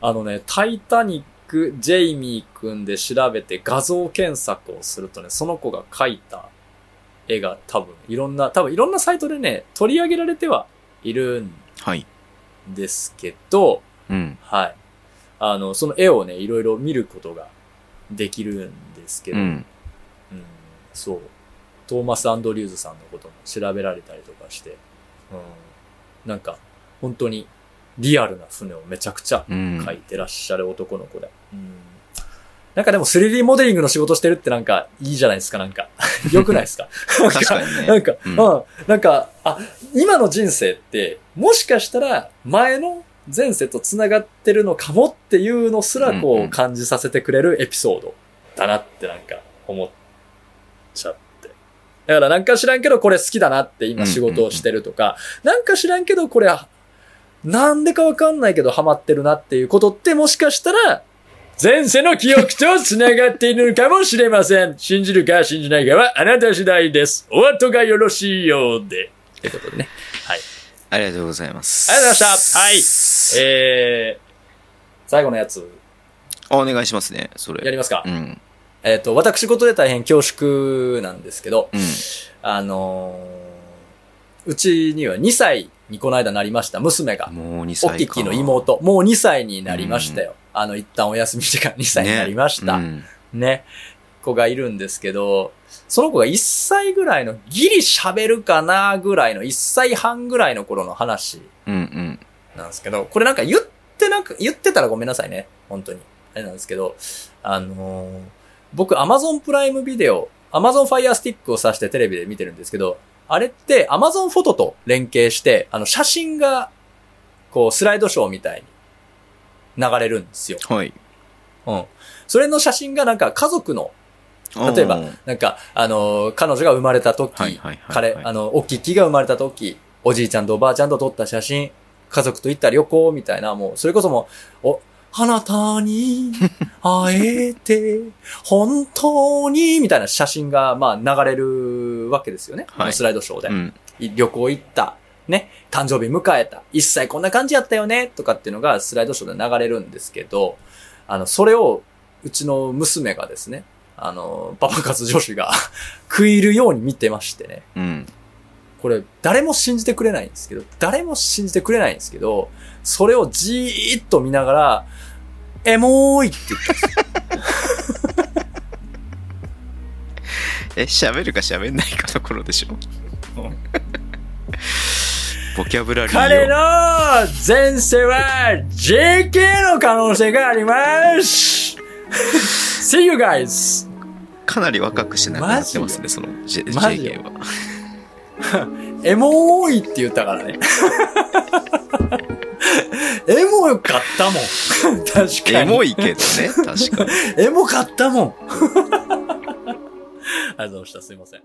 [0.01, 6.47] あのね、タイタニック、ジェイミー君で調べて画像検索をするとね、その子が描いた
[7.27, 10.67] 絵が多分いろんな、多分いろんなサイトでね、取り上げられては
[11.03, 12.05] いるんはい。
[12.67, 14.37] ですけど、うん。
[14.41, 14.75] はい。
[15.39, 17.47] あの、その絵をね、いろいろ見ることが
[18.11, 19.45] できるんですけど、うん。
[19.45, 19.65] うん
[20.93, 21.21] そう。
[21.87, 24.77] トーマス・アンドリューズさんのことも調べられたりとかして、
[25.31, 26.57] うん、なんか、
[27.01, 27.47] 本当に
[27.97, 29.79] リアルな船をめちゃくちゃうん。
[29.79, 31.29] 描いてらっしゃる男の子で。
[31.53, 31.75] うん
[32.75, 35.89] なんかでも 3D モデリングの仕事してるってなんかいいじゃないですか、なんか。
[36.31, 36.87] 良くないですか？
[37.33, 37.87] 確かにね。
[37.87, 39.57] なんか、ううんん、なんか、あ、
[39.93, 43.03] 今の人生って、もしかしたら前の
[43.35, 48.13] 前世と繋がってるのかもっていうのすらこう感じさせてくれるエピソード
[48.55, 49.35] だなってなんか
[49.67, 49.89] 思っ
[50.93, 51.49] ちゃって。
[52.05, 56.49] だからなんか知らんけどこれ好きだなって今仕事をしてるとか、なんか知らんけどこれ、
[57.43, 61.03] なんでかわかんないけどハマってるなっていうことってもしかしたら、
[61.61, 64.77] 前世の記憶と繋がっているのかもしれません。
[64.77, 67.27] 信じるか信じないかはあなた次第です。
[67.29, 69.11] お後がよろしいようで。
[69.39, 69.89] ってことでね。
[70.25, 70.39] はい。
[70.89, 71.91] ありがとうございます。
[71.91, 74.21] ありがとうございましたはいえー、
[75.07, 75.69] 最後のやつ、
[76.49, 77.65] あお願いしますね、それ。
[77.65, 78.03] やりますか。
[78.05, 78.39] うん。
[78.83, 81.81] えっ、と、私事で大変恐縮なんですけど、うん。
[82.41, 83.49] あのー
[84.45, 88.13] うちには2歳にこの間なりました娘が、もう2お歳か。
[88.15, 90.33] ききの妹、もう2歳になりましたよ。
[90.59, 92.75] あの、一旦お休みしてから2歳になりました。
[92.75, 93.03] うん
[93.33, 93.63] ね、
[94.23, 95.53] 子がいるんですけど、
[95.87, 101.41] その子が1歳ぐらいの、ギリ喋るかなぐらいの、1歳半ぐらいの頃の話。
[102.57, 103.61] なんですけど、これなんか言っ
[103.97, 105.47] てなく、言ってたらごめんなさいね。
[105.69, 105.99] 本当に。
[106.33, 106.95] あれなんですけど、
[107.43, 108.21] あのー
[108.73, 116.69] 僕 Amazon プライムビデオ、Amazon Fire Stick を挿してテレビで見てるんですけど、あれって Amazon フォトと連携して、あの写真が、
[117.51, 118.67] こうスライドショーみたいに
[119.77, 120.57] 流れるんですよ。
[120.67, 120.93] はい。
[121.65, 121.85] うん。
[122.27, 123.91] それの写真がなんか家族の
[124.55, 131.71] 例えば、なんか、あの、彼女が生まれた時、はいはいはいはい彼、あの、おききが生まれた時、おじいちゃんとおばあちゃんと撮った写真、
[132.09, 134.27] 家族と行った旅行みたいな、もう、それこそも
[134.63, 134.81] う、お、
[135.11, 136.31] あなたに
[136.81, 137.99] 会えて、
[138.43, 142.65] 本当に、みたいな写真が、まあ、流れるわけですよね。
[142.71, 143.47] はいスライドショーで。
[143.49, 143.73] うん。
[144.15, 144.95] 旅行行った。
[145.29, 145.49] ね。
[145.71, 146.63] 誕生日迎えた。
[146.73, 148.07] 一歳こんな感じやったよね。
[148.15, 150.57] とかっていうのがスライドショーで流れるんですけど、
[151.07, 151.81] あの、それを、
[152.23, 153.63] うちの娘がですね、
[153.95, 155.51] あの、パパ活女子が
[156.09, 157.63] 食い入るように見てましてね。
[157.75, 158.05] うん。
[158.81, 162.49] これ、誰も信じてくれないんですけど、誰も信じてくれないんですけど、
[162.83, 164.85] それをじーっと見ながら、
[165.65, 168.25] エモーいって言ったんですよ
[170.77, 172.77] え、喋るか喋んないかところでしょ？
[175.59, 176.55] ボキャブラリーを彼の
[177.45, 181.75] 前世は JK の可能性があります
[182.95, 183.85] !See you guys!
[184.45, 187.31] かなり若くして亡くなってますね、その JK は。
[189.03, 190.57] エモーいって言ったからね。
[193.27, 194.43] エモよかったもん。
[195.03, 195.57] 確かに。
[195.57, 196.15] エモいけどね、
[196.55, 196.65] 確
[196.95, 197.03] か
[197.35, 197.43] に。
[197.43, 198.33] エモかったもん。
[200.55, 201.01] ありがとうございました。
[201.01, 201.41] すいません。